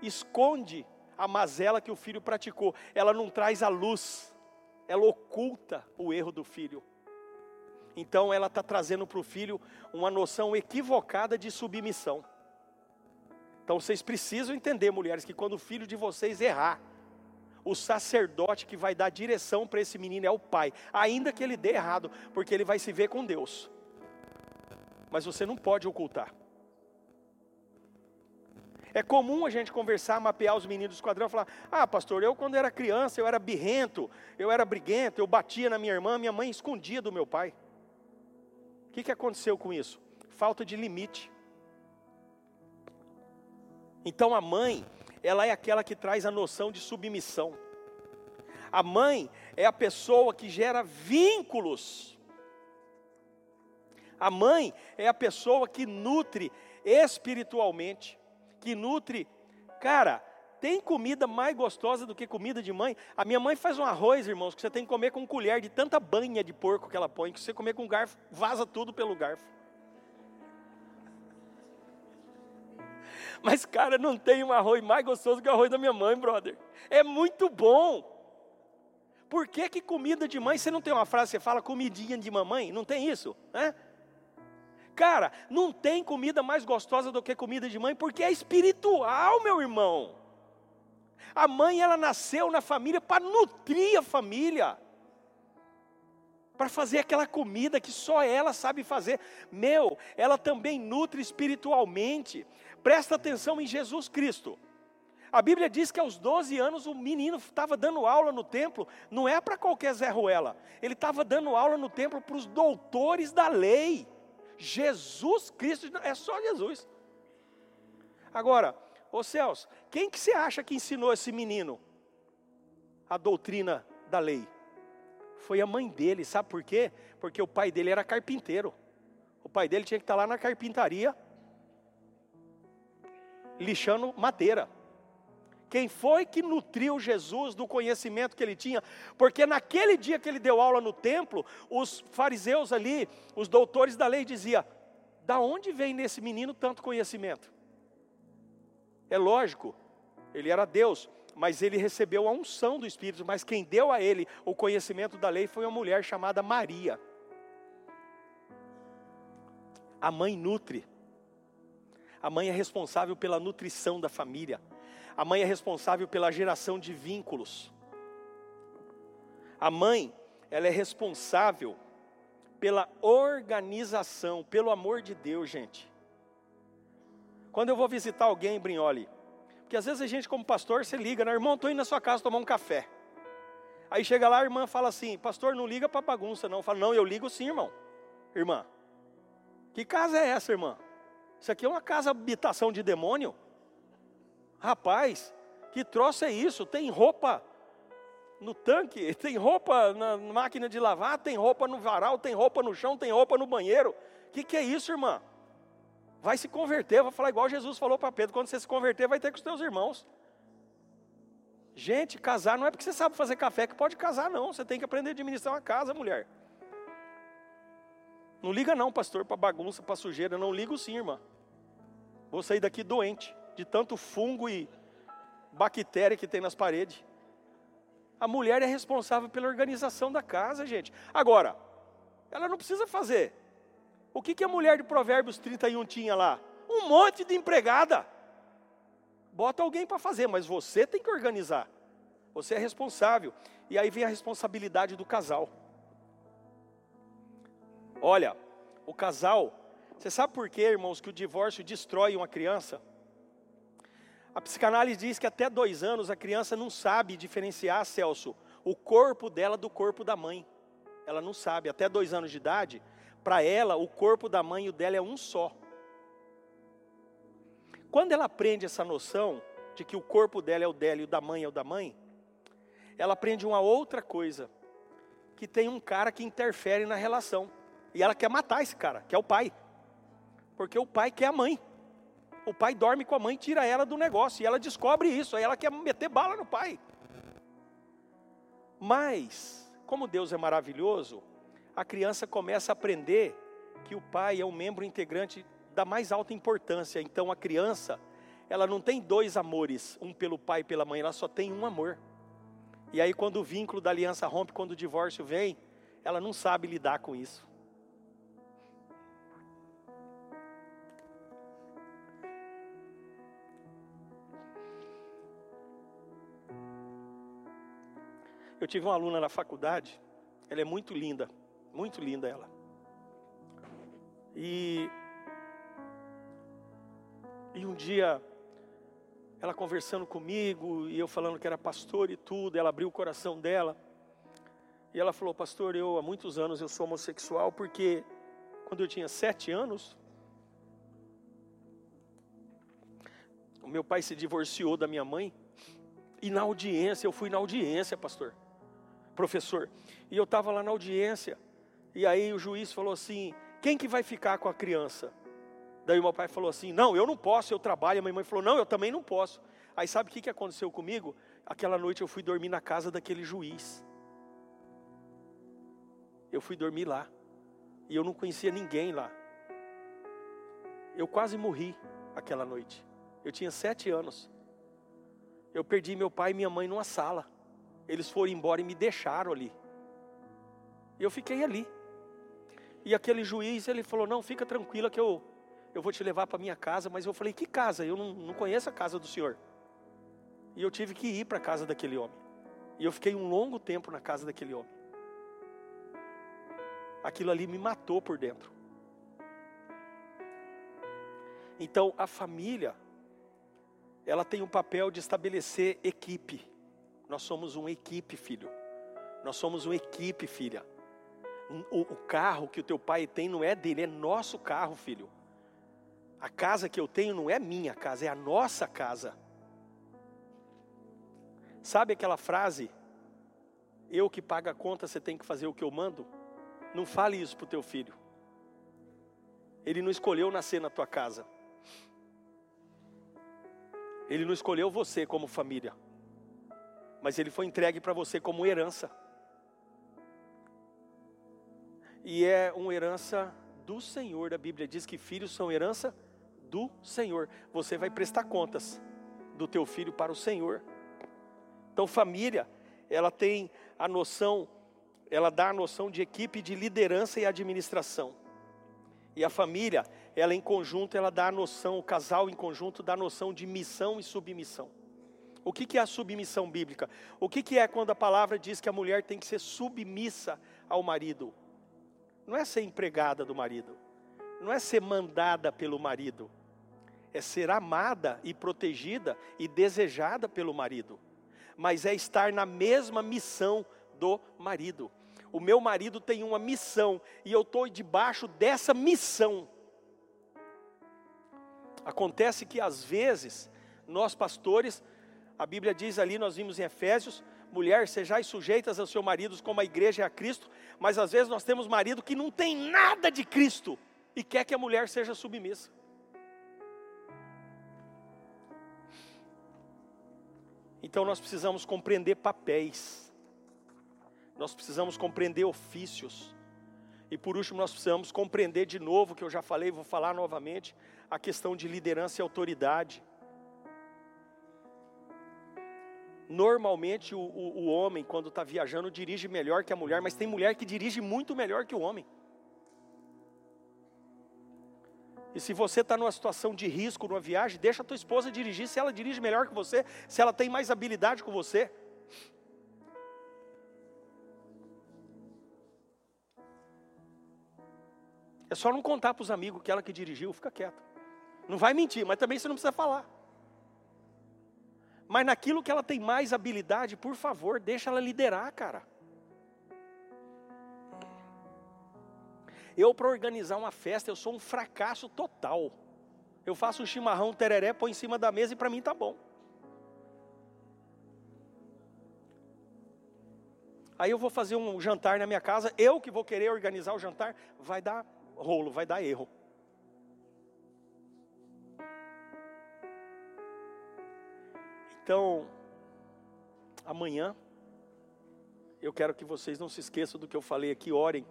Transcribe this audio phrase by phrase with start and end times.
[0.00, 0.86] esconde
[1.16, 2.76] a mazela que o filho praticou.
[2.94, 4.32] Ela não traz a luz,
[4.86, 6.80] ela oculta o erro do filho.
[8.00, 9.60] Então ela está trazendo para o filho
[9.92, 12.24] uma noção equivocada de submissão.
[13.64, 16.80] Então vocês precisam entender, mulheres, que quando o filho de vocês errar,
[17.64, 21.56] o sacerdote que vai dar direção para esse menino é o pai, ainda que ele
[21.56, 23.68] dê errado, porque ele vai se ver com Deus.
[25.10, 26.32] Mas você não pode ocultar.
[28.94, 32.54] É comum a gente conversar, mapear os meninos do esquadrão, falar: Ah, pastor, eu quando
[32.54, 34.08] era criança, eu era birrento,
[34.38, 37.52] eu era briguento, eu batia na minha irmã, minha mãe escondia do meu pai.
[38.88, 40.00] O que, que aconteceu com isso?
[40.30, 41.30] Falta de limite.
[44.04, 44.84] Então a mãe,
[45.22, 47.56] ela é aquela que traz a noção de submissão.
[48.70, 52.18] A mãe é a pessoa que gera vínculos.
[54.18, 56.50] A mãe é a pessoa que nutre
[56.84, 58.18] espiritualmente,
[58.60, 59.28] que nutre.
[59.80, 60.22] Cara,
[60.60, 62.96] tem comida mais gostosa do que comida de mãe?
[63.16, 65.68] A minha mãe faz um arroz, irmãos, que você tem que comer com colher de
[65.68, 69.14] tanta banha de porco que ela põe, que você comer com garfo, vaza tudo pelo
[69.14, 69.44] garfo.
[73.42, 76.56] Mas, cara, não tem um arroz mais gostoso que o arroz da minha mãe, brother.
[76.90, 78.16] É muito bom.
[79.28, 82.30] Por que, que comida de mãe, você não tem uma frase, você fala comidinha de
[82.30, 82.72] mamãe?
[82.72, 83.36] Não tem isso?
[83.52, 83.74] Né?
[84.94, 89.60] Cara, não tem comida mais gostosa do que comida de mãe, porque é espiritual, meu
[89.60, 90.16] irmão.
[91.38, 94.76] A mãe, ela nasceu na família para nutrir a família
[96.56, 99.20] para fazer aquela comida que só ela sabe fazer.
[99.52, 102.44] Meu, ela também nutre espiritualmente.
[102.82, 104.58] Presta atenção em Jesus Cristo.
[105.30, 109.28] A Bíblia diz que aos 12 anos o menino estava dando aula no templo, não
[109.28, 113.46] é para qualquer Zé Ruela, ele estava dando aula no templo para os doutores da
[113.46, 114.08] lei.
[114.56, 116.88] Jesus Cristo, é só Jesus.
[118.34, 118.74] Agora,
[119.10, 121.80] ô Celso, quem que você acha que ensinou esse menino
[123.08, 124.46] a doutrina da lei?
[125.38, 126.92] Foi a mãe dele, sabe por quê?
[127.20, 128.74] Porque o pai dele era carpinteiro.
[129.42, 131.16] O pai dele tinha que estar lá na carpintaria,
[133.58, 134.68] lixando madeira.
[135.70, 138.82] Quem foi que nutriu Jesus do conhecimento que ele tinha?
[139.16, 144.06] Porque naquele dia que ele deu aula no templo, os fariseus ali, os doutores da
[144.06, 144.64] lei diziam:
[145.24, 147.50] "Da onde vem nesse menino tanto conhecimento?"
[149.10, 149.74] É lógico,
[150.34, 154.26] ele era Deus, mas ele recebeu a unção do Espírito, mas quem deu a ele
[154.44, 156.98] o conhecimento da lei foi uma mulher chamada Maria.
[160.00, 160.84] A mãe nutre.
[162.22, 164.60] A mãe é responsável pela nutrição da família.
[165.16, 167.72] A mãe é responsável pela geração de vínculos.
[169.60, 170.12] A mãe,
[170.50, 171.76] ela é responsável
[172.60, 175.90] pela organização, pelo amor de Deus, gente.
[177.58, 179.08] Quando eu vou visitar alguém Brinholi,
[179.62, 181.32] porque às vezes a gente, como pastor, você liga, né?
[181.32, 182.88] Irmão, estou indo na sua casa tomar um café.
[183.90, 186.58] Aí chega lá, a irmã fala assim: Pastor, não liga para bagunça, não.
[186.58, 187.68] Eu falo, não, eu ligo sim, irmão.
[188.32, 188.64] Irmã,
[189.74, 190.78] que casa é essa, irmã?
[191.40, 193.34] Isso aqui é uma casa habitação de demônio?
[194.60, 195.34] Rapaz,
[195.72, 196.64] que troço é isso?
[196.64, 197.42] Tem roupa
[198.40, 202.72] no tanque, tem roupa na máquina de lavar, tem roupa no varal, tem roupa no
[202.72, 203.96] chão, tem roupa no banheiro.
[204.32, 205.20] Que, que é isso, irmã?
[206.22, 209.20] Vai se converter, vai falar igual Jesus falou para Pedro: quando você se converter, vai
[209.20, 210.06] ter com os teus irmãos.
[211.74, 214.52] Gente, casar não é porque você sabe fazer café que pode casar, não.
[214.52, 216.26] Você tem que aprender a administrar uma casa, mulher.
[218.42, 220.36] Não liga não, pastor, para bagunça, para sujeira.
[220.36, 221.20] Não ligo sim, irmã.
[222.30, 224.68] Vou sair daqui doente, de tanto fungo e
[225.52, 227.04] bactéria que tem nas paredes.
[228.20, 230.92] A mulher é responsável pela organização da casa, gente.
[231.14, 231.56] Agora,
[232.30, 233.32] ela não precisa fazer
[234.12, 236.40] o que, que a mulher de Provérbios 31 tinha lá?
[236.68, 238.06] Um monte de empregada.
[239.32, 241.68] Bota alguém para fazer, mas você tem que organizar.
[242.34, 243.32] Você é responsável.
[243.70, 245.48] E aí vem a responsabilidade do casal.
[248.00, 248.36] Olha,
[248.86, 249.52] o casal,
[249.98, 252.80] você sabe por quê, irmãos, que o divórcio destrói uma criança?
[254.34, 259.28] A psicanálise diz que até dois anos a criança não sabe diferenciar, Celso, o corpo
[259.28, 260.46] dela do corpo da mãe.
[261.06, 261.68] Ela não sabe.
[261.68, 262.82] Até dois anos de idade,
[263.28, 265.52] para ela, o corpo da mãe e o dela é um só.
[267.90, 269.42] Quando ela aprende essa noção
[269.74, 271.62] de que o corpo dela é o dela e o da mãe é o da
[271.62, 271.94] mãe,
[272.96, 274.48] ela aprende uma outra coisa,
[275.36, 277.50] que tem um cara que interfere na relação.
[277.92, 279.52] E ela quer matar esse cara, que é o pai.
[280.56, 281.60] Porque o pai quer a mãe.
[282.46, 285.42] O pai dorme com a mãe, tira ela do negócio, e ela descobre isso, aí
[285.42, 286.80] ela quer meter bala no pai.
[288.80, 291.22] Mas, como Deus é maravilhoso,
[291.78, 293.36] a criança começa a aprender
[293.84, 295.46] que o pai é um membro integrante
[295.76, 297.00] da mais alta importância.
[297.00, 298.00] Então a criança,
[298.50, 301.64] ela não tem dois amores, um pelo pai e pela mãe, ela só tem um
[301.64, 301.96] amor.
[302.92, 305.56] E aí quando o vínculo da aliança rompe, quando o divórcio vem,
[306.02, 307.46] ela não sabe lidar com isso.
[318.60, 320.02] Eu tive uma aluna na faculdade,
[320.50, 321.30] ela é muito linda,
[321.78, 322.48] muito linda ela.
[324.34, 324.90] E
[327.54, 328.20] e um dia
[329.40, 333.38] ela conversando comigo e eu falando que era pastor e tudo, ela abriu o coração
[333.38, 333.76] dela.
[334.92, 338.02] E ela falou, pastor, eu há muitos anos eu sou homossexual porque
[338.66, 339.96] quando eu tinha sete anos,
[343.62, 345.32] o meu pai se divorciou da minha mãe
[346.20, 348.34] e na audiência, eu fui na audiência, pastor
[349.18, 349.68] professor.
[350.12, 351.36] E eu estava lá na audiência,
[351.94, 355.12] e aí o juiz falou assim: quem que vai ficar com a criança?
[355.84, 357.98] Daí o meu pai falou assim: não, eu não posso, eu trabalho.
[357.98, 359.40] A minha mãe falou: não, eu também não posso.
[359.76, 361.14] Aí sabe o que, que aconteceu comigo?
[361.46, 363.84] Aquela noite eu fui dormir na casa daquele juiz.
[366.30, 367.08] Eu fui dormir lá.
[367.88, 369.10] E eu não conhecia ninguém lá.
[370.96, 371.76] Eu quase morri
[372.14, 372.84] aquela noite.
[373.24, 374.30] Eu tinha sete anos.
[375.54, 377.26] Eu perdi meu pai e minha mãe numa sala
[377.88, 379.50] eles foram embora e me deixaram ali.
[380.98, 381.66] E eu fiquei ali.
[382.84, 385.22] E aquele juiz, ele falou: Não, fica tranquila que eu,
[385.74, 386.88] eu vou te levar para minha casa.
[386.88, 387.84] Mas eu falei: Que casa?
[387.84, 389.36] Eu não, não conheço a casa do senhor.
[390.56, 392.16] E eu tive que ir para a casa daquele homem.
[392.78, 394.70] E eu fiquei um longo tempo na casa daquele homem.
[397.02, 398.50] Aquilo ali me matou por dentro.
[401.60, 402.74] Então a família,
[404.06, 406.46] ela tem o papel de estabelecer equipe.
[407.08, 408.48] Nós somos uma equipe, filho.
[409.24, 410.64] Nós somos uma equipe, filha.
[411.70, 415.08] O, o, carro que o teu pai tem não é dele, é nosso carro, filho.
[416.20, 419.16] A casa que eu tenho não é minha casa, é a nossa casa.
[421.62, 422.70] Sabe aquela frase?
[423.90, 426.06] Eu que pago a conta, você tem que fazer o que eu mando?
[426.74, 427.94] Não fale isso para o teu filho.
[429.64, 431.26] Ele não escolheu nascer na tua casa.
[434.08, 435.74] Ele não escolheu você como família
[437.02, 438.90] mas ele foi entregue para você como herança.
[442.04, 443.34] E é uma herança
[443.66, 444.32] do Senhor.
[444.32, 445.94] A Bíblia diz que filhos são herança
[446.50, 447.28] do Senhor.
[447.52, 448.80] Você vai prestar contas
[449.36, 450.62] do teu filho para o Senhor.
[451.72, 452.48] Então, família,
[452.90, 454.48] ela tem a noção,
[455.10, 458.14] ela dá a noção de equipe de liderança e administração.
[459.14, 459.84] E a família,
[460.14, 463.46] ela em conjunto, ela dá a noção, o casal em conjunto dá a noção de
[463.46, 464.70] missão e submissão.
[465.44, 466.90] O que, é a submissão bíblica?
[467.18, 470.38] O que, é quando a palavra diz que a mulher tem que ser submissa
[470.68, 471.32] ao marido?
[472.28, 473.74] Não é ser empregada do marido,
[474.38, 476.30] não é ser mandada pelo marido,
[477.10, 481.00] é ser amada e protegida e desejada pelo marido,
[481.56, 483.64] mas é estar na mesma missão
[483.98, 484.90] do marido.
[485.32, 489.48] O meu marido tem uma missão e eu estou debaixo dessa missão.
[491.82, 493.50] Acontece que às vezes
[493.86, 494.84] nós pastores
[495.38, 499.60] a Bíblia diz ali, nós vimos em Efésios, mulher, sejais sujeitas aos seus maridos como
[499.60, 503.10] a igreja é a Cristo, mas às vezes nós temos marido que não tem nada
[503.10, 503.78] de Cristo
[504.14, 505.70] e quer que a mulher seja submissa.
[510.82, 513.12] Então nós precisamos compreender papéis,
[514.36, 516.34] nós precisamos compreender ofícios,
[517.10, 520.74] e por último nós precisamos compreender de novo, que eu já falei, vou falar novamente,
[521.10, 523.02] a questão de liderança e autoridade.
[526.28, 530.26] Normalmente o, o, o homem, quando está viajando, dirige melhor que a mulher, mas tem
[530.26, 532.04] mulher que dirige muito melhor que o homem.
[535.34, 538.68] E se você está numa situação de risco numa viagem, deixa a tua esposa dirigir,
[538.68, 541.70] se ela dirige melhor que você, se ela tem mais habilidade que você.
[548.50, 550.82] É só não contar para os amigos que ela que dirigiu, fica quieto.
[551.48, 553.17] Não vai mentir, mas também você não precisa falar.
[555.08, 558.82] Mas naquilo que ela tem mais habilidade, por favor, deixa ela liderar, cara.
[562.76, 565.72] Eu, para organizar uma festa, eu sou um fracasso total.
[566.44, 569.16] Eu faço um chimarrão, tereré, põe em cima da mesa e para mim tá bom.
[573.98, 576.98] Aí eu vou fazer um jantar na minha casa, eu que vou querer organizar o
[576.98, 578.06] jantar, vai dar
[578.36, 579.28] rolo, vai dar erro.
[585.08, 585.46] Então,
[586.84, 587.34] amanhã,
[588.82, 591.24] eu quero que vocês não se esqueçam do que eu falei aqui, orem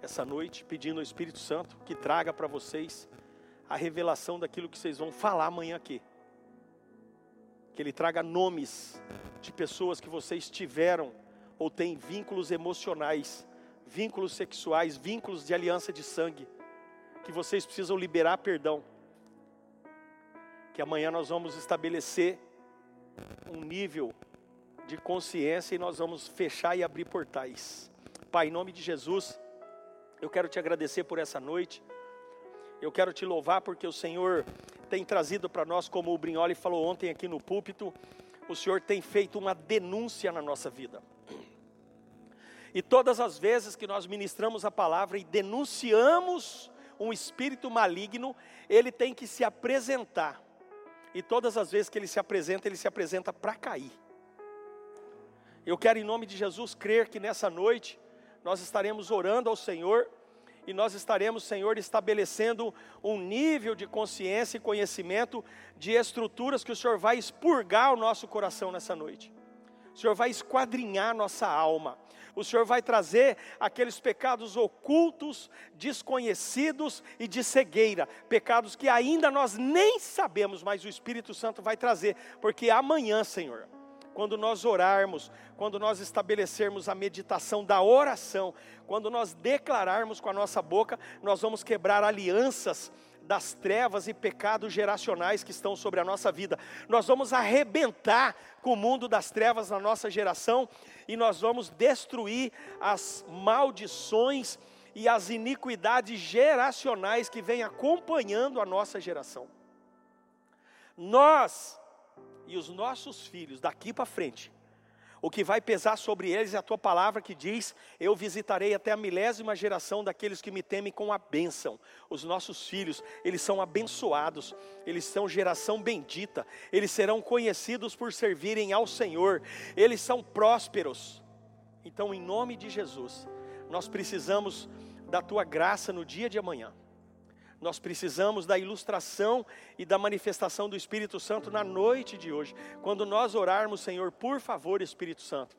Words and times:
essa 0.00 0.24
noite, 0.24 0.64
pedindo 0.64 1.00
ao 1.00 1.02
Espírito 1.02 1.38
Santo 1.38 1.76
que 1.84 1.94
traga 1.94 2.32
para 2.32 2.46
vocês 2.46 3.06
a 3.68 3.76
revelação 3.76 4.40
daquilo 4.40 4.70
que 4.70 4.78
vocês 4.78 4.96
vão 4.96 5.12
falar 5.12 5.44
amanhã 5.44 5.76
aqui. 5.76 6.00
Que 7.74 7.82
Ele 7.82 7.92
traga 7.92 8.22
nomes 8.22 8.98
de 9.42 9.52
pessoas 9.52 10.00
que 10.00 10.08
vocês 10.08 10.48
tiveram 10.48 11.12
ou 11.58 11.68
têm 11.68 11.94
vínculos 11.94 12.50
emocionais, 12.50 13.46
vínculos 13.86 14.32
sexuais, 14.32 14.96
vínculos 14.96 15.46
de 15.46 15.52
aliança 15.52 15.92
de 15.92 16.02
sangue, 16.02 16.48
que 17.22 17.32
vocês 17.32 17.66
precisam 17.66 17.98
liberar 17.98 18.38
perdão. 18.38 18.82
Que 20.72 20.82
amanhã 20.82 21.10
nós 21.10 21.28
vamos 21.28 21.56
estabelecer 21.56 22.38
um 23.52 23.60
nível 23.60 24.14
de 24.86 24.96
consciência 24.96 25.74
e 25.74 25.78
nós 25.78 25.98
vamos 25.98 26.28
fechar 26.28 26.76
e 26.76 26.82
abrir 26.82 27.04
portais. 27.04 27.90
Pai, 28.30 28.48
em 28.48 28.50
nome 28.50 28.72
de 28.72 28.82
Jesus, 28.82 29.38
eu 30.20 30.28
quero 30.28 30.48
te 30.48 30.58
agradecer 30.58 31.04
por 31.04 31.18
essa 31.18 31.40
noite. 31.40 31.82
Eu 32.80 32.90
quero 32.90 33.12
te 33.12 33.24
louvar 33.24 33.60
porque 33.60 33.86
o 33.86 33.92
Senhor 33.92 34.44
tem 34.88 35.04
trazido 35.04 35.48
para 35.48 35.64
nós, 35.64 35.88
como 35.88 36.12
o 36.12 36.18
Brignoli 36.18 36.54
falou 36.54 36.84
ontem 36.84 37.10
aqui 37.10 37.28
no 37.28 37.40
púlpito, 37.40 37.94
o 38.48 38.56
Senhor 38.56 38.80
tem 38.80 39.00
feito 39.00 39.38
uma 39.38 39.54
denúncia 39.54 40.32
na 40.32 40.42
nossa 40.42 40.68
vida. 40.68 41.00
E 42.74 42.82
todas 42.82 43.20
as 43.20 43.38
vezes 43.38 43.76
que 43.76 43.86
nós 43.86 44.06
ministramos 44.06 44.64
a 44.64 44.70
palavra 44.70 45.18
e 45.18 45.24
denunciamos 45.24 46.70
um 46.98 47.12
espírito 47.12 47.70
maligno, 47.70 48.34
ele 48.68 48.90
tem 48.92 49.14
que 49.14 49.26
se 49.26 49.44
apresentar. 49.44 50.42
E 51.14 51.22
todas 51.22 51.56
as 51.56 51.70
vezes 51.70 51.88
que 51.88 51.98
ele 51.98 52.06
se 52.06 52.18
apresenta, 52.18 52.68
ele 52.68 52.76
se 52.76 52.86
apresenta 52.86 53.32
para 53.32 53.54
cair. 53.54 53.92
Eu 55.66 55.76
quero, 55.76 55.98
em 55.98 56.04
nome 56.04 56.26
de 56.26 56.36
Jesus, 56.36 56.74
crer 56.74 57.08
que 57.08 57.20
nessa 57.20 57.50
noite 57.50 57.98
nós 58.42 58.60
estaremos 58.60 59.10
orando 59.10 59.50
ao 59.50 59.56
Senhor 59.56 60.08
e 60.66 60.72
nós 60.72 60.94
estaremos, 60.94 61.42
Senhor, 61.42 61.78
estabelecendo 61.78 62.72
um 63.02 63.18
nível 63.18 63.74
de 63.74 63.86
consciência 63.86 64.56
e 64.56 64.60
conhecimento 64.60 65.44
de 65.76 65.92
estruturas 65.92 66.62
que 66.62 66.72
o 66.72 66.76
Senhor 66.76 66.98
vai 66.98 67.18
expurgar 67.18 67.92
o 67.92 67.96
nosso 67.96 68.28
coração 68.28 68.70
nessa 68.70 68.94
noite. 68.94 69.32
O 69.94 69.98
Senhor 69.98 70.14
vai 70.14 70.30
esquadrinhar 70.30 71.14
nossa 71.14 71.46
alma. 71.46 71.98
O 72.40 72.44
Senhor 72.44 72.64
vai 72.64 72.80
trazer 72.80 73.36
aqueles 73.58 74.00
pecados 74.00 74.56
ocultos, 74.56 75.50
desconhecidos 75.74 77.02
e 77.18 77.28
de 77.28 77.44
cegueira, 77.44 78.06
pecados 78.28 78.74
que 78.74 78.88
ainda 78.88 79.30
nós 79.30 79.58
nem 79.58 79.98
sabemos, 79.98 80.62
mas 80.62 80.82
o 80.82 80.88
Espírito 80.88 81.34
Santo 81.34 81.60
vai 81.60 81.76
trazer, 81.76 82.16
porque 82.40 82.70
amanhã, 82.70 83.22
Senhor, 83.24 83.68
quando 84.14 84.38
nós 84.38 84.64
orarmos, 84.64 85.30
quando 85.56 85.78
nós 85.78 86.00
estabelecermos 86.00 86.88
a 86.88 86.94
meditação 86.94 87.64
da 87.64 87.82
oração, 87.82 88.54
quando 88.86 89.10
nós 89.10 89.34
declararmos 89.34 90.18
com 90.18 90.30
a 90.30 90.32
nossa 90.32 90.62
boca, 90.62 90.98
nós 91.22 91.42
vamos 91.42 91.62
quebrar 91.62 92.02
alianças 92.02 92.90
das 93.22 93.54
trevas 93.54 94.08
e 94.08 94.14
pecados 94.14 94.72
geracionais 94.72 95.44
que 95.44 95.50
estão 95.50 95.76
sobre 95.76 96.00
a 96.00 96.04
nossa 96.04 96.32
vida. 96.32 96.58
Nós 96.88 97.06
vamos 97.06 97.32
arrebentar 97.32 98.34
com 98.60 98.72
o 98.72 98.76
mundo 98.76 99.08
das 99.08 99.30
trevas 99.30 99.70
na 99.70 99.78
nossa 99.78 100.10
geração 100.10 100.68
e 101.06 101.16
nós 101.16 101.40
vamos 101.40 101.70
destruir 101.70 102.52
as 102.80 103.24
maldições 103.28 104.58
e 104.94 105.08
as 105.08 105.30
iniquidades 105.30 106.18
geracionais 106.18 107.28
que 107.28 107.40
vêm 107.40 107.62
acompanhando 107.62 108.60
a 108.60 108.66
nossa 108.66 109.00
geração. 109.00 109.48
Nós 110.96 111.78
e 112.46 112.56
os 112.56 112.68
nossos 112.68 113.26
filhos 113.26 113.60
daqui 113.60 113.92
para 113.92 114.04
frente, 114.04 114.52
o 115.22 115.30
que 115.30 115.44
vai 115.44 115.60
pesar 115.60 115.96
sobre 115.96 116.30
eles 116.30 116.54
é 116.54 116.58
a 116.58 116.62
tua 116.62 116.78
palavra 116.78 117.20
que 117.20 117.34
diz: 117.34 117.74
Eu 117.98 118.16
visitarei 118.16 118.74
até 118.74 118.90
a 118.92 118.96
milésima 118.96 119.54
geração 119.54 120.02
daqueles 120.02 120.40
que 120.40 120.50
me 120.50 120.62
temem 120.62 120.92
com 120.92 121.12
a 121.12 121.18
bênção. 121.18 121.78
Os 122.08 122.24
nossos 122.24 122.68
filhos, 122.68 123.02
eles 123.24 123.42
são 123.42 123.60
abençoados, 123.60 124.54
eles 124.86 125.04
são 125.04 125.28
geração 125.28 125.82
bendita, 125.82 126.46
eles 126.72 126.90
serão 126.90 127.20
conhecidos 127.20 127.94
por 127.94 128.12
servirem 128.12 128.72
ao 128.72 128.86
Senhor, 128.86 129.42
eles 129.76 130.00
são 130.00 130.22
prósperos. 130.22 131.22
Então, 131.84 132.14
em 132.14 132.20
nome 132.20 132.56
de 132.56 132.70
Jesus, 132.70 133.28
nós 133.68 133.88
precisamos 133.88 134.68
da 135.08 135.20
tua 135.20 135.44
graça 135.44 135.92
no 135.92 136.04
dia 136.04 136.30
de 136.30 136.38
amanhã. 136.38 136.72
Nós 137.60 137.78
precisamos 137.78 138.46
da 138.46 138.58
ilustração 138.58 139.44
e 139.78 139.84
da 139.84 139.98
manifestação 139.98 140.68
do 140.68 140.76
Espírito 140.76 141.20
Santo 141.20 141.50
na 141.50 141.62
noite 141.62 142.16
de 142.16 142.32
hoje. 142.32 142.54
Quando 142.82 143.04
nós 143.04 143.34
orarmos, 143.34 143.80
Senhor, 143.80 144.10
por 144.10 144.40
favor, 144.40 144.80
Espírito 144.80 145.20
Santo, 145.20 145.56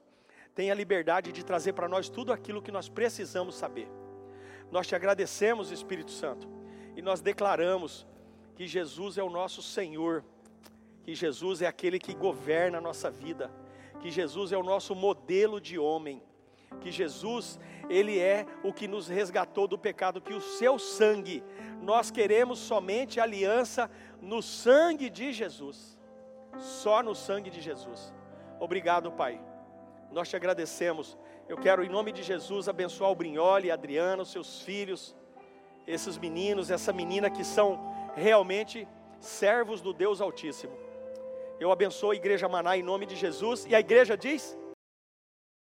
tenha 0.56 0.73
liberdade 0.73 1.32
de 1.32 1.45
trazer 1.45 1.73
para 1.73 1.88
nós 1.88 2.10
tudo 2.10 2.34
aquilo 2.34 2.61
que 2.61 2.72
nós 2.72 2.90
precisamos 2.90 3.56
saber. 3.56 3.88
Nós 4.72 4.88
te 4.88 4.95
agradecemos, 4.95 5.72
Espírito 5.72 6.11
Santo, 6.11 6.48
e 6.95 7.02
nós 7.02 7.22
declaramos 7.22 8.07
que 8.56 8.65
Jesus 8.65 9.18
é 9.18 9.23
o 9.23 9.30
nosso 9.30 9.61
Senhor, 9.61 10.23
que 11.03 11.14
Jesus 11.14 11.61
é 11.61 11.68
aquele 11.68 11.99
que 11.99 12.14
governa 12.14 12.80
a 12.80 12.82
nossa 12.82 13.11
vida, 13.11 13.52
que 13.99 14.10
Jesus 14.10 14.52
é 14.52 14.57
o 14.57 14.64
nosso 14.64 14.95
modelo 14.95 15.61
de 15.61 15.78
homem, 15.78 16.22
que 16.80 16.91
Jesus, 16.91 17.60
ele 17.90 18.18
é 18.18 18.45
o 18.64 18.72
que 18.72 18.88
nos 18.88 19.07
resgatou 19.07 19.68
do 19.68 19.78
pecado, 19.78 20.22
que 20.22 20.34
o 20.34 20.41
seu 20.41 20.80
sangue, 20.80 21.44
nós 21.82 22.12
queremos 22.12 22.60
somente 22.60 23.20
aliança 23.20 23.90
no 24.22 24.41
sangue 24.41 25.10
de 25.10 25.34
Jesus. 25.34 25.98
Só 26.58 27.02
no 27.02 27.16
sangue 27.16 27.49
de 27.49 27.60
Jesus. 27.60 28.14
Obrigado, 28.60 29.12
Pai. 29.12 29.41
Nós 30.12 30.30
te 30.30 30.36
agradecemos. 30.36 31.18
Eu 31.49 31.58
quero, 31.58 31.84
em 31.84 31.90
nome 31.90 32.12
de 32.12 32.22
Jesus, 32.22 32.70
abençoar 32.70 33.10
o 33.10 33.16
Brinholi, 33.16 33.72
a 33.72 33.74
Adriana, 33.74 34.22
os 34.22 34.32
seus 34.32 34.62
filhos, 34.62 35.16
esses 35.88 36.18
meninos, 36.18 36.70
essa 36.70 36.94
menina 36.94 37.30
que 37.30 37.44
são 37.44 37.80
realmente 38.16 38.88
servos 39.20 39.82
do 39.82 39.94
Deus 39.94 40.22
Altíssimo. 40.22 40.74
Eu 41.60 41.72
abençoo 41.72 42.12
a 42.12 42.16
igreja 42.16 42.48
Maná 42.48 42.78
em 42.78 42.84
nome 42.84 43.06
de 43.06 43.16
Jesus. 43.16 43.66
E 43.66 43.74
a 43.74 43.80
igreja 43.80 44.18
diz: 44.18 44.58